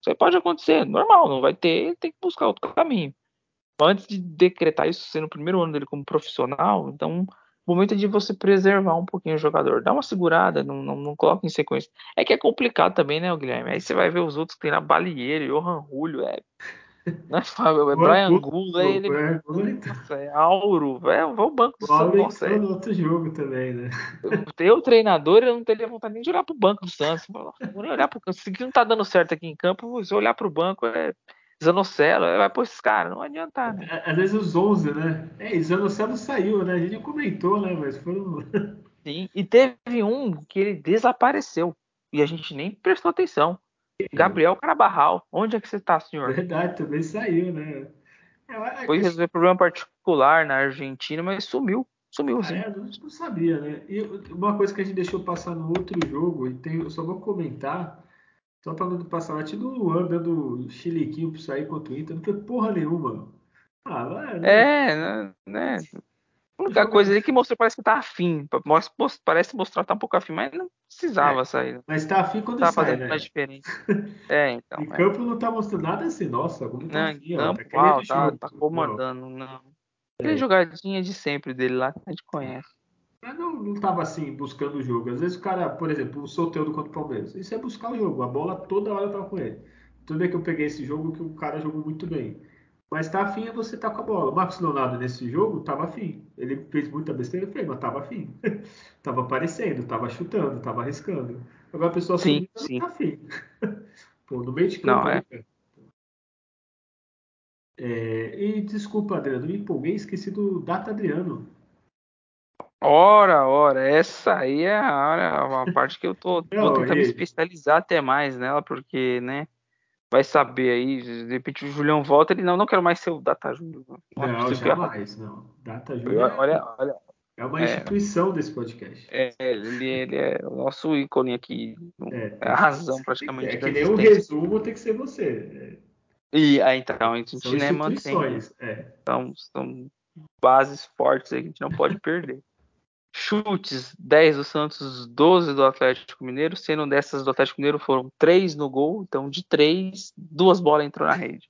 Isso 0.00 0.10
aí 0.10 0.14
pode 0.14 0.36
acontecer, 0.36 0.84
normal, 0.84 1.28
não 1.28 1.40
vai 1.40 1.54
ter, 1.54 1.96
tem 1.98 2.12
que 2.12 2.18
buscar 2.22 2.46
outro 2.46 2.72
caminho. 2.72 3.14
Antes 3.80 4.06
de 4.06 4.18
decretar 4.18 4.88
isso 4.88 5.04
sendo 5.10 5.24
o 5.24 5.28
primeiro 5.28 5.60
ano 5.60 5.72
dele 5.72 5.86
como 5.86 6.04
profissional, 6.04 6.88
então 6.88 7.26
o 7.66 7.74
momento 7.74 7.94
é 7.94 7.96
de 7.96 8.06
você 8.06 8.32
preservar 8.32 8.94
um 8.94 9.04
pouquinho 9.04 9.34
o 9.34 9.38
jogador. 9.38 9.82
Dá 9.82 9.92
uma 9.92 10.02
segurada, 10.02 10.62
não, 10.62 10.82
não, 10.82 10.96
não 10.96 11.16
coloca 11.16 11.44
em 11.44 11.50
sequência. 11.50 11.90
É 12.16 12.24
que 12.24 12.32
é 12.32 12.38
complicado 12.38 12.94
também, 12.94 13.20
né, 13.20 13.36
Guilherme? 13.36 13.72
Aí 13.72 13.80
você 13.80 13.92
vai 13.92 14.08
ver 14.08 14.20
os 14.20 14.36
outros 14.36 14.54
que 14.54 14.62
tem 14.62 14.70
na 14.70 14.80
Balieiro, 14.80 15.46
Johan 15.46 15.84
Julio, 15.90 16.22
é. 16.22 16.40
Não 17.28 17.38
é 17.38 17.44
Fábio, 17.44 17.90
é 17.90 17.96
Brian 17.96 18.40
Gould, 18.40 18.76
é 18.78 18.90
ele. 18.90 19.08
Nossa, 19.08 20.14
é 20.14 20.28
Auro, 20.32 20.96
é, 21.08 21.24
vai 21.24 21.46
o 21.46 21.50
banco 21.50 21.78
do 21.78 21.86
Santos. 21.86 22.42
É. 22.42 22.58
no 22.58 22.70
outro 22.70 22.92
jogo 22.92 23.30
também, 23.30 23.74
né? 23.74 23.90
Eu, 24.58 24.82
treinador, 24.82 25.44
eu 25.44 25.54
não 25.54 25.64
teria 25.64 25.86
vontade 25.86 26.14
nem 26.14 26.22
de 26.22 26.30
olhar 26.30 26.42
pro 26.42 26.56
banco 26.56 26.84
do 26.84 26.90
Santos. 26.90 27.24
Vou 27.28 27.82
nem 27.82 27.92
olhar 27.92 28.08
pro. 28.08 28.20
Se 28.32 28.52
não 28.60 28.70
tá 28.70 28.82
dando 28.82 29.04
certo 29.04 29.34
aqui 29.34 29.46
em 29.46 29.54
campo, 29.54 30.02
se 30.04 30.12
eu 30.12 30.18
olhar 30.18 30.34
pro 30.34 30.50
banco, 30.50 30.84
é 30.86 31.12
Zanocelo, 31.62 32.26
vai 32.38 32.50
pôr 32.50 32.62
esses 32.62 32.80
caras, 32.80 33.12
não 33.12 33.22
adianta, 33.22 33.72
né? 33.72 34.02
Às 34.04 34.16
vezes 34.16 34.34
os 34.34 34.56
11, 34.56 34.92
né? 34.92 35.30
É, 35.38 35.58
Zanocelo 35.60 36.16
saiu, 36.16 36.64
né? 36.64 36.74
A 36.74 36.78
gente 36.78 36.98
comentou, 36.98 37.60
né? 37.60 37.72
Mas 37.72 37.96
foram. 37.98 38.44
Sim, 39.06 39.28
e 39.34 39.44
teve 39.44 40.02
um 40.02 40.32
que 40.48 40.58
ele 40.58 40.74
desapareceu 40.74 41.74
e 42.12 42.20
a 42.20 42.26
gente 42.26 42.54
nem 42.54 42.72
prestou 42.72 43.10
atenção. 43.10 43.58
Gabriel 44.12 44.56
Carabarral, 44.56 45.26
onde 45.32 45.56
é 45.56 45.60
que 45.60 45.68
você 45.68 45.80
tá, 45.80 45.98
senhor? 46.00 46.34
Verdade, 46.34 46.76
também 46.76 47.02
saiu, 47.02 47.52
né? 47.52 47.88
É, 48.48 48.86
Foi 48.86 48.98
resolver 48.98 49.28
problema 49.28 49.56
particular 49.56 50.46
na 50.46 50.56
Argentina, 50.56 51.22
mas 51.22 51.44
sumiu. 51.44 51.86
Sumiu, 52.10 52.42
sim. 52.42 52.54
É, 52.54 52.70
não 52.70 53.10
sabia, 53.10 53.60
né? 53.60 53.82
E 53.88 54.00
uma 54.30 54.56
coisa 54.56 54.72
que 54.74 54.80
a 54.80 54.84
gente 54.84 54.94
deixou 54.94 55.20
passar 55.20 55.54
no 55.54 55.68
outro 55.68 55.98
jogo, 56.08 56.46
e 56.46 56.54
tem, 56.54 56.80
eu 56.80 56.90
só 56.90 57.02
vou 57.02 57.20
comentar, 57.20 58.02
só 58.62 58.72
pra 58.72 58.86
não 58.86 59.04
passar 59.04 59.34
batido 59.34 59.68
o 59.68 59.74
Luan 59.74 60.06
dando 60.06 60.68
chiliquinho 60.70 61.32
pra 61.32 61.40
sair 61.40 61.66
contra 61.66 61.92
o 61.92 61.98
Inter, 61.98 62.16
não 62.16 62.22
foi 62.22 62.34
porra 62.40 62.72
nenhuma. 62.72 63.28
Ah, 63.84 64.04
vai, 64.04 64.40
né? 64.40 64.48
É, 64.48 65.34
né? 65.46 65.76
Né? 66.58 66.64
A 66.64 66.64
única 66.64 66.86
coisa 66.88 67.12
ali 67.12 67.22
que 67.22 67.32
mostrou 67.32 67.56
parece 67.56 67.76
que 67.76 67.82
tá 67.82 67.94
afim. 67.94 68.48
Parece 69.24 69.54
mostrar 69.54 69.82
que 69.82 69.88
tá 69.88 69.94
um 69.94 69.98
pouco 69.98 70.16
afim, 70.16 70.32
mas 70.32 70.52
não 70.52 70.68
precisava 70.88 71.42
é, 71.42 71.44
sair. 71.44 71.80
Mas 71.86 72.04
tá 72.06 72.20
afim 72.20 72.40
quando 72.40 72.60
tá 72.60 72.72
sai, 72.72 72.96
né? 72.96 73.08
mais 73.08 73.22
diferente. 73.22 73.68
É, 74.28 74.52
então. 74.52 74.82
em 74.82 74.92
é. 74.92 74.96
campo 74.96 75.18
não 75.18 75.38
tá 75.38 75.50
mostrando 75.50 75.82
nada 75.82 76.04
assim, 76.04 76.26
nossa, 76.26 76.68
como 76.68 76.88
tá 76.88 76.98
não, 76.98 77.10
afim, 77.10 77.36
campo, 77.36 77.60
ó, 77.74 78.02
tá, 78.02 78.30
tá, 78.32 78.38
tá 78.38 78.48
comandando, 78.58 79.28
não. 79.28 79.60
Aquele 80.18 80.34
é. 80.34 80.36
jogadinha 80.36 81.02
de 81.02 81.12
sempre 81.12 81.52
dele 81.52 81.74
lá 81.74 81.92
que 81.92 82.00
a 82.06 82.10
gente 82.10 82.24
conhece. 82.24 82.68
Mas 83.22 83.38
não, 83.38 83.52
não 83.54 83.74
tava 83.74 84.02
assim, 84.02 84.34
buscando 84.34 84.78
o 84.78 84.82
jogo. 84.82 85.10
Às 85.10 85.20
vezes 85.20 85.36
o 85.36 85.40
cara, 85.40 85.68
por 85.68 85.90
exemplo, 85.90 86.22
o 86.22 86.28
Soteldo 86.28 86.72
contra 86.72 86.90
o 86.90 86.94
Palmeiras, 86.94 87.34
isso 87.34 87.54
é 87.54 87.58
buscar 87.58 87.92
o 87.92 87.98
jogo. 87.98 88.22
A 88.22 88.28
bola 88.28 88.56
toda 88.56 88.92
hora 88.92 89.10
tava 89.10 89.26
com 89.26 89.38
ele. 89.38 89.60
Tudo 90.06 90.18
bem 90.18 90.30
que 90.30 90.36
eu 90.36 90.42
peguei 90.42 90.66
esse 90.66 90.84
jogo 90.84 91.12
que 91.12 91.22
o 91.22 91.34
cara 91.34 91.60
jogou 91.60 91.82
muito 91.82 92.06
bem. 92.06 92.40
Mas 92.90 93.08
tá 93.08 93.22
afim 93.22 93.46
é 93.46 93.52
você 93.52 93.76
tá 93.76 93.90
com 93.90 94.00
a 94.00 94.04
bola. 94.04 94.30
O 94.30 94.34
Marcos 94.34 94.60
Leonardo 94.60 94.98
nesse 94.98 95.28
jogo 95.28 95.60
tava 95.60 95.84
afim. 95.84 96.25
Ele 96.36 96.56
fez 96.70 96.88
muita 96.90 97.12
besteira, 97.12 97.46
fez, 97.46 97.66
mas 97.66 97.78
tava 97.78 98.00
afim. 98.00 98.34
tava 99.02 99.22
aparecendo, 99.22 99.86
tava 99.86 100.08
chutando, 100.08 100.60
tava 100.60 100.82
arriscando. 100.82 101.40
Agora 101.72 101.90
a 101.90 101.94
pessoa 101.94 102.18
sim, 102.18 102.48
sim. 102.56 102.78
tá 102.78 102.86
afim. 102.86 103.18
Pô, 104.26 104.42
no 104.42 104.52
meio 104.52 104.68
de 104.68 104.80
campo. 104.80 105.04
Não, 105.04 105.10
é. 105.10 105.24
É, 107.78 108.40
e 108.40 108.62
desculpa, 108.62 109.16
Adriano, 109.16 109.46
me 109.46 109.56
empolguei, 109.56 109.94
esqueci 109.94 110.30
do 110.30 110.60
Data 110.60 110.90
Adriano. 110.90 111.46
Ora, 112.80 113.46
ora, 113.46 113.88
essa 113.88 114.36
aí 114.36 114.62
é 114.62 114.76
a, 114.76 115.44
uma 115.46 115.72
parte 115.72 115.98
que 115.98 116.06
eu 116.06 116.14
tô, 116.14 116.44
Não, 116.52 116.74
tentar 116.74 116.94
e... 116.94 116.98
me 116.98 117.02
especializar 117.02 117.78
até 117.78 118.00
mais 118.00 118.38
nela, 118.38 118.62
porque, 118.62 119.20
né, 119.20 119.46
vai 120.16 120.24
saber 120.24 120.70
aí, 120.70 121.02
de 121.02 121.30
repente 121.30 121.66
o 121.66 121.68
Julião 121.68 122.02
volta, 122.02 122.32
ele 122.32 122.42
não, 122.42 122.56
não 122.56 122.64
quero 122.64 122.82
mais 122.82 123.00
ser 123.00 123.10
o 123.10 123.20
Data 123.20 123.52
Júnior. 123.52 123.84
Não, 124.16 124.26
não 124.26 124.54
jamais, 124.54 125.18
não. 125.18 125.44
Data 125.62 125.98
Júnior 125.98 126.30
é, 126.30 126.34
olha, 126.34 126.64
olha, 126.78 126.94
é 127.36 127.44
uma 127.44 127.62
instituição 127.62 128.30
é, 128.30 128.32
desse 128.32 128.52
podcast. 128.52 129.06
É, 129.10 129.34
ele, 129.38 129.84
ele 129.84 130.16
é 130.16 130.40
o 130.42 130.56
nosso 130.56 130.96
ícone 130.96 131.34
aqui, 131.34 131.76
é, 132.10 132.38
é 132.40 132.48
a 132.48 132.54
razão 132.54 133.02
praticamente. 133.02 133.56
É 133.56 133.58
que 133.58 133.70
nem 133.70 133.84
o 133.84 133.94
resumo 133.94 134.58
tem 134.58 134.72
que 134.72 134.80
ser 134.80 134.94
você. 134.94 135.78
É. 136.32 136.38
E 136.38 136.62
aí, 136.62 136.78
então, 136.78 137.12
a 137.12 137.16
gente 137.18 137.38
São 137.38 137.52
né, 137.52 137.70
mantém. 137.70 138.16
É. 138.58 138.86
Então, 139.02 139.34
são 139.36 139.86
bases 140.40 140.88
fortes 140.96 141.32
aí 141.32 141.42
que 141.42 141.48
a 141.48 141.50
gente 141.50 141.60
não 141.60 141.70
pode 141.70 141.98
perder. 142.00 142.40
Chutes, 143.18 143.96
10 143.98 144.36
do 144.36 144.44
Santos, 144.44 145.06
12 145.06 145.54
do 145.54 145.64
Atlético 145.64 146.22
Mineiro, 146.22 146.54
sendo 146.54 146.86
dessas 146.86 147.24
do 147.24 147.30
Atlético 147.30 147.58
Mineiro 147.58 147.78
foram 147.78 148.12
3 148.18 148.54
no 148.54 148.68
gol, 148.68 149.02
então 149.02 149.30
de 149.30 149.42
3, 149.42 150.12
duas 150.14 150.60
bolas 150.60 150.86
entrou 150.86 151.08
na 151.08 151.14
rede. 151.14 151.48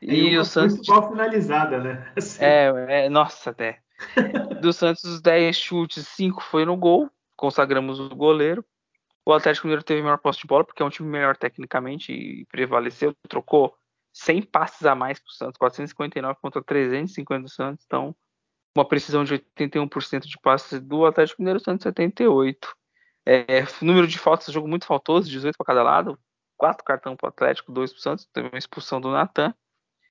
É 0.00 0.06
e 0.06 0.38
o 0.38 0.44
Santos. 0.44 0.76
Muito 0.76 0.90
mal 0.92 1.10
finalizada, 1.10 1.78
né? 1.78 2.12
Assim. 2.16 2.44
É, 2.44 2.72
é, 2.88 3.08
nossa, 3.08 3.50
até. 3.50 3.80
do 4.62 4.72
Santos, 4.72 5.20
10 5.20 5.56
chutes, 5.56 6.06
5 6.06 6.42
foi 6.44 6.64
no 6.64 6.76
gol, 6.76 7.10
consagramos 7.36 7.98
o 7.98 8.08
goleiro. 8.10 8.64
O 9.26 9.32
Atlético 9.32 9.66
Mineiro 9.66 9.82
teve 9.82 10.02
melhor 10.02 10.18
posse 10.18 10.40
de 10.40 10.46
bola, 10.46 10.64
porque 10.64 10.80
é 10.80 10.86
um 10.86 10.90
time 10.90 11.08
melhor 11.08 11.36
tecnicamente 11.36 12.12
e 12.12 12.46
prevaleceu, 12.46 13.12
trocou 13.28 13.74
100 14.12 14.42
passes 14.42 14.86
a 14.86 14.94
mais 14.94 15.18
para 15.18 15.28
o 15.28 15.32
Santos, 15.32 15.58
459 15.58 16.38
contra 16.40 16.62
350 16.62 17.42
do 17.42 17.48
Santos, 17.50 17.84
então 17.84 18.14
uma 18.76 18.86
precisão 18.86 19.24
de 19.24 19.34
81% 19.34 20.26
de 20.26 20.38
passes 20.38 20.80
do 20.80 21.04
Atlético 21.04 21.42
Mineiro, 21.42 21.60
178. 21.60 22.74
É, 23.26 23.62
número 23.82 24.06
de 24.06 24.18
faltas, 24.18 24.52
jogo 24.52 24.68
muito 24.68 24.86
faltoso, 24.86 25.28
18 25.28 25.56
para 25.56 25.66
cada 25.66 25.82
lado, 25.82 26.18
4 26.56 26.84
cartão 26.84 27.16
para 27.16 27.26
o 27.26 27.28
Atlético, 27.28 27.72
2 27.72 27.92
para 27.92 27.98
o 27.98 28.02
Santos, 28.02 28.28
teve 28.32 28.48
uma 28.48 28.58
expulsão 28.58 29.00
do 29.00 29.10
Natan. 29.10 29.54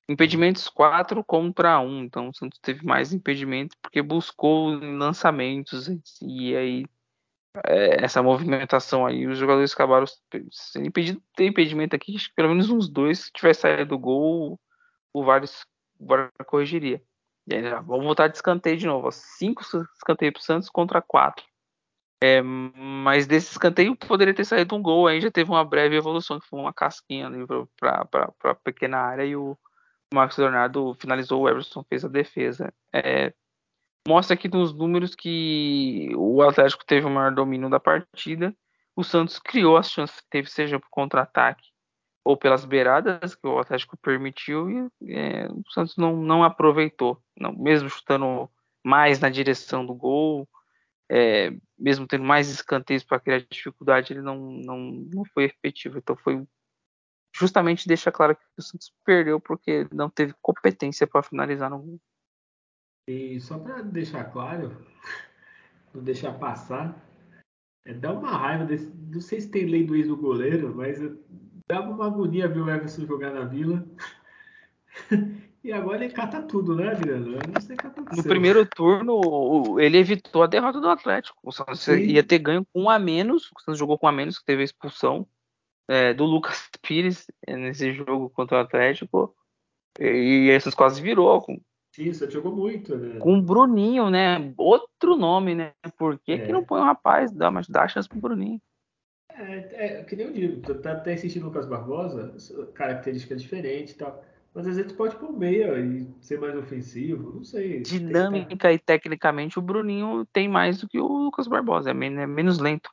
Impedimentos 0.07 0.67
4 0.69 1.23
contra 1.23 1.79
1, 1.79 2.03
então 2.03 2.29
o 2.29 2.33
Santos 2.33 2.59
teve 2.59 2.83
mais 2.83 3.13
impedimentos 3.13 3.77
porque 3.79 4.01
buscou 4.01 4.71
lançamentos 4.71 5.87
e 6.19 6.55
aí 6.55 6.85
é, 7.65 8.03
essa 8.03 8.21
movimentação 8.21 9.05
aí, 9.05 9.27
os 9.27 9.37
jogadores 9.37 9.73
acabaram 9.73 10.05
sendo 10.51 10.87
impedidos. 10.87 11.21
Tem 11.35 11.47
impedimento 11.49 11.95
aqui, 11.95 12.15
acho 12.15 12.29
que 12.29 12.35
pelo 12.35 12.49
menos 12.49 12.69
uns 12.69 12.89
dois, 12.89 13.19
se 13.19 13.31
tivesse 13.31 13.61
saído 13.61 13.85
do 13.85 13.99
gol, 13.99 14.59
o 15.13 15.23
VAR 15.23 15.41
corrigiria. 16.45 17.01
E 17.49 17.55
aí, 17.55 17.63
vamos 17.63 18.05
voltar 18.05 18.27
de 18.27 18.37
escanteio 18.37 18.77
de 18.77 18.85
novo. 18.85 19.11
Cinco 19.11 19.63
escanteios 19.63 20.33
para 20.33 20.39
o 20.39 20.43
Santos 20.43 20.69
contra 20.69 21.01
quatro. 21.01 21.43
É, 22.21 22.43
mas 22.43 23.25
desse 23.25 23.51
escanteio 23.51 23.95
poderia 23.95 24.35
ter 24.35 24.45
saído 24.45 24.75
um 24.75 24.81
gol. 24.83 25.07
Aí 25.07 25.19
já 25.19 25.31
teve 25.31 25.49
uma 25.49 25.65
breve 25.65 25.95
evolução, 25.95 26.39
que 26.39 26.47
foi 26.47 26.59
uma 26.59 26.71
casquinha 26.71 27.25
ali 27.25 27.43
para 27.79 28.07
a 28.43 28.55
pequena 28.55 28.99
área. 28.99 29.25
E 29.25 29.35
o 29.35 29.57
Marcos 30.13 30.37
Leonardo 30.37 30.95
finalizou. 30.99 31.41
O 31.41 31.49
Everson 31.49 31.83
fez 31.89 32.05
a 32.05 32.07
defesa. 32.07 32.71
É, 32.93 33.33
mostra 34.07 34.35
aqui 34.35 34.47
nos 34.47 34.71
números 34.71 35.15
que 35.15 36.11
o 36.15 36.43
Atlético 36.43 36.85
teve 36.85 37.07
o 37.07 37.09
maior 37.09 37.33
domínio 37.33 37.67
da 37.67 37.79
partida. 37.79 38.55
O 38.95 39.03
Santos 39.03 39.39
criou 39.39 39.75
as 39.75 39.89
chances 39.89 40.21
que 40.21 40.29
teve, 40.29 40.47
seja 40.51 40.79
por 40.79 40.89
contra-ataque 40.91 41.67
ou 42.23 42.37
pelas 42.37 42.65
beiradas 42.65 43.35
que 43.35 43.47
o 43.47 43.59
Atlético 43.59 43.97
permitiu 43.97 44.69
e 44.69 45.13
é, 45.13 45.47
o 45.47 45.63
Santos 45.71 45.97
não, 45.97 46.15
não 46.17 46.43
aproveitou, 46.43 47.21
não, 47.37 47.53
mesmo 47.53 47.89
chutando 47.89 48.49
mais 48.83 49.19
na 49.19 49.29
direção 49.29 49.85
do 49.85 49.93
gol, 49.93 50.47
é, 51.09 51.51
mesmo 51.77 52.07
tendo 52.07 52.23
mais 52.23 52.49
escanteios 52.49 53.03
para 53.03 53.19
criar 53.19 53.45
dificuldade, 53.49 54.13
ele 54.13 54.21
não, 54.21 54.37
não, 54.37 54.77
não 54.79 55.25
foi 55.25 55.45
efetivo. 55.45 55.97
Então 55.97 56.15
foi 56.15 56.45
justamente 57.35 57.87
deixa 57.87 58.11
claro 58.11 58.35
que 58.35 58.43
o 58.57 58.61
Santos 58.61 58.93
perdeu 59.03 59.39
porque 59.39 59.87
não 59.91 60.09
teve 60.09 60.33
competência 60.41 61.07
para 61.07 61.23
finalizar 61.23 61.69
no 61.69 61.79
gol. 61.79 62.01
E 63.07 63.39
só 63.39 63.57
para 63.57 63.81
deixar 63.81 64.25
claro, 64.25 64.85
não 65.93 66.03
deixar 66.03 66.33
passar, 66.37 67.03
é, 67.85 67.93
dá 67.93 68.13
uma 68.13 68.29
raiva 68.29 68.65
desse. 68.65 68.85
Não 68.85 69.21
sei 69.21 69.41
se 69.41 69.49
tem 69.49 69.65
lei 69.65 69.83
do 69.83 69.95
ex 69.95 70.07
do 70.07 70.15
goleiro, 70.15 70.75
mas 70.75 70.99
Dava 71.69 71.91
uma 71.91 72.07
agonia 72.07 72.47
ver 72.47 72.61
o 72.61 72.69
Everson 72.69 73.05
jogar 73.05 73.31
na 73.31 73.45
Vila. 73.45 73.85
E 75.61 75.73
agora 75.73 76.05
ele 76.05 76.13
cata 76.13 76.41
tudo, 76.41 76.73
né, 76.73 76.87
Adriano? 76.89 77.37
o. 77.37 78.15
No 78.15 78.23
primeiro 78.23 78.65
turno, 78.65 79.77
ele 79.77 79.97
evitou 79.97 80.41
a 80.41 80.47
derrota 80.47 80.79
do 80.79 80.87
Atlético. 80.87 81.37
O 81.43 81.51
Santos 81.51 81.81
Sim. 81.81 81.97
ia 81.97 82.23
ter 82.23 82.39
ganho 82.39 82.65
com 82.71 82.83
um 82.83 82.89
a 82.89 82.97
menos. 82.97 83.51
O 83.53 83.59
Santos 83.59 83.77
jogou 83.77 83.99
com 83.99 84.05
um 84.05 84.09
a 84.09 84.13
menos, 84.13 84.39
que 84.39 84.45
teve 84.45 84.61
a 84.61 84.63
expulsão 84.63 85.27
é, 85.85 86.13
do 86.13 86.23
Lucas 86.23 86.69
Pires 86.81 87.27
nesse 87.45 87.91
jogo 87.91 88.29
contra 88.29 88.57
o 88.57 88.61
Atlético. 88.61 89.35
E 89.99 90.49
esses 90.49 90.73
quase 90.73 91.01
virou. 91.01 91.41
Com, 91.41 91.59
Sim, 91.93 92.13
você 92.13 92.31
jogou 92.31 92.55
muito, 92.55 92.95
né? 92.95 93.19
Com 93.19 93.37
o 93.37 93.41
Bruninho, 93.41 94.09
né? 94.09 94.53
Outro 94.55 95.17
nome, 95.17 95.55
né? 95.55 95.73
Por 95.97 96.17
que, 96.19 96.31
é. 96.31 96.45
que 96.45 96.53
não 96.53 96.63
põe 96.63 96.79
um 96.79 96.85
rapaz? 96.85 97.33
Dá, 97.33 97.51
mas 97.51 97.67
dá 97.67 97.85
chance 97.85 98.07
pro 98.07 98.17
Bruninho. 98.17 98.61
É, 99.39 99.99
é, 99.99 100.03
que 100.03 100.17
nem 100.17 100.27
eu 100.27 100.33
digo, 100.33 100.73
tá 100.81 100.91
até 100.91 101.13
assistindo 101.13 101.43
o 101.43 101.45
Lucas 101.45 101.65
Barbosa, 101.65 102.35
característica 102.73 103.35
diferente 103.37 103.91
e 103.91 103.95
tal. 103.95 104.21
Mas 104.53 104.67
às 104.67 104.75
vezes 104.75 104.91
pode 104.91 105.15
pôr 105.15 105.31
meia 105.31 105.79
e 105.79 106.05
ser 106.19 106.39
mais 106.39 106.57
ofensivo, 106.57 107.35
não 107.35 107.43
sei. 107.45 107.81
Dinâmica 107.81 108.73
e 108.73 108.77
tecnicamente 108.77 109.57
o 109.57 109.61
Bruninho 109.61 110.25
tem 110.33 110.49
mais 110.49 110.81
do 110.81 110.89
que 110.89 110.99
o 110.99 111.07
Lucas 111.07 111.47
Barbosa, 111.47 111.91
é 111.91 111.93
menos, 111.93 112.19
é 112.19 112.27
menos 112.27 112.59
lento. 112.59 112.89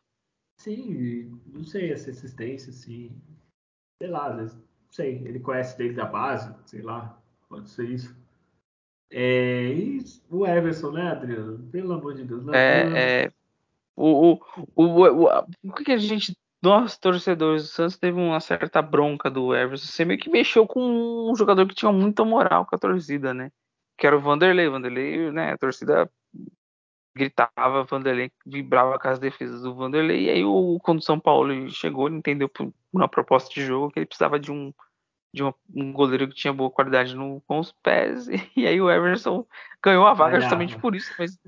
Sim, 0.61 1.41
não 1.53 1.65
sei, 1.65 1.93
essa 1.93 2.11
assistência, 2.11 2.71
assim. 2.71 3.11
Sei 4.01 4.09
lá, 4.09 4.29
às 4.29 4.37
vezes, 4.37 4.55
não 4.55 4.93
sei, 4.93 5.23
ele 5.25 5.41
conhece 5.41 5.77
desde 5.77 6.01
a 6.01 6.07
base, 6.07 6.55
sei 6.67 6.83
lá, 6.83 7.21
pode 7.49 7.69
ser 7.71 7.91
isso. 7.91 8.17
É, 9.11 9.69
e 9.73 10.05
o 10.31 10.47
Everson, 10.47 10.93
né, 10.93 11.09
Adriano? 11.09 11.59
Pelo 11.71 11.95
amor 11.95 12.15
de 12.15 12.25
Deus. 12.25 12.47
É, 12.49 13.25
é, 13.25 13.33
o, 13.97 14.35
o, 14.75 14.85
o, 14.85 15.45
o, 15.65 15.73
que 15.73 15.93
a 15.93 15.97
gente, 15.97 16.37
nós 16.63 16.99
torcedores 16.99 17.63
do 17.63 17.69
Santos, 17.69 17.97
teve 17.97 18.19
uma 18.21 18.41
certa 18.41 18.83
bronca 18.83 19.31
do 19.31 19.55
Everson. 19.55 19.87
Você 19.87 20.05
meio 20.05 20.21
que 20.21 20.29
mexeu 20.29 20.67
com 20.67 21.31
um 21.31 21.35
jogador 21.35 21.67
que 21.67 21.75
tinha 21.75 21.91
muita 21.91 22.25
moral 22.25 22.67
com 22.67 22.77
a 22.77 22.79
torcida, 22.79 23.33
né? 23.33 23.51
Que 23.97 24.07
era 24.07 24.17
o 24.17 24.21
Vanderlei. 24.21 24.69
Vanderlei, 24.69 25.33
né? 25.33 25.53
A 25.53 25.59
torcida 25.59 26.11
gritava, 27.17 27.85
Vanderlei 27.85 28.31
vibrava 28.45 28.99
com 28.99 29.09
as 29.09 29.19
defesas 29.19 29.63
do 29.63 29.75
Vanderlei. 29.75 30.25
E 30.25 30.31
aí, 30.31 30.45
o, 30.45 30.79
quando 30.83 30.99
o 30.99 31.03
São 31.03 31.19
Paulo 31.19 31.71
chegou, 31.71 32.07
ele 32.07 32.19
entendeu 32.19 32.49
por 32.51 32.71
uma 32.93 33.09
proposta 33.09 33.53
de 33.53 33.65
jogo 33.65 33.91
que 33.91 33.99
ele 33.99 34.07
precisava 34.07 34.39
de 34.39 34.53
um 34.53 34.73
de 35.35 35.45
um, 35.45 35.53
um 35.75 35.93
goleiro 35.93 36.27
que 36.29 36.35
tinha 36.35 36.53
boa 36.53 36.71
qualidade 36.71 37.15
no, 37.15 37.43
com 37.47 37.59
os 37.59 37.71
pés, 37.83 38.27
e 38.57 38.67
aí 38.67 38.81
o 38.81 38.91
Everson 38.91 39.47
ganhou 39.83 40.07
a 40.07 40.15
vaga 40.15 40.41
justamente 40.41 40.79
por 40.79 40.97
isso, 40.97 41.13
mas 41.19 41.39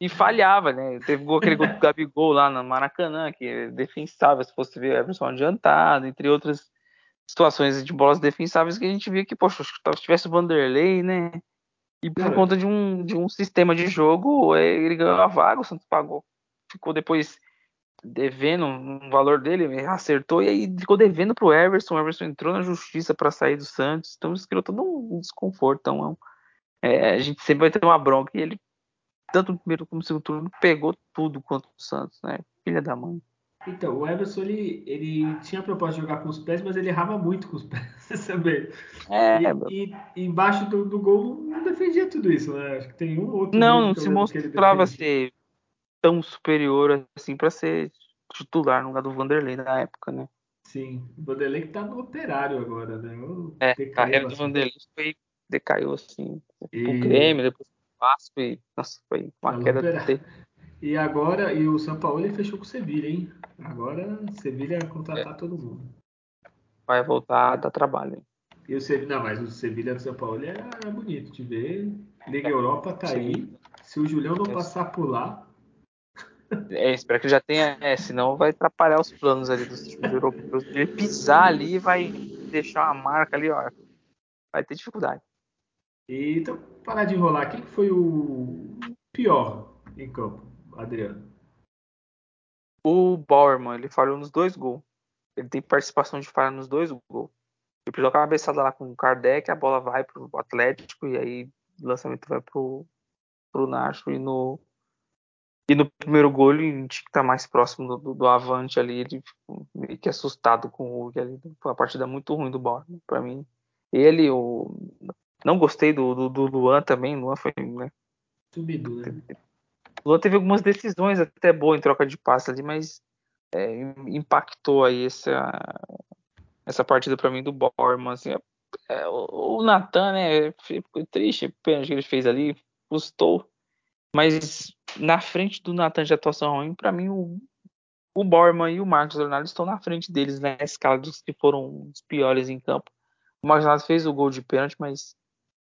e 0.00 0.08
falhava, 0.08 0.72
né? 0.72 0.98
Teve 1.00 1.24
aquele 1.34 1.56
gol 1.56 1.66
do 1.66 1.78
Gabigol 1.78 2.32
lá 2.32 2.50
no 2.50 2.62
Maracanã, 2.62 3.32
que 3.32 3.44
é 3.44 3.70
defensável, 3.70 4.44
se 4.44 4.54
fosse 4.54 4.78
ver 4.78 4.96
Everson 4.96 5.24
adiantado, 5.26 6.06
entre 6.06 6.28
outras 6.28 6.70
situações 7.26 7.84
de 7.84 7.92
bolas 7.92 8.20
defensáveis 8.20 8.78
que 8.78 8.84
a 8.84 8.88
gente 8.88 9.10
via 9.10 9.24
que, 9.24 9.34
poxa, 9.34 9.64
se 9.64 10.00
tivesse 10.00 10.28
o 10.28 10.30
Vanderlei, 10.30 11.02
né? 11.02 11.32
E 12.02 12.10
por 12.10 12.32
conta 12.34 12.56
de 12.56 12.66
um, 12.66 13.04
de 13.04 13.16
um 13.16 13.28
sistema 13.28 13.74
de 13.74 13.86
jogo, 13.86 14.54
é, 14.54 14.64
ele 14.64 14.96
ganhou 14.96 15.20
a 15.20 15.26
vaga, 15.26 15.60
o 15.60 15.64
Santos 15.64 15.86
pagou. 15.88 16.24
Ficou 16.70 16.92
depois 16.92 17.38
devendo 18.04 18.66
um 18.66 19.10
valor 19.10 19.40
dele, 19.40 19.80
acertou 19.86 20.42
e 20.42 20.48
aí 20.48 20.76
ficou 20.78 20.96
devendo 20.96 21.34
pro 21.34 21.52
Everson. 21.52 21.96
O 21.96 21.98
Everson 21.98 22.26
entrou 22.26 22.52
na 22.52 22.62
justiça 22.62 23.14
para 23.14 23.30
sair 23.30 23.56
do 23.56 23.64
Santos, 23.64 24.14
então 24.16 24.34
isso 24.34 24.46
criou 24.46 24.62
todo 24.62 24.82
um 24.82 25.18
desconforto. 25.20 25.80
Então, 25.80 26.16
é, 26.82 27.14
a 27.14 27.18
gente 27.18 27.42
sempre 27.42 27.62
vai 27.62 27.70
ter 27.70 27.84
uma 27.84 27.98
bronca 27.98 28.30
e 28.34 28.40
ele 28.40 28.60
tanto 29.32 29.52
no 29.52 29.58
primeiro 29.58 29.86
como 29.86 30.00
no 30.00 30.04
segundo 30.04 30.22
turno, 30.22 30.50
pegou 30.60 30.94
tudo 31.12 31.40
contra 31.40 31.68
o 31.68 31.82
Santos, 31.82 32.20
né? 32.22 32.38
Filha 32.64 32.80
da 32.80 32.94
mãe. 32.94 33.20
Então, 33.66 33.98
o 33.98 34.06
Everson, 34.06 34.42
ele, 34.42 34.84
ele 34.86 35.40
tinha 35.40 35.60
a 35.60 35.64
proposta 35.64 35.96
de 35.96 36.02
jogar 36.02 36.22
com 36.22 36.28
os 36.28 36.38
pés, 36.38 36.62
mas 36.62 36.76
ele 36.76 36.88
errava 36.88 37.18
muito 37.18 37.48
com 37.48 37.56
os 37.56 37.64
pés, 37.64 37.82
você 37.98 38.16
sabe? 38.16 38.72
É, 39.10 39.38
e, 39.68 39.92
e, 40.14 40.24
embaixo 40.24 40.68
do, 40.70 40.84
do, 40.84 40.98
gol 41.00 41.42
não 41.42 41.64
defendia 41.64 42.08
tudo 42.08 42.32
isso, 42.32 42.52
né? 42.54 42.78
Acho 42.78 42.88
que 42.88 42.94
tem 42.94 43.18
um 43.18 43.28
outro. 43.32 43.58
Não, 43.58 43.88
não 43.88 43.94
se 43.94 44.08
mostrava 44.08 44.86
ser 44.86 45.32
tão 46.00 46.22
superior 46.22 47.04
assim 47.16 47.36
para 47.36 47.50
ser 47.50 47.90
titular 48.32 48.82
no 48.82 48.88
lugar 48.88 49.02
do 49.02 49.10
Vanderlei 49.10 49.56
na 49.56 49.80
época, 49.80 50.12
né? 50.12 50.28
Sim, 50.64 51.08
o 51.16 51.22
Vanderlei 51.22 51.62
que 51.62 51.68
tá 51.68 51.82
no 51.82 51.98
operário 51.98 52.58
agora, 52.58 52.98
né? 52.98 53.16
É, 53.60 53.70
a 53.70 53.90
carreira 53.92 54.28
do 54.28 54.36
Vanderlei 54.36 54.72
foi, 54.94 55.16
decaiu 55.48 55.92
assim, 55.92 56.40
e... 56.72 56.86
o 56.86 57.00
Grêmio, 57.00 57.42
depois 57.42 57.68
Vasco 57.98 58.40
e 58.40 58.60
nossa, 58.76 59.00
foi 59.08 59.32
uma 59.42 59.62
queda 59.62 59.82
de 60.04 60.20
E 60.82 60.96
agora, 60.96 61.52
e 61.52 61.66
o 61.66 61.78
São 61.78 61.98
Paulo 61.98 62.28
fechou 62.34 62.58
com 62.58 62.64
o 62.64 62.66
Sevilha, 62.66 63.08
hein? 63.08 63.32
Agora 63.58 64.18
Sevilha 64.40 64.78
contratar 64.86 65.32
é. 65.32 65.36
todo 65.36 65.58
mundo. 65.58 65.82
Vai 66.86 67.02
voltar 67.02 67.52
a 67.52 67.56
dar 67.56 67.70
trabalho. 67.70 68.22
E 68.68 68.74
o 68.74 68.80
Sevilha, 68.80 69.16
não, 69.16 69.22
mas 69.22 69.40
o 69.40 69.50
Sevilha 69.50 69.94
do 69.94 70.00
São 70.00 70.14
Paulo 70.14 70.44
é, 70.44 70.54
é 70.84 70.90
bonito 70.90 71.32
de 71.32 71.42
ver. 71.42 71.92
Liga 72.28 72.48
Europa 72.48 72.92
tá 72.92 73.06
Sim. 73.08 73.16
aí. 73.16 73.48
Se 73.82 74.00
o 74.00 74.06
Julião 74.06 74.34
não 74.34 74.44
passar 74.44 74.86
por 74.86 75.08
lá. 75.08 75.46
É, 76.70 76.92
espero 76.92 77.20
que 77.20 77.28
já 77.28 77.40
tenha, 77.40 77.76
é, 77.80 77.96
senão 77.96 78.36
vai 78.36 78.50
atrapalhar 78.50 79.00
os 79.00 79.12
planos 79.12 79.50
ali 79.50 79.64
dos 79.64 79.86
times 79.86 80.12
europeus. 80.12 80.64
Ele 80.66 80.86
pisar 80.86 81.44
ali 81.44 81.78
vai 81.78 82.08
deixar 82.50 82.90
uma 82.92 83.02
marca 83.02 83.36
ali, 83.36 83.50
ó. 83.50 83.70
Vai 84.52 84.64
ter 84.64 84.74
dificuldade. 84.74 85.20
E, 86.08 86.38
então, 86.38 86.56
parar 86.84 87.04
de 87.04 87.14
enrolar, 87.14 87.50
quem 87.50 87.62
foi 87.62 87.90
o 87.90 88.78
pior 89.12 89.74
em 89.96 90.12
campo, 90.12 90.46
Adriano? 90.76 91.32
O 92.84 93.16
Bauerman, 93.16 93.74
ele 93.74 93.88
falhou 93.88 94.16
nos 94.16 94.30
dois 94.30 94.56
gols. 94.56 94.82
Ele 95.36 95.48
tem 95.48 95.60
participação 95.60 96.20
de 96.20 96.28
falha 96.28 96.52
nos 96.52 96.68
dois 96.68 96.90
gols. 97.10 97.30
Ele 97.84 97.94
pisou 97.94 98.08
a 98.08 98.12
cabeçada 98.12 98.62
lá 98.62 98.72
com 98.72 98.90
o 98.90 98.96
Kardec, 98.96 99.50
a 99.50 99.56
bola 99.56 99.80
vai 99.80 100.04
pro 100.04 100.30
Atlético 100.34 101.06
e 101.06 101.16
aí 101.16 101.50
o 101.82 101.88
lançamento 101.88 102.28
vai 102.28 102.40
pro, 102.40 102.86
pro 103.52 103.66
Nacho 103.66 104.10
e 104.10 104.18
no 104.18 104.60
e 105.68 105.74
no 105.74 105.90
primeiro 105.98 106.30
gol 106.30 106.52
ele 106.52 106.70
tinha 106.70 106.86
que 106.88 106.94
estar 106.94 107.20
tá 107.20 107.22
mais 107.24 107.44
próximo 107.44 107.88
do, 107.88 107.96
do, 107.96 108.14
do, 108.14 108.26
Avante 108.28 108.78
ali, 108.78 109.00
ele 109.00 109.20
ficou 109.20 109.66
meio 109.74 109.98
que 109.98 110.08
assustado 110.08 110.70
com 110.70 110.84
o 110.88 111.02
Hulk 111.02 111.18
ali. 111.18 111.40
Foi 111.60 111.70
uma 111.70 111.76
partida 111.76 112.06
muito 112.06 112.32
ruim 112.36 112.52
do 112.52 112.58
Bauerman 112.58 113.00
para 113.04 113.20
mim. 113.20 113.44
Ele, 113.92 114.30
o 114.30 114.72
não 115.46 115.58
gostei 115.58 115.92
do, 115.92 116.12
do, 116.12 116.28
do 116.28 116.46
Luan 116.46 116.82
também. 116.82 117.14
Luan 117.14 117.36
foi. 117.36 117.52
Né? 117.56 117.88
Subido, 118.52 118.96
né? 118.96 119.22
Luan 120.04 120.18
teve 120.18 120.34
algumas 120.34 120.60
decisões 120.60 121.20
até 121.20 121.52
boas 121.52 121.78
em 121.78 121.80
troca 121.80 122.04
de 122.04 122.18
passe 122.18 122.50
ali, 122.50 122.64
mas 122.64 123.00
é, 123.54 123.80
impactou 124.08 124.84
aí 124.84 125.06
essa, 125.06 125.52
essa 126.66 126.84
partida 126.84 127.16
para 127.16 127.30
mim 127.30 127.44
do 127.44 127.52
Borman. 127.52 128.12
Assim, 128.12 128.32
é, 128.32 128.38
é, 128.88 129.06
o, 129.06 129.58
o 129.58 129.62
Natan, 129.62 130.14
né? 130.14 130.52
Ficou 130.62 131.06
triste, 131.06 131.54
pena 131.62 131.86
que 131.86 131.92
ele 131.92 132.02
fez 132.02 132.26
ali, 132.26 132.56
custou. 132.88 133.48
Mas 134.12 134.74
na 134.96 135.20
frente 135.20 135.62
do 135.62 135.72
Natan 135.72 136.02
de 136.02 136.12
atuação 136.12 136.56
ruim, 136.56 136.74
para 136.74 136.90
mim 136.90 137.08
o, 137.08 137.38
o 138.16 138.24
Borman 138.24 138.72
e 138.72 138.80
o 138.80 138.86
Marcos 138.86 139.16
Leonardo 139.16 139.46
estão 139.46 139.64
na 139.64 139.78
frente 139.78 140.10
deles 140.10 140.40
na 140.40 140.56
escala 140.60 140.98
dos 140.98 141.22
que 141.22 141.32
foram 141.32 141.88
os 141.88 142.00
piores 142.00 142.48
em 142.48 142.58
campo. 142.58 142.90
O 143.40 143.46
Marcos 143.46 143.64
Leonardo 143.64 143.86
fez 143.86 144.06
o 144.06 144.12
gol 144.12 144.30
de 144.30 144.42
pênalti, 144.42 144.74
mas 144.80 145.14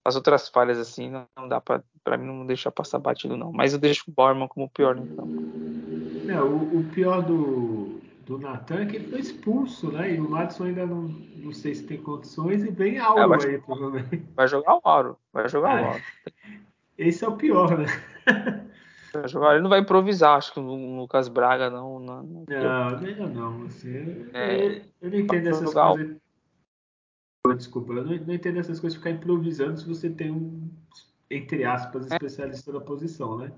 as 0.04 0.16
outras 0.16 0.48
falhas, 0.48 0.78
assim, 0.78 1.10
não, 1.10 1.48
dá 1.48 1.60
pra, 1.60 1.82
pra 2.02 2.18
mim 2.18 2.26
não 2.26 2.44
deixar 2.44 2.70
passar 2.70 2.98
batido, 2.98 3.36
não. 3.36 3.50
Mas 3.50 3.72
eu 3.72 3.78
deixo 3.78 4.04
o 4.06 4.12
Borman 4.12 4.46
como 4.46 4.66
o 4.66 4.68
pior 4.70 4.94
no 4.94 5.06
campo. 5.06 5.42
É, 6.28 6.40
o, 6.40 6.80
o 6.80 6.84
pior 6.92 7.22
do, 7.22 8.00
do 8.26 8.38
Natan 8.38 8.82
é 8.82 8.86
que 8.86 8.96
ele 8.96 9.08
foi 9.08 9.20
expulso, 9.20 9.90
né? 9.90 10.14
E 10.14 10.20
o 10.20 10.28
Madison 10.28 10.64
ainda 10.64 10.86
não, 10.86 11.02
não 11.36 11.52
sei 11.54 11.74
se 11.74 11.86
tem 11.86 11.96
condições 11.96 12.62
e 12.62 12.70
vem 12.70 12.98
Auro 12.98 13.42
é, 13.42 13.46
aí, 13.46 13.58
provavelmente. 13.58 14.22
Vai 14.36 14.46
jogar 14.46 14.76
o 14.76 14.80
Auro, 14.84 15.18
vai 15.32 15.48
jogar 15.48 15.78
ah, 15.78 15.82
o 15.82 15.86
Auro. 15.86 16.02
Esse 16.98 17.24
é 17.24 17.28
o 17.28 17.36
pior, 17.36 17.78
né? 17.78 17.86
Vai 19.12 19.28
jogar, 19.28 19.52
ele 19.52 19.62
não 19.62 19.70
vai 19.70 19.80
improvisar, 19.80 20.36
acho 20.36 20.52
que 20.52 20.60
o 20.60 20.96
Lucas 20.96 21.28
Braga 21.28 21.70
não. 21.70 21.98
Não, 21.98 22.22
não, 22.22 22.46
não, 22.46 23.28
não 23.28 23.66
assim, 23.66 24.28
é, 24.34 24.66
eu, 24.66 24.82
eu 25.00 25.10
não 25.10 25.18
entendo 25.18 25.48
essas 25.48 25.72
coisas 25.72 26.16
desculpa, 27.52 27.92
eu 27.92 28.04
não, 28.04 28.16
não 28.16 28.34
entendo 28.34 28.58
essas 28.58 28.80
coisas 28.80 28.94
de 28.94 28.98
ficar 28.98 29.10
improvisando 29.10 29.78
se 29.78 29.86
você 29.86 30.08
tem 30.08 30.30
um, 30.30 30.70
entre 31.30 31.64
aspas, 31.64 32.10
é. 32.10 32.14
especialista 32.14 32.72
da 32.72 32.80
posição, 32.80 33.36
né? 33.36 33.52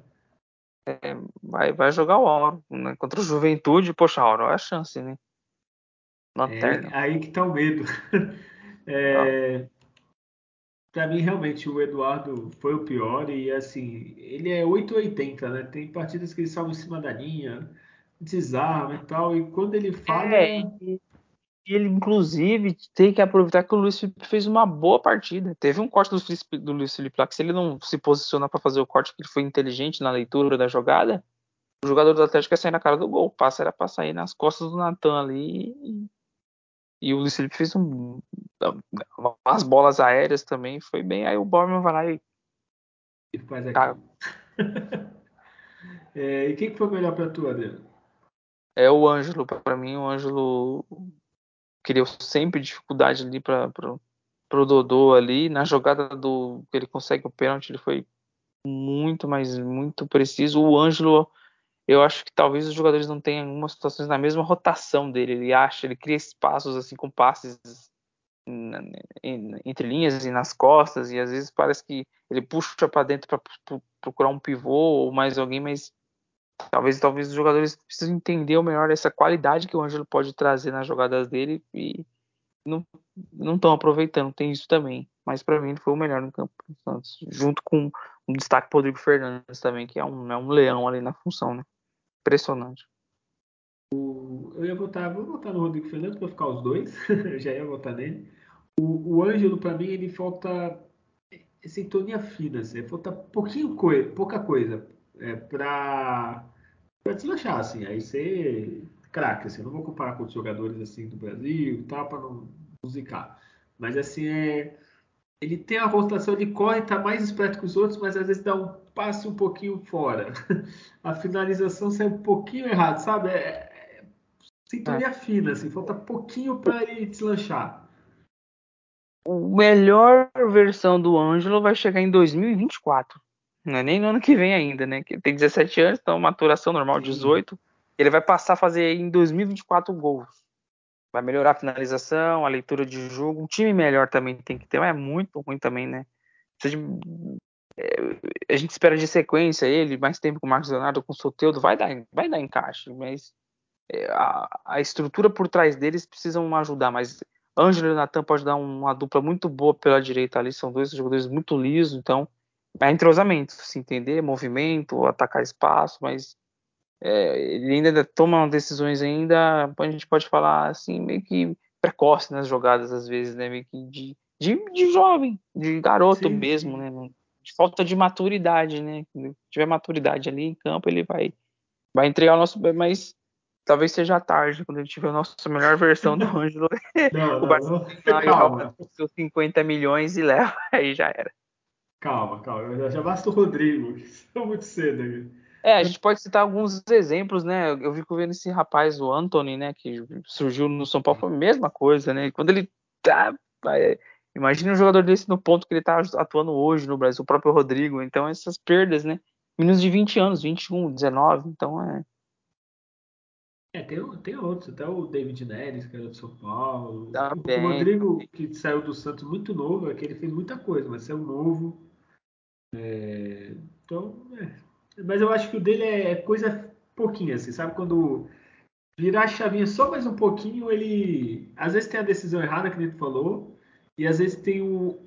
É, 0.89 1.17
vai, 1.43 1.73
vai 1.73 1.93
jogar 1.93 2.19
o 2.19 2.27
Auro, 2.27 2.65
né? 2.71 2.97
Contra 2.97 3.21
o 3.21 3.25
Juventude, 3.25 3.93
poxa, 3.93 4.23
Auro 4.23 4.45
é 4.45 4.55
a 4.55 4.59
chance, 4.59 5.01
né? 5.01 5.17
Lanterna. 6.37 6.89
É 6.91 6.95
aí 6.97 7.21
que 7.21 7.31
tá 7.31 7.45
o 7.45 7.53
medo. 7.53 7.85
é, 8.87 9.67
para 10.93 11.07
mim, 11.07 11.21
realmente, 11.21 11.69
o 11.69 11.81
Eduardo 11.81 12.51
foi 12.61 12.75
o 12.75 12.85
pior 12.85 13.31
e, 13.31 13.51
assim, 13.51 14.15
ele 14.17 14.51
é 14.51 14.65
880, 14.65 15.49
né? 15.49 15.63
Tem 15.65 15.89
partidas 15.89 16.33
que 16.33 16.43
ele 16.43 16.49
salva 16.49 16.71
em 16.71 16.75
cima 16.75 17.01
da 17.01 17.13
linha, 17.13 17.69
desarma 18.21 18.95
e 18.95 19.05
tal, 19.07 19.37
e 19.37 19.51
quando 19.51 19.75
ele 19.75 19.93
fala... 19.93 20.35
É, 20.35 20.63
ele, 21.67 21.89
inclusive, 21.89 22.77
tem 22.95 23.13
que 23.13 23.21
aproveitar 23.21 23.65
que 23.65 23.75
o 23.75 23.79
Luiz 23.79 23.99
Felipe 23.99 24.25
fez 24.27 24.47
uma 24.47 24.65
boa 24.65 25.01
partida. 25.03 25.57
Teve 25.59 25.81
um 25.81 25.89
corte 25.89 26.15
do, 26.15 26.59
do 26.59 26.73
Luiz 26.73 26.95
Felipe 26.95 27.17
lá, 27.19 27.27
que 27.27 27.35
se 27.35 27.43
ele 27.43 27.53
não 27.53 27.81
se 27.81 27.99
posicionar 27.99 28.49
para 28.49 28.61
fazer 28.61 28.81
o 28.81 28.87
corte, 28.87 29.15
que 29.15 29.23
ele 29.23 29.29
foi 29.29 29.43
inteligente 29.43 30.01
na 30.01 30.13
leitura 30.13 30.57
da 30.57 30.69
jogada, 30.69 31.25
o 31.85 31.89
jogador 31.89 32.15
do 32.15 32.23
Atlético 32.23 32.55
ia 32.55 32.59
sair 32.59 32.71
na 32.71 32.81
cara 32.81 32.97
do 32.97 33.09
gol. 33.09 33.27
O 33.27 33.31
passe 33.31 33.61
era 33.61 33.73
para 33.73 33.89
sair 33.89 34.13
nas 34.13 34.33
costas 34.33 34.71
do 34.71 34.77
Natan 34.77 35.21
ali. 35.21 35.75
E, 35.83 36.07
e, 37.03 37.15
o 37.15 37.19
Luiz 37.19 37.35
Felipe 37.35 37.57
fez 37.57 37.75
um, 37.75 38.21
umas 39.45 39.63
bolas 39.65 39.99
aéreas 39.99 40.45
também. 40.45 40.81
Foi 40.81 41.03
bem. 41.03 41.27
Aí 41.27 41.37
o 41.37 41.45
Borman 41.45 41.83
vai 41.83 41.93
lá 41.93 42.07
e. 42.07 42.21
E 43.35 43.39
faz 43.41 43.67
aqui. 43.67 44.01
é, 46.15 46.49
e 46.49 46.57
quem 46.57 46.75
foi 46.75 46.89
melhor 46.89 47.15
para 47.15 47.29
tu, 47.29 47.49
Adriano? 47.49 47.85
É 48.77 48.91
o 48.91 49.09
Ângelo, 49.09 49.47
para 49.47 49.77
mim, 49.77 49.97
o 49.97 50.07
Ângelo 50.07 50.85
criou 51.87 52.05
sempre 52.05 52.61
dificuldade 52.61 53.23
ali 53.25 53.39
para 53.39 53.71
o 54.53 54.67
Dodô 54.67 55.15
ali. 55.15 55.49
Na 55.49 55.65
jogada 55.65 56.09
do 56.09 56.65
que 56.69 56.77
ele 56.77 56.87
consegue 56.89 57.25
o 57.25 57.31
pênalti, 57.31 57.71
ele 57.71 57.79
foi 57.79 58.05
muito, 58.67 59.29
mas 59.29 59.57
muito 59.57 60.05
preciso. 60.05 60.61
O 60.61 60.77
Ângelo, 60.77 61.31
eu 61.87 62.03
acho 62.03 62.25
que 62.25 62.33
talvez 62.33 62.67
os 62.67 62.75
jogadores 62.75 63.07
não 63.07 63.21
tenham 63.21 63.47
algumas 63.47 63.71
situações 63.71 64.09
na 64.09 64.19
mesma 64.19 64.43
rotação 64.43 65.13
dele. 65.13 65.35
Ele 65.35 65.53
acha, 65.53 65.87
ele 65.87 65.95
cria 65.95 66.17
espaços 66.17 66.75
assim 66.75 66.97
com 66.97 67.09
passes 67.09 67.57
entre 69.63 69.89
linhas 69.89 70.25
e 70.25 70.31
nas 70.31 70.53
costas 70.53 71.11
e 71.11 71.19
às 71.19 71.31
vezes 71.31 71.51
parece 71.51 71.85
que 71.85 72.07
ele 72.31 72.43
puxa 72.43 72.89
para 72.89 73.03
dentro 73.03 73.29
para 73.29 73.41
procurar 74.01 74.29
um 74.29 74.39
pivô 74.39 74.71
ou 74.71 75.13
mais 75.13 75.37
alguém, 75.39 75.61
mas 75.61 75.93
talvez 76.71 76.99
talvez 76.99 77.29
os 77.29 77.35
jogadores 77.35 77.77
precisem 77.77 78.17
entender 78.17 78.61
melhor 78.63 78.91
essa 78.91 79.11
qualidade 79.11 79.67
que 79.67 79.77
o 79.77 79.83
Ângelo 79.83 80.07
pode 80.07 80.35
trazer 80.35 80.71
nas 80.71 80.87
jogadas 80.87 81.29
dele 81.29 81.63
e 81.75 82.05
não 82.65 83.55
estão 83.55 83.73
aproveitando. 83.73 84.33
Tem 84.33 84.51
isso 84.51 84.67
também 84.67 85.09
mas 85.27 85.43
para 85.43 85.61
mim 85.61 85.71
ele 85.71 85.81
foi 85.81 85.93
o 85.93 85.97
melhor 85.97 86.23
no 86.23 86.31
campo 86.31 86.53
Santos 86.85 87.19
junto 87.29 87.61
com 87.65 87.91
o 88.27 88.33
destaque 88.33 88.71
pro 88.71 88.79
Rodrigo 88.79 88.99
Fernandes 88.99 89.61
também 89.61 89.87
que 89.87 89.99
é 89.99 90.05
um, 90.05 90.33
é 90.33 90.37
um 90.37 90.49
leão 90.49 90.87
ali 90.87 91.01
na 91.01 91.13
função 91.13 91.53
né? 91.53 91.65
Impressionante. 92.21 92.87
O, 93.93 94.53
eu 94.57 94.65
ia 94.65 94.75
votar 94.75 95.13
vou 95.13 95.27
votar 95.27 95.53
no 95.53 95.61
Rodrigo 95.61 95.89
Fernandes 95.89 96.19
para 96.19 96.29
ficar 96.29 96.47
os 96.47 96.63
dois 96.63 96.95
eu 97.11 97.39
já 97.41 97.53
ia 97.53 97.67
votar 97.67 97.95
nele. 97.95 98.31
O, 98.81 99.17
o 99.17 99.25
Ângelo 99.25 99.59
para 99.59 99.77
mim 99.77 99.87
ele 99.87 100.09
falta 100.09 100.81
sintonia 101.65 102.21
fina 102.21 102.61
assim, 102.61 102.87
falta 102.87 103.11
pouquinho 103.11 103.75
coisa 103.75 104.09
pouca 104.13 104.39
coisa 104.39 104.87
é, 105.21 105.37
para 105.37 106.45
deslanchar, 107.15 107.61
assim. 107.61 107.85
Aí 107.85 108.01
você 108.01 108.83
craque, 109.13 109.47
assim. 109.47 109.59
Eu 109.59 109.65
não 109.65 109.73
vou 109.73 109.83
comparar 109.83 110.13
com 110.13 110.25
os 110.25 110.33
jogadores 110.33 110.81
assim 110.81 111.09
do 111.09 111.17
Brasil 111.17 111.75
e 111.75 111.83
tal, 111.85 112.09
para 112.09 112.21
não 112.21 112.49
musicar. 112.83 113.41
Mas 113.79 113.97
assim, 113.97 114.27
é, 114.27 114.77
ele 115.41 115.57
tem 115.57 115.79
a 115.79 115.87
rotação, 115.87 116.35
ele 116.35 116.53
corre, 116.53 116.83
tá 116.83 116.99
mais 116.99 117.23
esperto 117.23 117.59
que 117.59 117.67
os 117.67 117.77
outros, 117.77 118.01
mas 118.01 118.17
às 118.17 118.27
vezes 118.27 118.43
dá 118.43 118.55
um 118.55 118.69
passe 118.95 119.29
um 119.29 119.35
pouquinho 119.35 119.79
fora. 119.79 120.33
A 121.05 121.15
finalização 121.15 121.91
sai 121.91 122.07
um 122.07 122.19
pouquinho 122.19 122.67
errado, 122.67 122.99
sabe? 122.99 123.29
É, 123.29 123.39
é 123.39 124.05
sintonia 124.65 125.09
é. 125.09 125.13
fina, 125.13 125.53
assim, 125.53 125.71
falta 125.71 125.95
pouquinho 125.95 126.59
para 126.59 126.83
ele 126.83 127.07
deslanchar. 127.07 127.87
O 129.27 129.57
melhor 129.57 130.31
versão 130.51 131.01
do 131.01 131.19
Ângelo 131.19 131.61
vai 131.61 131.75
chegar 131.75 132.01
em 132.01 132.11
2024. 132.11 133.21
Não 133.67 133.81
é 133.81 133.83
nem 133.83 133.99
no 133.99 134.07
ano 134.07 134.21
que 134.21 134.37
vem 134.37 134.55
ainda, 134.55 134.87
né? 134.87 135.03
Que 135.03 135.21
tem 135.21 135.35
17 135.35 135.81
anos, 135.81 135.99
então 136.01 136.19
maturação 136.21 136.73
normal, 136.73 137.01
18. 137.01 137.59
Ele 137.99 138.11
vai 138.11 138.21
passar 138.21 138.53
a 138.53 138.57
fazer 138.57 138.95
em 138.95 139.11
2024 139.11 139.93
gols. 139.93 140.29
Vai 141.13 141.21
melhorar 141.21 141.51
a 141.51 141.55
finalização, 141.55 142.47
a 142.47 142.49
leitura 142.49 142.87
de 142.87 143.09
jogo. 143.09 143.43
Um 143.43 143.47
time 143.47 143.73
melhor 143.73 144.09
também 144.09 144.37
tem 144.37 144.57
que 144.57 144.69
ter, 144.69 144.79
mas 144.79 144.91
é 144.91 144.99
muito 144.99 145.41
ruim 145.41 145.59
também, 145.59 145.85
né? 145.85 146.07
É, 147.77 148.55
a 148.55 148.57
gente 148.57 148.71
espera 148.71 148.97
de 148.97 149.07
sequência 149.07 149.67
ele, 149.67 149.99
mais 149.99 150.21
tempo 150.21 150.39
com 150.39 150.47
o 150.47 150.51
Marcos 150.51 150.71
Leonardo, 150.71 151.03
com 151.03 151.13
o 151.13 151.17
Soteudo, 151.17 151.61
vai 151.61 151.77
dar, 151.77 151.91
vai 152.13 152.29
dar 152.29 152.41
encaixe, 152.41 152.91
mas 152.93 153.35
é, 153.93 154.07
a, 154.13 154.61
a 154.65 154.81
estrutura 154.81 155.29
por 155.29 155.49
trás 155.49 155.77
deles 155.77 156.07
precisam 156.07 156.55
ajudar, 156.57 156.91
mas 156.91 157.23
Ângelo 157.59 157.93
e 157.93 157.95
Natan 157.95 158.23
pode 158.23 158.45
dar 158.45 158.57
uma 158.57 158.95
dupla 158.95 159.21
muito 159.21 159.49
boa 159.49 159.75
pela 159.75 160.01
direita 160.01 160.39
ali, 160.39 160.53
são 160.53 160.73
dois 160.73 160.91
jogadores 160.91 161.27
muito 161.27 161.61
lisos, 161.61 161.99
então 161.99 162.27
é 162.81 162.91
entrosamento, 162.91 163.53
se 163.53 163.79
entender, 163.79 164.23
movimento, 164.23 165.07
atacar 165.07 165.43
espaço, 165.43 165.99
mas 166.01 166.37
é, 167.03 167.55
ele 167.55 167.75
ainda 167.75 168.05
toma 168.05 168.49
decisões 168.49 169.03
ainda, 169.03 169.73
a 169.79 169.91
gente 169.91 170.07
pode 170.07 170.29
falar 170.29 170.69
assim, 170.69 171.01
meio 171.01 171.23
que 171.23 171.57
precoce 171.81 172.33
nas 172.33 172.49
jogadas 172.49 172.93
às 172.93 173.07
vezes, 173.07 173.35
né, 173.35 173.49
meio 173.49 173.65
que 173.65 173.85
de, 173.85 174.17
de, 174.41 174.73
de 174.73 174.93
jovem, 174.93 175.39
de 175.55 175.81
garoto 175.81 176.29
sim, 176.29 176.35
mesmo, 176.35 176.77
né, 176.77 176.91
de 177.43 177.55
falta 177.55 177.85
de 177.85 177.95
maturidade, 177.95 178.83
né, 178.83 179.05
se 179.13 179.33
tiver 179.51 179.67
maturidade 179.67 180.29
ali 180.29 180.43
em 180.43 180.55
campo, 180.55 180.89
ele 180.89 181.03
vai 181.03 181.33
vai 181.95 182.07
entregar 182.07 182.35
o 182.35 182.39
nosso, 182.39 182.61
mas 182.75 183.15
talvez 183.65 183.91
seja 183.91 184.21
tarde, 184.21 184.65
quando 184.67 184.79
ele 184.79 184.89
tiver 184.89 185.09
a 185.09 185.13
nossa 185.13 185.35
melhor 185.49 185.77
versão 185.79 186.17
do 186.17 186.25
Ângelo. 186.39 186.69
O 187.43 187.47
Barcelona 187.47 187.87
não. 188.07 188.21
Calma. 188.23 188.75
seus 188.93 189.11
50 189.13 189.65
milhões 189.65 190.17
e 190.17 190.23
leva, 190.23 190.55
aí 190.73 190.95
já 190.95 191.09
era. 191.09 191.33
Calma, 192.01 192.41
calma. 192.41 192.91
Já, 192.91 193.03
basta 193.03 193.29
o 193.29 193.33
Rodrigo. 193.33 193.97
Isso 193.99 194.27
é 194.35 194.45
muito 194.45 194.65
cedo. 194.65 195.31
É, 195.63 195.75
a 195.79 195.83
gente 195.83 195.99
pode 195.99 196.21
citar 196.21 196.43
alguns 196.43 196.83
exemplos, 196.89 197.43
né? 197.43 197.73
Eu 197.73 197.93
fico 197.95 198.15
vendo 198.15 198.31
esse 198.31 198.51
rapaz, 198.51 199.01
o 199.01 199.13
Anthony, 199.13 199.57
né? 199.57 199.75
Que 199.75 200.05
surgiu 200.25 200.69
no 200.69 200.87
São 200.87 201.03
Paulo, 201.03 201.19
foi 201.19 201.29
a 201.29 201.37
mesma 201.37 201.71
coisa, 201.71 202.15
né? 202.15 202.31
Quando 202.31 202.51
ele 202.51 202.71
tá. 203.03 203.35
Imagina 204.37 204.73
um 204.73 204.77
jogador 204.77 205.03
desse 205.03 205.29
no 205.29 205.37
ponto 205.37 205.67
que 205.67 205.75
ele 205.75 205.83
tá 205.83 206.01
atuando 206.17 206.53
hoje 206.53 206.87
no 206.87 206.99
Brasil, 206.99 207.23
o 207.23 207.27
próprio 207.27 207.53
Rodrigo. 207.53 208.03
Então, 208.03 208.29
essas 208.29 208.57
perdas, 208.57 209.05
né? 209.05 209.19
Meninos 209.59 209.81
de 209.81 209.89
20 209.89 210.21
anos, 210.21 210.43
21, 210.43 210.93
19, 210.93 211.49
então 211.49 211.83
é. 211.83 212.05
É, 213.73 213.83
tem, 213.83 214.07
tem 214.19 214.37
outros, 214.37 214.73
até 214.73 214.87
o 214.87 215.07
David 215.07 215.45
Neres, 215.45 215.87
que 215.87 215.97
era 215.97 216.09
do 216.09 216.15
São 216.15 216.35
Paulo. 216.37 217.11
Tá 217.11 217.33
o 217.33 217.37
bem, 217.37 217.61
Rodrigo, 217.61 218.19
que 218.33 218.55
saiu 218.55 218.83
do 218.83 218.95
Santos 218.95 219.25
muito 219.25 219.55
novo, 219.55 219.91
é 219.91 219.95
que 219.95 220.05
ele 220.05 220.15
fez 220.15 220.33
muita 220.33 220.57
coisa, 220.57 220.89
mas 220.89 221.03
saiu 221.03 221.19
novo. 221.19 221.86
É, 222.75 223.55
então, 223.85 224.27
é. 224.39 224.51
Mas 225.03 225.21
eu 225.21 225.31
acho 225.31 225.51
que 225.51 225.57
o 225.57 225.61
dele 225.61 225.85
é 225.85 226.15
coisa 226.15 226.71
pouquinha, 226.95 227.35
assim, 227.35 227.53
sabe? 227.53 227.75
Quando 227.75 228.29
virar 228.99 229.25
a 229.25 229.29
chavinha 229.29 229.67
só 229.67 229.91
mais 229.91 230.07
um 230.07 230.17
pouquinho, 230.17 230.71
ele. 230.71 231.53
Às 231.57 231.75
vezes 231.75 231.89
tem 231.89 232.01
a 232.01 232.05
decisão 232.05 232.43
errada, 232.43 232.71
que 232.71 232.83
a 232.83 232.91
falou, 232.93 233.59
e 233.99 234.07
às 234.07 234.19
vezes 234.19 234.41
tem 234.41 234.63
o. 234.63 234.99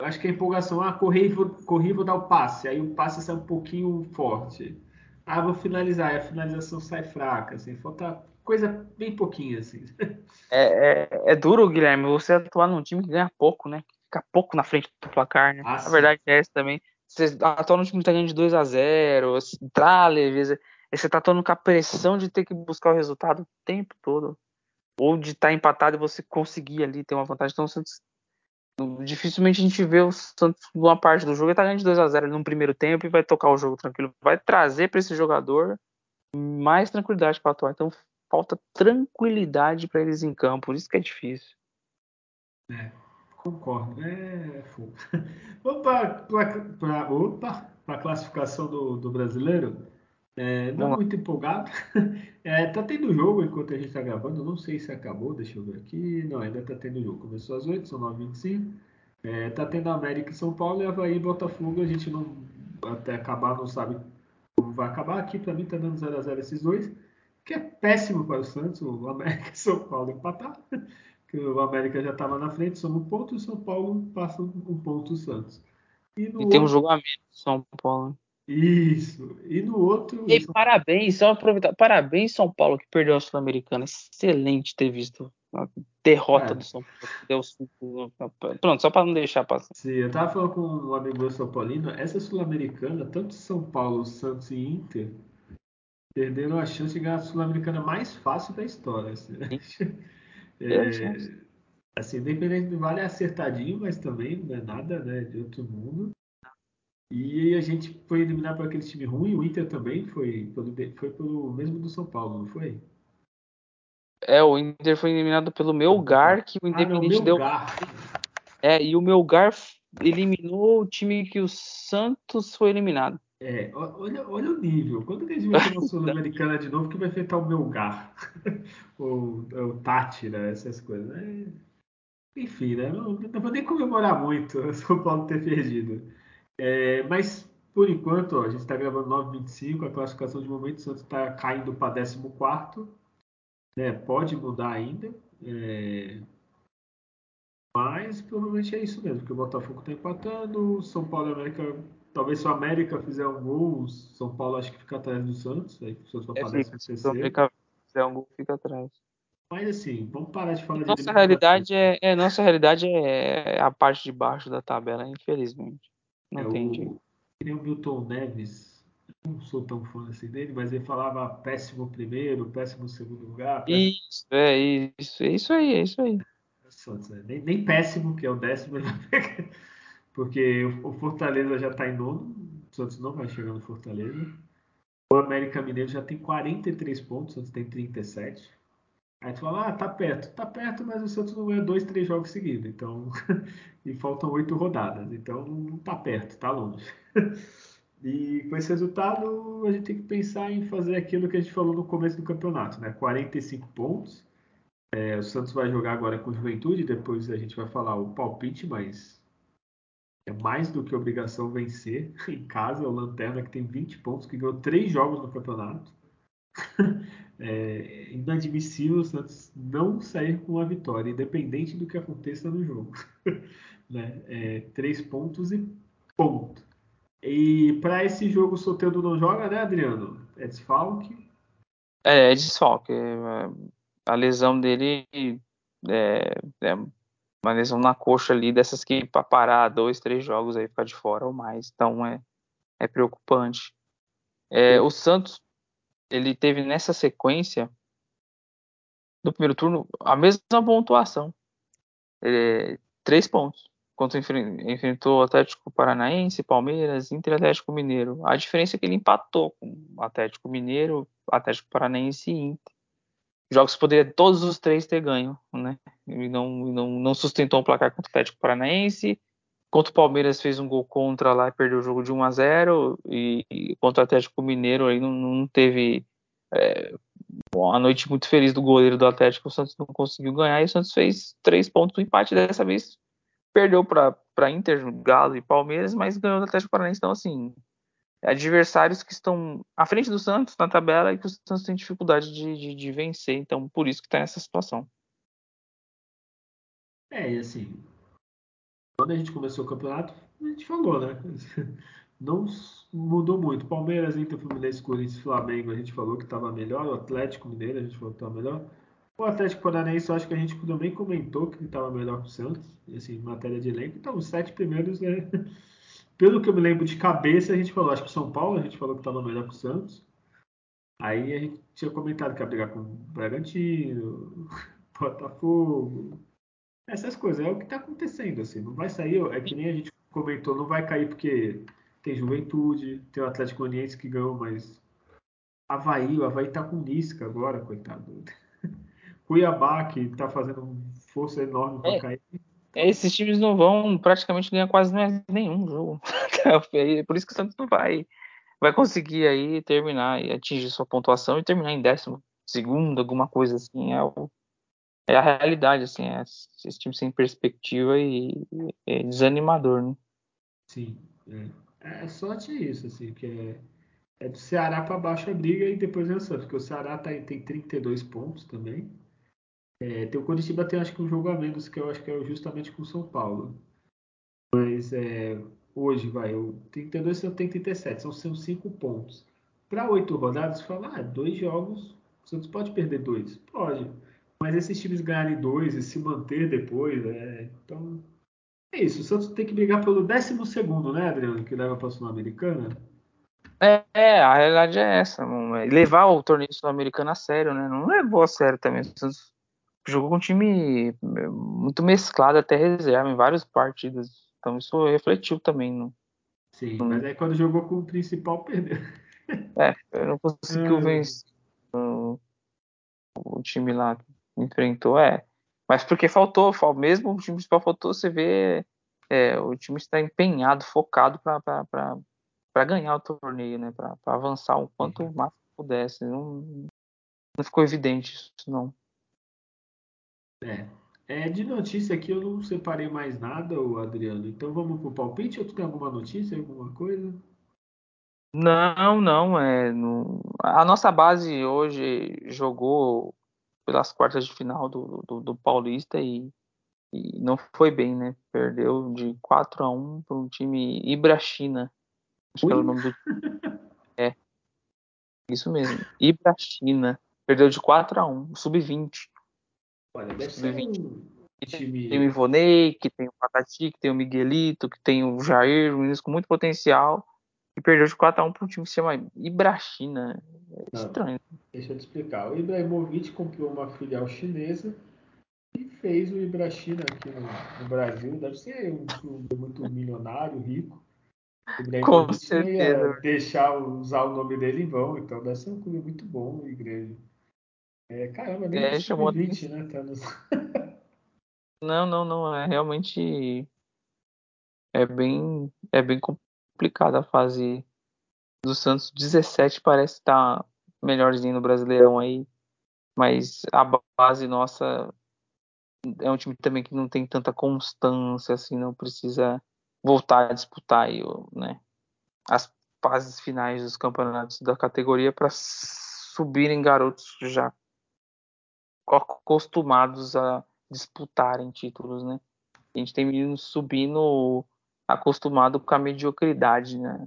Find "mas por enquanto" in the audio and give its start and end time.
137.04-138.34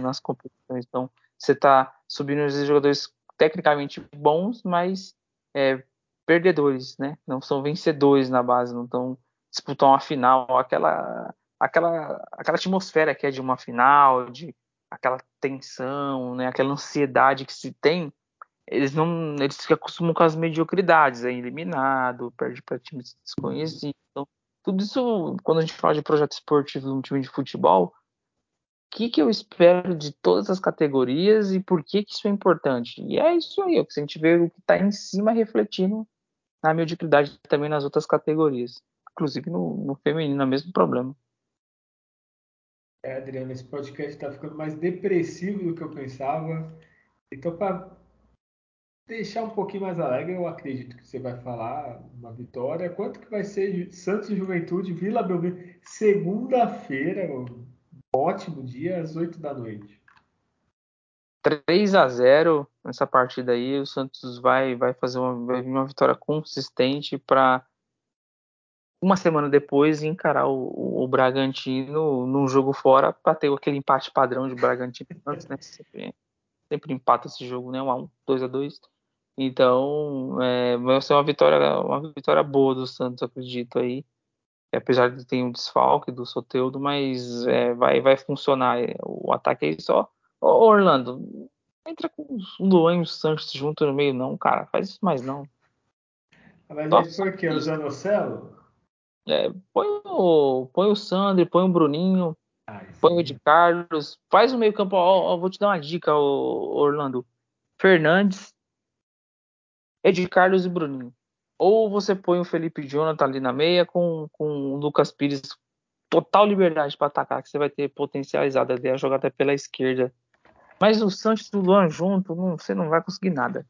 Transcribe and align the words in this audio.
nas 0.00 0.20
competições. 0.20 0.84
Então, 0.88 1.10
você 1.38 1.52
está 1.52 1.94
subindo 2.08 2.44
os 2.44 2.54
jogadores 2.66 3.12
tecnicamente 3.36 4.04
bons, 4.14 4.62
mas 4.62 5.14
é, 5.54 5.82
perdedores, 6.26 6.96
né? 6.98 7.16
Não 7.26 7.40
são 7.40 7.62
vencedores 7.62 8.28
na 8.28 8.42
base, 8.42 8.74
não 8.74 8.84
estão 8.84 9.18
disputando 9.50 9.90
uma 9.90 10.00
final, 10.00 10.58
aquela, 10.58 11.34
aquela, 11.58 12.24
aquela 12.32 12.56
atmosfera 12.56 13.14
que 13.14 13.26
é 13.26 13.30
de 13.30 13.40
uma 13.40 13.56
final, 13.56 14.30
de 14.30 14.54
aquela 14.90 15.18
tensão, 15.40 16.34
né? 16.34 16.46
Aquela 16.46 16.72
ansiedade 16.72 17.44
que 17.44 17.52
se 17.52 17.72
tem 17.72 18.12
eles 18.70 18.94
não 18.94 19.34
eles 19.40 19.56
se 19.56 19.72
acostumam 19.72 20.14
com 20.14 20.22
as 20.22 20.36
mediocridades, 20.36 21.24
é 21.24 21.32
eliminado, 21.32 22.32
perde 22.36 22.62
para 22.62 22.78
times 22.78 23.16
desconhecidos. 23.24 23.92
Então, 24.10 24.26
tudo 24.62 24.82
isso, 24.82 25.36
quando 25.42 25.58
a 25.58 25.60
gente 25.62 25.72
fala 25.72 25.94
de 25.94 26.02
projeto 26.02 26.32
esportivo 26.32 26.86
de 26.86 26.92
um 26.92 27.02
time 27.02 27.20
de 27.20 27.28
futebol, 27.28 27.86
o 27.86 28.96
que, 28.96 29.10
que 29.10 29.20
eu 29.20 29.28
espero 29.28 29.94
de 29.94 30.12
todas 30.12 30.48
as 30.48 30.60
categorias 30.60 31.52
e 31.52 31.60
por 31.60 31.82
que, 31.82 32.04
que 32.04 32.12
isso 32.12 32.28
é 32.28 32.30
importante? 32.30 33.02
E 33.02 33.18
é 33.18 33.34
isso 33.34 33.60
aí, 33.62 33.76
é 33.76 33.84
que 33.84 33.92
a 33.96 34.00
gente 34.00 34.18
vê 34.18 34.36
o 34.36 34.50
que 34.50 34.60
está 34.60 34.78
em 34.78 34.92
cima 34.92 35.32
refletindo 35.32 36.06
na 36.62 36.72
mediocridade 36.72 37.38
também 37.48 37.68
nas 37.68 37.84
outras 37.84 38.06
categorias. 38.06 38.80
Inclusive 39.12 39.50
no, 39.50 39.76
no 39.84 39.94
feminino, 39.96 40.40
é 40.40 40.44
o 40.44 40.48
mesmo 40.48 40.72
problema. 40.72 41.16
É, 43.02 43.16
Adriano, 43.16 43.50
esse 43.50 43.64
podcast 43.64 44.12
está 44.12 44.30
ficando 44.30 44.54
mais 44.56 44.74
depressivo 44.74 45.64
do 45.64 45.74
que 45.74 45.82
eu 45.82 45.90
pensava. 45.90 46.70
Então, 47.32 47.56
para 47.56 47.99
deixar 49.10 49.42
um 49.42 49.50
pouquinho 49.50 49.82
mais 49.82 49.98
alegre, 49.98 50.34
eu 50.34 50.46
acredito 50.46 50.96
que 50.96 51.06
você 51.06 51.18
vai 51.18 51.36
falar 51.40 52.00
uma 52.14 52.32
vitória. 52.32 52.88
Quanto 52.88 53.18
que 53.18 53.28
vai 53.28 53.42
ser 53.42 53.92
Santos 53.92 54.28
Juventude, 54.28 54.92
Vila 54.92 55.22
Belmiro, 55.22 55.58
segunda-feira, 55.82 57.28
ótimo 58.14 58.62
dia, 58.62 59.00
às 59.00 59.16
8 59.16 59.38
da 59.40 59.52
noite. 59.52 60.00
3 61.42 61.94
a 61.94 62.06
0 62.06 62.66
nessa 62.84 63.06
partida 63.06 63.52
aí, 63.52 63.78
o 63.80 63.86
Santos 63.86 64.38
vai 64.38 64.76
vai 64.76 64.94
fazer 64.94 65.18
uma, 65.18 65.60
uma 65.60 65.86
vitória 65.86 66.14
consistente 66.14 67.18
para 67.18 67.66
uma 69.02 69.16
semana 69.16 69.48
depois 69.48 70.02
encarar 70.02 70.46
o, 70.46 71.02
o, 71.02 71.08
Bragantino 71.08 72.26
num 72.26 72.46
jogo 72.46 72.74
fora 72.74 73.12
para 73.12 73.34
ter 73.34 73.50
aquele 73.50 73.78
empate 73.78 74.10
padrão 74.10 74.46
de 74.46 74.54
Bragantino 74.54 75.08
né? 75.24 75.56
Sempre, 75.58 76.14
sempre 76.70 76.92
empata 76.92 77.26
esse 77.26 77.48
jogo, 77.48 77.72
né? 77.72 77.80
1 77.80 77.90
a 77.90 77.96
1, 77.96 78.10
2 78.26 78.42
a 78.42 78.46
2. 78.46 78.80
Então, 79.42 80.36
é, 80.42 80.76
vai 80.76 81.00
ser 81.00 81.14
uma 81.14 81.24
vitória, 81.24 81.80
uma 81.80 82.12
vitória 82.12 82.42
boa 82.42 82.74
do 82.74 82.86
Santos, 82.86 83.22
acredito 83.22 83.78
aí. 83.78 84.04
Apesar 84.70 85.10
de 85.10 85.24
ter 85.24 85.42
um 85.42 85.50
desfalque 85.50 86.12
do 86.12 86.26
Soteudo, 86.26 86.78
mas 86.78 87.46
é, 87.46 87.72
vai, 87.72 88.02
vai 88.02 88.18
funcionar. 88.18 88.76
O 89.02 89.32
ataque 89.32 89.64
aí 89.64 89.80
só. 89.80 90.10
Ô, 90.38 90.46
Orlando, 90.46 91.48
entra 91.86 92.10
com 92.10 92.22
o 92.22 92.66
Luan 92.66 92.96
e 92.96 93.00
o 93.00 93.06
Santos 93.06 93.50
junto 93.50 93.86
no 93.86 93.94
meio, 93.94 94.12
não, 94.12 94.36
cara. 94.36 94.66
Faz 94.66 94.90
isso 94.90 94.98
mais 95.00 95.22
não. 95.22 95.48
Mas 96.68 96.92
aí 96.92 97.14
foi 97.14 97.30
o 97.30 97.36
quê? 97.38 97.48
O 97.48 97.58
Zanocelo? 97.58 98.54
É, 99.26 99.50
põe, 99.72 99.86
o, 100.04 100.66
põe 100.66 100.90
o 100.90 100.94
Sandro, 100.94 101.46
põe 101.46 101.64
o 101.64 101.72
Bruninho, 101.72 102.36
Ai, 102.66 102.86
põe 103.00 103.14
o 103.14 103.20
Ed 103.20 103.40
Carlos. 103.42 104.18
Faz 104.30 104.52
o 104.52 104.58
meio 104.58 104.74
campo. 104.74 104.96
Ó, 104.96 105.32
ó, 105.32 105.36
vou 105.38 105.48
te 105.48 105.58
dar 105.58 105.68
uma 105.68 105.80
dica, 105.80 106.14
ô, 106.14 106.76
Orlando. 106.76 107.24
Fernandes, 107.80 108.54
Ed 110.02 110.28
Carlos 110.28 110.64
e 110.64 110.68
Bruninho. 110.68 111.12
Ou 111.58 111.90
você 111.90 112.14
põe 112.14 112.40
o 112.40 112.44
Felipe 112.44 112.86
Jonathan 112.86 113.24
ali 113.24 113.40
na 113.40 113.52
meia 113.52 113.84
com, 113.84 114.28
com 114.32 114.44
o 114.44 114.76
Lucas 114.76 115.12
Pires 115.12 115.42
total 116.08 116.46
liberdade 116.46 116.96
para 116.96 117.06
atacar, 117.06 117.42
que 117.42 117.48
você 117.48 117.58
vai 117.58 117.70
ter 117.70 117.88
potencializado 117.88 118.72
ali 118.72 118.88
a 118.88 118.96
jogada 118.96 119.30
pela 119.30 119.54
esquerda. 119.54 120.12
Mas 120.80 121.02
o 121.02 121.10
Santos 121.10 121.48
e 121.52 121.56
o 121.56 121.60
Luan 121.60 121.88
junto, 121.88 122.34
não, 122.34 122.56
você 122.56 122.74
não 122.74 122.88
vai 122.88 123.02
conseguir 123.02 123.30
nada. 123.30 123.66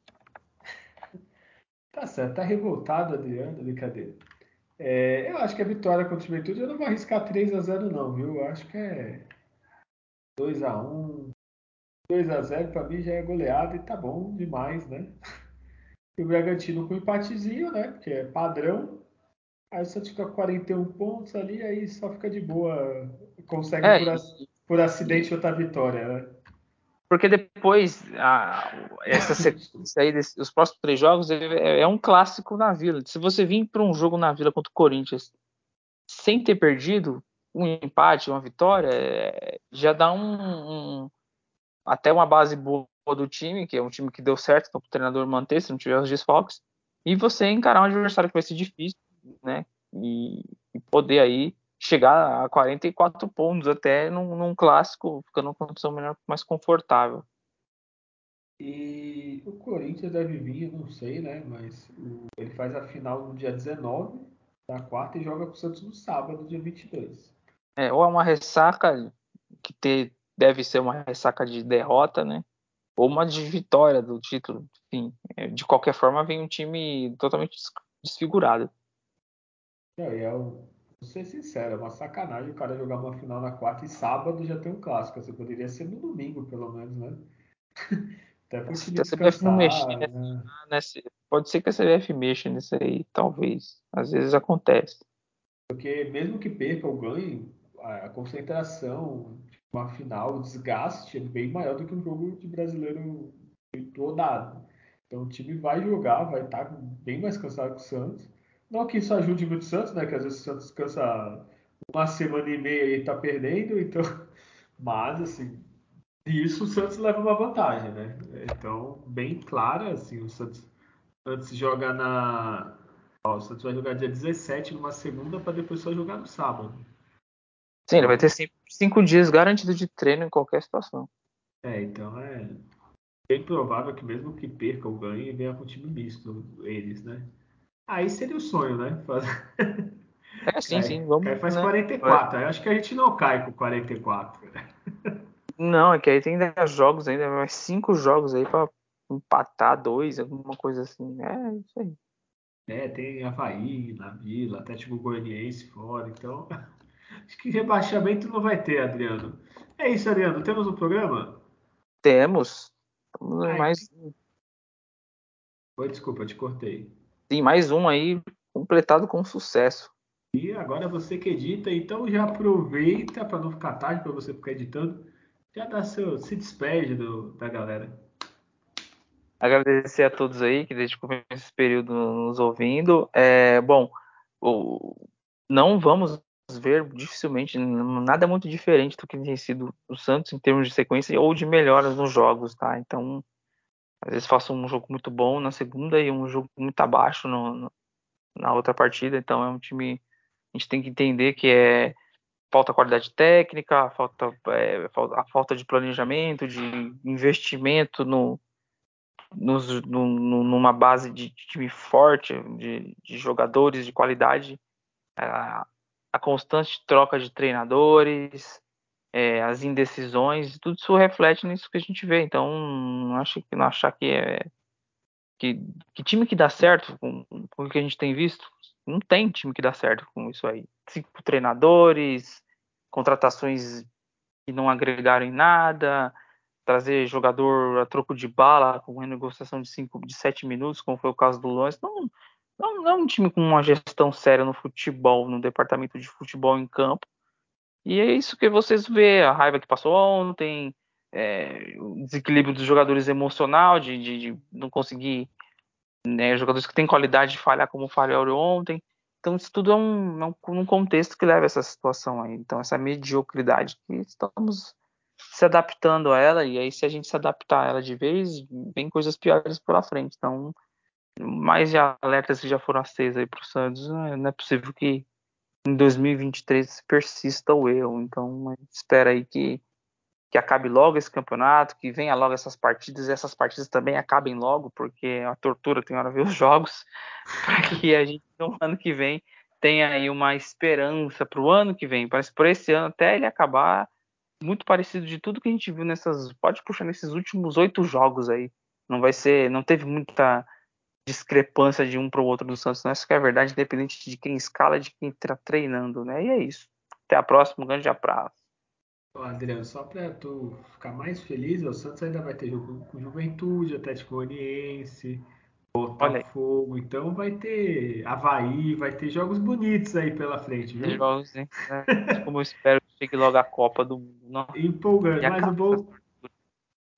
Tá 1.93 2.07
certo, 2.07 2.37
tá 2.37 2.43
revoltado, 2.43 3.14
Adriano, 3.14 3.62
brincadeira. 3.62 4.14
É, 4.78 5.31
eu 5.31 5.37
acho 5.39 5.55
que 5.55 5.61
a 5.61 5.66
vitória 5.66 6.05
contra 6.05 6.24
o 6.24 6.26
Juventude 6.26 6.61
eu 6.61 6.68
não 6.68 6.78
vou 6.78 6.87
arriscar 6.87 7.26
3 7.26 7.53
a 7.53 7.61
0 7.61 7.91
não, 7.91 8.14
viu? 8.14 8.37
Eu 8.37 8.47
acho 8.47 8.66
que 8.68 8.78
é 8.78 9.26
2 10.39 10.62
a 10.62 10.81
1 10.81 11.31
2 12.09 12.31
a 12.31 12.41
0 12.41 12.72
para 12.72 12.89
mim 12.89 13.03
já 13.03 13.12
é 13.12 13.22
goleada 13.22 13.76
e 13.76 13.81
tá 13.81 13.97
bom 13.97 14.35
demais, 14.35 14.89
né? 14.89 15.12
E 16.19 16.23
o 16.23 16.27
Bragantino 16.27 16.87
com 16.87 16.95
empatezinho, 16.95 17.73
né? 17.73 17.89
Porque 17.89 18.11
é 18.11 18.25
padrão. 18.25 19.01
Aí 19.73 19.85
Santos 19.85 20.11
fica 20.11 20.27
com 20.27 20.33
41 20.33 20.85
pontos 20.93 21.35
ali, 21.37 21.63
aí 21.63 21.87
só 21.89 22.11
fica 22.11 22.29
de 22.29 22.41
boa. 22.41 23.09
Consegue 23.47 23.87
é, 23.87 24.05
por, 24.05 24.21
por, 24.67 24.81
acidente 24.81 25.33
outra 25.33 25.53
vitória, 25.53 26.09
né? 26.09 26.27
Porque 27.09 27.29
depois, 27.29 28.05
a, 28.17 28.73
essa 29.05 29.35
sequência 29.35 30.03
aí, 30.03 30.13
os 30.17 30.51
próximos 30.51 30.81
três 30.81 30.99
jogos, 30.99 31.31
é, 31.31 31.81
é, 31.81 31.87
um 31.87 31.99
clássico 31.99 32.57
na 32.57 32.73
Vila. 32.73 33.01
Se 33.05 33.19
você 33.19 33.45
vir 33.45 33.67
para 33.67 33.83
um 33.83 33.95
jogo 33.95 34.17
na 34.17 34.33
Vila 34.33 34.53
contra 34.53 34.71
o 34.71 34.75
Corinthians 34.75 35.33
sem 36.09 36.43
ter 36.43 36.57
perdido, 36.57 37.23
um 37.55 37.67
empate, 37.67 38.31
uma 38.31 38.41
vitória, 38.41 38.91
é, 38.93 39.59
já 39.73 39.93
dá 39.93 40.13
um, 40.13 41.05
um, 41.05 41.11
até 41.85 42.13
uma 42.13 42.27
base 42.27 42.57
boa 42.57 42.87
do 43.07 43.26
time, 43.26 43.66
que 43.66 43.76
é 43.76 43.82
um 43.82 43.90
time 43.90 44.11
que 44.11 44.22
deu 44.22 44.36
certo 44.36 44.70
para 44.70 44.78
o 44.78 44.90
treinador 44.90 45.26
manter, 45.26 45.61
se 45.61 45.70
não 45.70 45.78
tiver 45.78 45.98
os 45.98 46.09
desfalques, 46.09 46.61
e 47.05 47.16
você 47.16 47.46
encarar 47.46 47.80
um 47.80 47.84
adversário 47.84 48.28
que 48.28 48.34
vai 48.34 48.42
ser 48.42 48.55
difícil, 48.55 48.98
né? 49.42 49.64
E, 49.92 50.44
e 50.74 50.80
poder 50.90 51.18
aí 51.20 51.55
chegar 51.78 52.44
a 52.44 52.48
44 52.48 53.26
pontos 53.28 53.66
até 53.66 54.11
num, 54.11 54.36
num 54.36 54.55
clássico, 54.55 55.22
ficando 55.26 55.46
numa 55.46 55.55
condição 55.55 55.90
melhor, 55.90 56.16
mais 56.26 56.44
confortável. 56.44 57.24
E 58.61 59.42
o 59.46 59.53
Corinthians 59.53 60.12
deve 60.12 60.36
vir, 60.36 60.70
não 60.70 60.90
sei, 60.90 61.20
né? 61.20 61.42
Mas 61.46 61.90
ele 62.36 62.51
faz 62.51 62.76
a 62.76 62.86
final 62.86 63.28
no 63.28 63.34
dia 63.34 63.51
19 63.51 64.20
da 64.68 64.82
quarta 64.82 65.16
e 65.16 65.24
joga 65.24 65.46
com 65.46 65.53
o 65.53 65.57
Santos 65.57 65.82
no 65.82 65.94
sábado, 65.94 66.46
dia 66.46 66.61
22. 66.61 67.34
É, 67.76 67.90
ou 67.90 68.05
é 68.05 68.07
uma 68.07 68.22
ressaca 68.22 69.11
que 69.62 69.72
ter, 69.72 70.12
deve 70.36 70.62
ser 70.62 70.78
uma 70.78 71.03
ressaca 71.03 71.46
de 71.46 71.64
derrota, 71.64 72.22
né? 72.22 72.44
Ou 73.01 73.09
uma 73.09 73.24
de 73.24 73.42
vitória 73.46 74.03
do 74.03 74.20
título. 74.20 74.68
Enfim, 74.92 75.11
é, 75.34 75.46
de 75.48 75.64
qualquer 75.64 75.94
forma, 75.94 76.22
vem 76.22 76.42
um 76.42 76.46
time 76.46 77.16
totalmente 77.18 77.57
desfigurado. 78.05 78.68
É, 79.98 80.24
é 80.24 80.34
um, 80.34 80.51
vou 80.51 80.68
ser 81.05 81.24
sincero, 81.24 81.76
é 81.76 81.78
uma 81.78 81.88
sacanagem 81.88 82.51
o 82.51 82.55
cara 82.55 82.76
jogar 82.76 82.96
uma 82.96 83.16
final 83.16 83.40
na 83.40 83.53
quarta 83.53 83.86
e 83.86 83.88
sábado 83.88 84.44
já 84.44 84.59
tem 84.59 84.72
um 84.72 84.80
clássico. 84.82 85.18
Você 85.18 85.32
poderia 85.32 85.66
ser 85.66 85.84
no 85.86 85.98
domingo, 85.98 86.44
pelo 86.44 86.70
menos, 86.72 86.94
né? 86.94 87.16
Até 88.48 88.61
para 88.61 88.70
o 88.70 88.74
time 88.74 88.96
descansar. 88.98 89.57
Mexer, 89.57 89.96
né? 89.96 90.42
Nesse, 90.70 91.03
pode 91.30 91.48
ser 91.48 91.62
que 91.62 91.70
a 91.70 91.72
CBF 91.72 92.12
mexa 92.12 92.51
nisso 92.51 92.76
aí, 92.78 93.05
talvez. 93.14 93.80
Às 93.90 94.11
vezes 94.11 94.34
acontece. 94.34 95.03
Porque 95.70 96.05
mesmo 96.05 96.38
que 96.38 96.51
perca 96.51 96.86
ou 96.86 96.98
ganhe, 96.98 97.51
a 97.78 98.10
concentração, 98.10 99.39
uma 99.72 99.88
final, 99.88 100.36
o 100.36 100.42
desgaste 100.42 101.18
é 101.18 101.20
bem 101.20 101.51
maior 101.51 101.76
do 101.76 101.84
que 101.84 101.94
um 101.94 102.02
jogo 102.02 102.36
de 102.36 102.47
brasileiro 102.47 103.32
rodado. 103.97 104.64
Então 105.06 105.22
o 105.22 105.28
time 105.28 105.55
vai 105.55 105.82
jogar, 105.82 106.24
vai 106.24 106.42
estar 106.42 106.64
bem 107.02 107.20
mais 107.20 107.36
cansado 107.36 107.74
que 107.74 107.80
o 107.80 107.84
Santos. 107.84 108.28
Não 108.70 108.86
que 108.86 108.98
isso 108.98 109.12
ajude 109.14 109.47
muito 109.47 109.62
o 109.62 109.64
Santos, 109.64 109.92
né? 109.92 110.06
Que 110.06 110.14
às 110.14 110.24
vezes 110.24 110.40
o 110.40 110.44
Santos 110.44 110.70
cansa 110.70 111.47
uma 111.92 112.06
semana 112.06 112.48
e 112.48 112.59
meia 112.59 112.97
e 112.97 113.01
está 113.01 113.16
perdendo, 113.16 113.78
então. 113.78 114.02
Mas 114.78 115.20
assim, 115.20 115.62
isso 116.26 116.64
o 116.64 116.66
Santos 116.66 116.97
leva 116.97 117.20
uma 117.20 117.34
vantagem, 117.34 117.90
né? 117.92 118.18
Então, 118.51 119.02
bem 119.06 119.40
clara, 119.40 119.92
assim, 119.92 120.20
o 120.20 120.28
Santos 120.28 120.64
antes 121.26 121.55
joga 121.55 121.92
na. 121.92 122.78
Ó, 123.24 123.36
o 123.36 123.40
Santos 123.40 123.64
vai 123.64 123.74
jogar 123.74 123.94
dia 123.94 124.09
17 124.09 124.74
numa 124.74 124.92
segunda 124.92 125.40
para 125.40 125.52
depois 125.52 125.80
só 125.80 125.92
jogar 125.92 126.18
no 126.18 126.26
sábado. 126.26 126.74
Sim, 127.88 127.98
ele 127.98 128.06
vai 128.06 128.16
ter 128.16 128.30
cinco, 128.30 128.55
cinco 128.70 129.02
dias 129.02 129.30
garantido 129.30 129.74
de 129.74 129.86
treino 129.86 130.24
em 130.24 130.30
qualquer 130.30 130.62
situação. 130.62 131.09
É, 131.64 131.82
então 131.82 132.18
é 132.18 132.48
bem 133.28 133.42
provável 133.42 133.94
que 133.94 134.05
mesmo 134.05 134.34
que 134.34 134.48
perca 134.48 134.88
ou 134.88 134.97
ganhe, 134.97 135.32
venha 135.32 135.55
com 135.55 135.66
time 135.66 135.90
misto, 135.90 136.44
eles, 136.62 137.02
né? 137.05 137.22
Aí 137.88 138.09
seria 138.09 138.36
o 138.36 138.40
sonho, 138.40 138.76
né? 138.78 139.02
Faz... 139.06 139.24
É, 140.47 140.60
sim, 140.60 140.74
cai, 140.76 140.82
sim. 140.82 141.05
Vamos, 141.06 141.24
cai 141.24 141.36
faz 141.36 141.56
né? 141.56 141.60
44. 141.60 142.38
Aí 142.38 142.44
acho 142.44 142.62
que 142.62 142.68
a 142.68 142.74
gente 142.74 142.94
não 142.94 143.16
cai 143.16 143.44
com 143.44 143.52
44. 143.52 144.40
Não, 145.59 145.92
é 145.92 145.98
que 145.98 146.09
aí 146.09 146.20
tem 146.22 146.38
10 146.38 146.70
jogos 146.70 147.06
ainda, 147.06 147.28
mais 147.28 147.52
5 147.52 147.94
jogos 147.94 148.34
aí 148.34 148.47
pra 148.47 148.68
empatar 149.10 149.82
dois, 149.82 150.18
alguma 150.18 150.56
coisa 150.56 150.82
assim. 150.82 151.20
É 151.20 151.55
isso 151.56 151.80
aí. 151.80 151.92
É, 152.68 152.88
tem 152.88 153.24
Havaí 153.24 153.92
na 153.94 154.10
Vila, 154.10 154.60
até 154.60 154.74
tipo 154.74 154.97
Goianiense 154.97 155.66
fora, 155.68 156.09
então. 156.09 156.48
Acho 157.31 157.39
que 157.39 157.51
rebaixamento 157.51 158.27
não 158.27 158.43
vai 158.43 158.61
ter, 158.61 158.82
Adriano. 158.82 159.39
É 159.78 159.89
isso, 159.89 160.11
Adriano. 160.11 160.43
Temos 160.43 160.66
um 160.66 160.73
programa? 160.73 161.40
Temos. 162.02 162.73
Ai, 163.44 163.57
mais. 163.57 163.89
Oi, 165.77 165.89
desculpa, 165.89 166.27
te 166.27 166.35
cortei. 166.35 166.93
Sim, 167.31 167.40
mais 167.40 167.70
um 167.70 167.89
aí 167.89 168.20
completado 168.52 169.07
com 169.07 169.23
sucesso. 169.23 169.93
E 170.35 170.51
agora 170.51 170.89
você 170.89 171.19
que 171.19 171.28
edita, 171.28 171.70
então 171.70 172.11
já 172.11 172.24
aproveita 172.24 173.24
para 173.24 173.39
não 173.39 173.52
ficar 173.52 173.74
tarde 173.74 174.02
para 174.02 174.11
você 174.11 174.35
ficar 174.35 174.51
editando. 174.51 175.07
Já 175.55 175.66
dá 175.66 175.85
seu, 175.85 176.19
se 176.19 176.35
despede 176.35 176.97
do, 176.97 177.35
da 177.35 177.48
galera. 177.48 177.97
Agradecer 179.39 180.02
a 180.02 180.11
todos 180.11 180.43
aí 180.43 180.66
que 180.66 180.74
desde 180.74 180.97
o 180.97 180.98
começo 180.98 181.27
desse 181.31 181.52
período 181.52 181.94
nos 181.94 182.40
ouvindo. 182.40 183.09
É, 183.12 183.61
bom, 183.61 183.89
não 185.48 185.78
vamos 185.78 186.20
ver 186.59 186.89
dificilmente 186.93 187.59
nada 187.59 188.27
muito 188.27 188.48
diferente 188.48 188.97
do 188.97 189.06
que 189.06 189.18
tem 189.18 189.36
sido 189.36 189.74
o 189.89 189.97
Santos 189.97 190.32
em 190.32 190.39
termos 190.39 190.68
de 190.68 190.74
sequência 190.74 191.20
ou 191.20 191.35
de 191.35 191.47
melhoras 191.47 191.97
nos 191.97 192.10
jogos, 192.10 192.55
tá? 192.55 192.78
Então 192.78 193.24
às 194.02 194.12
vezes 194.12 194.27
faço 194.27 194.52
um 194.52 194.66
jogo 194.68 194.86
muito 194.89 195.10
bom 195.10 195.40
na 195.40 195.51
segunda 195.51 196.01
e 196.01 196.10
um 196.10 196.27
jogo 196.27 196.48
muito 196.56 196.81
abaixo 196.81 197.28
no, 197.28 197.55
no, 197.55 197.72
na 198.36 198.52
outra 198.52 198.72
partida. 198.72 199.16
Então 199.16 199.43
é 199.44 199.48
um 199.48 199.59
time 199.59 200.01
a 200.55 200.59
gente 200.59 200.68
tem 200.68 200.82
que 200.82 200.89
entender 200.89 201.35
que 201.35 201.48
é 201.48 201.94
falta 202.52 202.74
qualidade 202.74 203.12
técnica, 203.14 203.90
falta 203.90 204.36
é, 204.48 204.89
a 205.14 205.24
falta 205.27 205.55
de 205.55 205.64
planejamento, 205.64 206.48
de 206.48 206.60
investimento 207.05 208.05
no, 208.05 208.40
no, 209.35 210.43
numa 210.44 210.72
base 210.72 211.10
de, 211.10 211.31
de 211.31 211.47
time 211.47 211.68
forte, 211.68 212.35
de, 212.56 212.97
de, 213.02 213.18
jogadores 213.18 213.86
de 213.86 213.93
qualidade, 213.93 214.60
a, 215.16 215.66
a, 216.12 216.19
constante 216.19 216.82
troca 216.87 217.19
de 217.19 217.31
treinadores, 217.31 218.61
é, 219.12 219.43
as 219.43 219.62
indecisões, 219.62 220.59
tudo 220.59 220.77
isso 220.77 220.97
reflete 220.97 221.47
nisso 221.47 221.70
que 221.70 221.78
a 221.78 221.81
gente 221.81 222.07
vê. 222.07 222.23
Então, 222.23 222.51
não 222.51 223.16
acho 223.16 223.43
que 223.43 223.57
não 223.57 223.66
achar 223.66 223.93
que 223.93 224.07
é 224.07 224.47
que, 225.41 225.59
que 225.95 226.05
time 226.05 226.27
que 226.27 226.37
dá 226.37 226.51
certo 226.51 226.99
com, 226.99 227.24
com 227.24 227.65
o 227.65 227.69
que 227.69 227.78
a 227.78 227.82
gente 227.82 227.97
tem 227.97 228.15
visto, 228.15 228.47
não 228.87 229.01
tem 229.01 229.31
time 229.31 229.55
que 229.55 229.62
dá 229.62 229.73
certo 229.73 230.07
com 230.15 230.28
isso 230.28 230.47
aí. 230.47 230.66
Cinco 230.87 231.23
treinadores, 231.23 232.43
contratações 232.91 233.82
que 234.47 234.53
não 234.53 234.69
agregaram 234.69 235.24
em 235.24 235.32
nada, 235.32 236.12
trazer 236.65 237.07
jogador 237.07 237.78
a 237.78 237.87
troco 237.87 238.15
de 238.15 238.28
bala 238.28 238.81
com 238.81 238.99
renegociação 238.99 239.62
de 239.62 239.69
cinco, 239.69 239.99
de 240.07 240.15
sete 240.15 240.47
minutos, 240.47 240.82
como 240.82 240.99
foi 240.99 241.11
o 241.11 241.15
caso 241.15 241.41
do 241.41 241.49
Lance. 241.49 241.78
Não, 241.82 242.11
não, 242.61 242.82
não 242.82 242.91
é 242.91 242.95
um 242.95 243.07
time 243.07 243.31
com 243.31 243.41
uma 243.41 243.62
gestão 243.62 244.12
séria 244.12 244.45
no 244.45 244.53
futebol, 244.53 245.28
no 245.28 245.41
departamento 245.41 245.99
de 245.99 246.07
futebol 246.07 246.59
em 246.59 246.66
campo. 246.66 247.07
E 247.85 247.99
é 247.99 248.12
isso 248.12 248.37
que 248.37 248.51
vocês 248.51 248.87
vê, 248.87 249.23
a 249.23 249.32
raiva 249.32 249.59
que 249.59 249.66
passou 249.66 249.95
ontem, 249.95 250.74
é, 251.11 251.74
o 251.78 252.05
desequilíbrio 252.05 252.55
dos 252.55 252.65
jogadores 252.65 253.09
emocional, 253.09 253.81
de, 253.81 254.01
de, 254.03 254.19
de 254.19 254.39
não 254.53 254.69
conseguir, 254.69 255.28
né, 256.07 256.37
jogadores 256.37 256.66
que 256.66 256.74
têm 256.74 256.87
qualidade 256.87 257.32
de 257.32 257.39
falhar 257.39 257.69
como 257.69 257.89
falharam 257.89 258.37
ontem. 258.37 258.82
Então, 259.20 259.37
isso 259.37 259.51
tudo 259.51 259.73
é 259.73 259.77
um, 259.77 260.23
é 260.23 260.35
um, 260.49 260.66
contexto 260.66 261.16
que 261.16 261.27
leva 261.27 261.43
a 261.43 261.47
essa 261.47 261.62
situação 261.62 262.23
aí. 262.23 262.35
Então, 262.35 262.61
essa 262.61 262.77
mediocridade 262.77 263.78
que 263.87 263.95
estamos 263.97 264.74
se 265.19 265.45
adaptando 265.45 266.12
a 266.12 266.19
ela, 266.19 266.45
e 266.45 266.59
aí 266.59 266.73
se 266.73 266.85
a 266.85 266.89
gente 266.89 267.07
se 267.07 267.16
adaptar 267.16 267.65
a 267.65 267.69
ela 267.69 267.82
de 267.82 267.95
vez, 267.95 268.43
vem 268.74 268.89
coisas 268.91 269.16
piores 269.16 269.59
pela 269.59 269.82
frente. 269.82 270.16
Então, 270.16 270.55
mais 271.19 271.70
de 271.70 271.77
alertas 271.78 272.41
que 272.41 272.49
já 272.49 272.59
foram 272.59 272.81
acesas 272.81 273.16
aí 273.16 273.27
para 273.27 273.41
o 273.41 273.45
Santos, 273.45 273.89
não 273.89 274.28
é 274.28 274.32
possível 274.32 274.73
que 274.73 275.05
em 275.66 275.77
2023 275.77 276.82
persista 276.87 277.55
o 277.55 277.69
erro. 277.69 278.01
Então, 278.01 278.55
espera 278.70 279.11
aí 279.11 279.24
que, 279.24 279.61
que 280.31 280.39
acabe 280.39 280.69
logo 280.69 280.97
esse 280.97 281.11
campeonato, 281.11 281.77
que 281.77 281.93
venha 281.93 282.15
logo 282.15 282.35
essas 282.35 282.57
partidas, 282.57 283.09
e 283.09 283.12
essas 283.12 283.35
partidas 283.35 283.69
também 283.69 283.97
acabem 283.97 284.35
logo, 284.35 284.70
porque 284.70 285.23
a 285.27 285.37
tortura 285.37 285.82
tem 285.82 285.97
hora 285.97 286.11
ver 286.11 286.23
os 286.23 286.35
jogos, 286.35 286.85
para 287.45 287.62
que 287.62 287.95
a 287.95 288.05
gente 288.05 288.24
no 288.39 288.57
ano 288.61 288.77
que 288.77 288.93
vem 288.93 289.23
tenha 289.61 289.89
aí 289.89 290.09
uma 290.09 290.35
esperança 290.35 291.27
para 291.27 291.41
o 291.41 291.51
ano 291.51 291.74
que 291.74 291.87
vem. 291.87 292.09
Parece 292.09 292.32
por 292.32 292.47
esse 292.47 292.73
ano 292.73 292.87
até 292.87 293.16
ele 293.16 293.27
acabar 293.27 293.87
muito 294.43 294.65
parecido 294.65 295.07
de 295.07 295.19
tudo 295.19 295.41
que 295.41 295.51
a 295.51 295.53
gente 295.53 295.70
viu 295.70 295.85
nessas. 295.85 296.32
Pode 296.35 296.62
puxar 296.65 296.85
nesses 296.85 297.11
últimos 297.11 297.59
oito 297.59 297.85
jogos 297.85 298.31
aí. 298.31 298.51
Não 298.89 299.03
vai 299.03 299.12
ser. 299.12 299.51
Não 299.51 299.62
teve 299.62 299.85
muita 299.85 300.47
discrepância 301.11 301.85
de 301.85 301.99
um 301.99 302.09
para 302.09 302.20
o 302.20 302.24
outro 302.24 302.47
do 302.47 302.57
Santos. 302.57 302.85
Não, 302.85 302.93
essa 302.93 303.07
que 303.07 303.12
é 303.12 303.19
verdade, 303.19 303.53
independente 303.53 304.09
de 304.09 304.16
quem 304.16 304.37
escala, 304.37 304.78
de 304.78 304.91
quem 304.93 305.09
está 305.09 305.37
treinando, 305.37 306.05
né? 306.05 306.24
E 306.24 306.28
é 306.28 306.39
isso. 306.39 306.69
Até 307.07 307.16
a 307.16 307.23
próxima, 307.23 307.65
um 307.65 307.69
grande 307.69 307.89
abraço. 307.89 308.41
Adriano, 309.16 309.65
só 309.65 309.82
para 309.82 310.11
tu 310.11 310.57
ficar 310.73 310.93
mais 310.93 311.20
feliz, 311.23 311.62
o 311.62 311.73
Santos 311.73 312.03
ainda 312.03 312.23
vai 312.23 312.32
ter 312.32 312.49
jogo 312.49 312.87
com 312.87 313.01
Juventude, 313.01 313.74
Atlético 313.74 314.15
Goianiense, 314.15 315.20
Botafogo, 315.74 316.78
então 316.78 317.12
vai 317.12 317.32
ter 317.32 318.07
Havaí, 318.07 318.74
vai 318.77 318.93
ter 318.93 319.11
jogos 319.11 319.39
bonitos 319.39 319.97
aí 319.97 320.12
pela 320.12 320.39
frente, 320.39 320.77
viu? 320.77 320.91
Jogos, 320.91 321.35
hein? 321.35 321.49
É, 321.69 322.20
como 322.20 322.39
eu 322.39 322.43
espero 322.43 322.81
que 322.81 322.99
chegue 322.99 323.16
logo 323.16 323.37
a 323.37 323.45
Copa 323.45 323.85
do 323.85 323.99
Mundo. 323.99 324.47
Empolgante, 324.55 325.28
mas 325.28 325.43
eu 325.43 325.55
vou. 325.55 325.93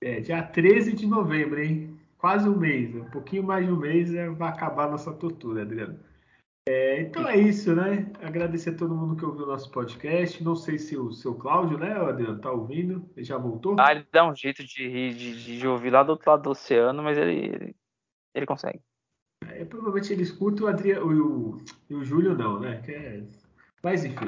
É, 0.01 0.19
dia 0.19 0.43
13 0.43 0.93
de 0.93 1.07
novembro, 1.07 1.63
hein? 1.63 1.92
Quase 2.23 2.47
um 2.47 2.57
mês, 2.57 2.95
um 2.95 3.03
pouquinho 3.09 3.43
mais 3.43 3.65
de 3.65 3.71
um 3.73 3.75
mês 3.75 4.15
é, 4.15 4.29
vai 4.29 4.47
acabar 4.47 4.85
a 4.85 4.91
nossa 4.91 5.11
tortura, 5.11 5.63
Adriano. 5.63 5.99
É, 6.65 7.01
então 7.01 7.27
é 7.27 7.37
isso, 7.37 7.75
né? 7.75 8.09
Agradecer 8.21 8.69
a 8.69 8.77
todo 8.77 8.95
mundo 8.95 9.17
que 9.17 9.25
ouviu 9.25 9.43
o 9.43 9.47
nosso 9.49 9.69
podcast. 9.69 10.41
Não 10.41 10.55
sei 10.55 10.79
se 10.79 10.95
o 10.95 11.11
seu 11.11 11.35
Cláudio, 11.35 11.77
né, 11.77 11.91
Adriano, 11.91 12.39
tá 12.39 12.49
ouvindo? 12.49 13.11
Ele 13.17 13.25
já 13.25 13.37
voltou? 13.37 13.75
Ah, 13.77 13.91
ele 13.91 14.07
dá 14.09 14.25
um 14.25 14.33
jeito 14.33 14.63
de, 14.63 15.13
de, 15.13 15.59
de 15.59 15.67
ouvir 15.67 15.89
lá 15.89 16.01
do 16.01 16.11
outro 16.11 16.31
lado 16.31 16.43
do 16.43 16.51
oceano, 16.51 17.03
mas 17.03 17.17
ele, 17.17 17.75
ele, 18.33 18.45
consegue. 18.45 18.79
É, 19.49 19.65
provavelmente 19.65 20.13
ele 20.13 20.23
escuta 20.23 20.63
o 20.63 20.67
Adriano 20.67 21.11
e 21.11 21.19
o, 21.19 21.57
o, 21.91 22.05
Júlio 22.05 22.37
não, 22.37 22.57
né? 22.57 22.81
É... 22.87 23.21
Mas 23.83 24.05
enfim. 24.05 24.27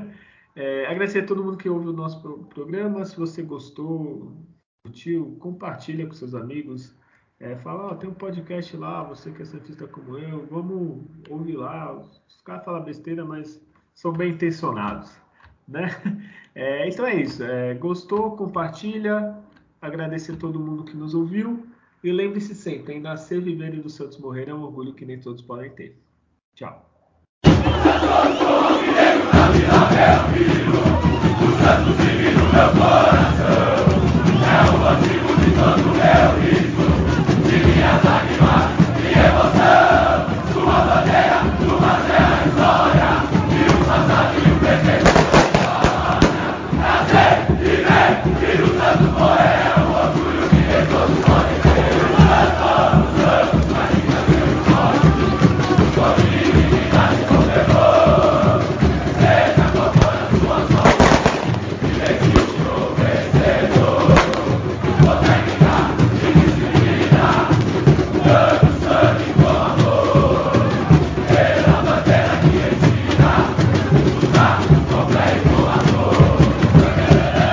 é, 0.56 0.86
agradecer 0.86 1.24
a 1.24 1.26
todo 1.26 1.44
mundo 1.44 1.58
que 1.58 1.68
ouve 1.68 1.88
o 1.88 1.92
nosso 1.92 2.22
programa. 2.46 3.04
Se 3.04 3.18
você 3.18 3.42
gostou, 3.42 4.34
curtiu, 4.82 5.36
compartilha 5.38 6.06
com 6.06 6.14
seus 6.14 6.34
amigos. 6.34 7.03
É, 7.40 7.56
fala, 7.56 7.96
tem 7.96 8.08
um 8.08 8.14
podcast 8.14 8.76
lá, 8.76 9.02
você 9.02 9.30
que 9.30 9.42
é 9.42 9.44
surfista 9.44 9.86
como 9.88 10.16
eu, 10.16 10.46
vamos 10.46 11.04
ouvir 11.28 11.56
lá. 11.56 11.92
Os 11.92 12.40
caras 12.44 12.64
falam 12.64 12.84
besteira, 12.84 13.24
mas 13.24 13.60
são 13.94 14.12
bem 14.12 14.32
intencionados, 14.32 15.12
né? 15.66 15.88
É, 16.56 16.88
então 16.88 17.04
é 17.04 17.20
isso. 17.20 17.42
É, 17.42 17.74
gostou, 17.74 18.36
compartilha. 18.36 19.36
Agradecer 19.82 20.34
a 20.34 20.36
todo 20.36 20.60
mundo 20.60 20.84
que 20.84 20.96
nos 20.96 21.12
ouviu. 21.12 21.66
E 22.04 22.12
lembre-se 22.12 22.54
sempre, 22.54 22.94
em 22.94 23.00
nascer, 23.00 23.40
viver 23.40 23.74
e 23.74 23.80
do 23.80 23.90
Santos 23.90 24.18
morrer 24.18 24.48
é 24.48 24.54
um 24.54 24.62
orgulho 24.62 24.94
que 24.94 25.04
nem 25.04 25.18
todos 25.18 25.42
podem 25.42 25.70
ter. 25.70 25.98
Tchau. 26.54 26.88
Santos, 32.54 33.73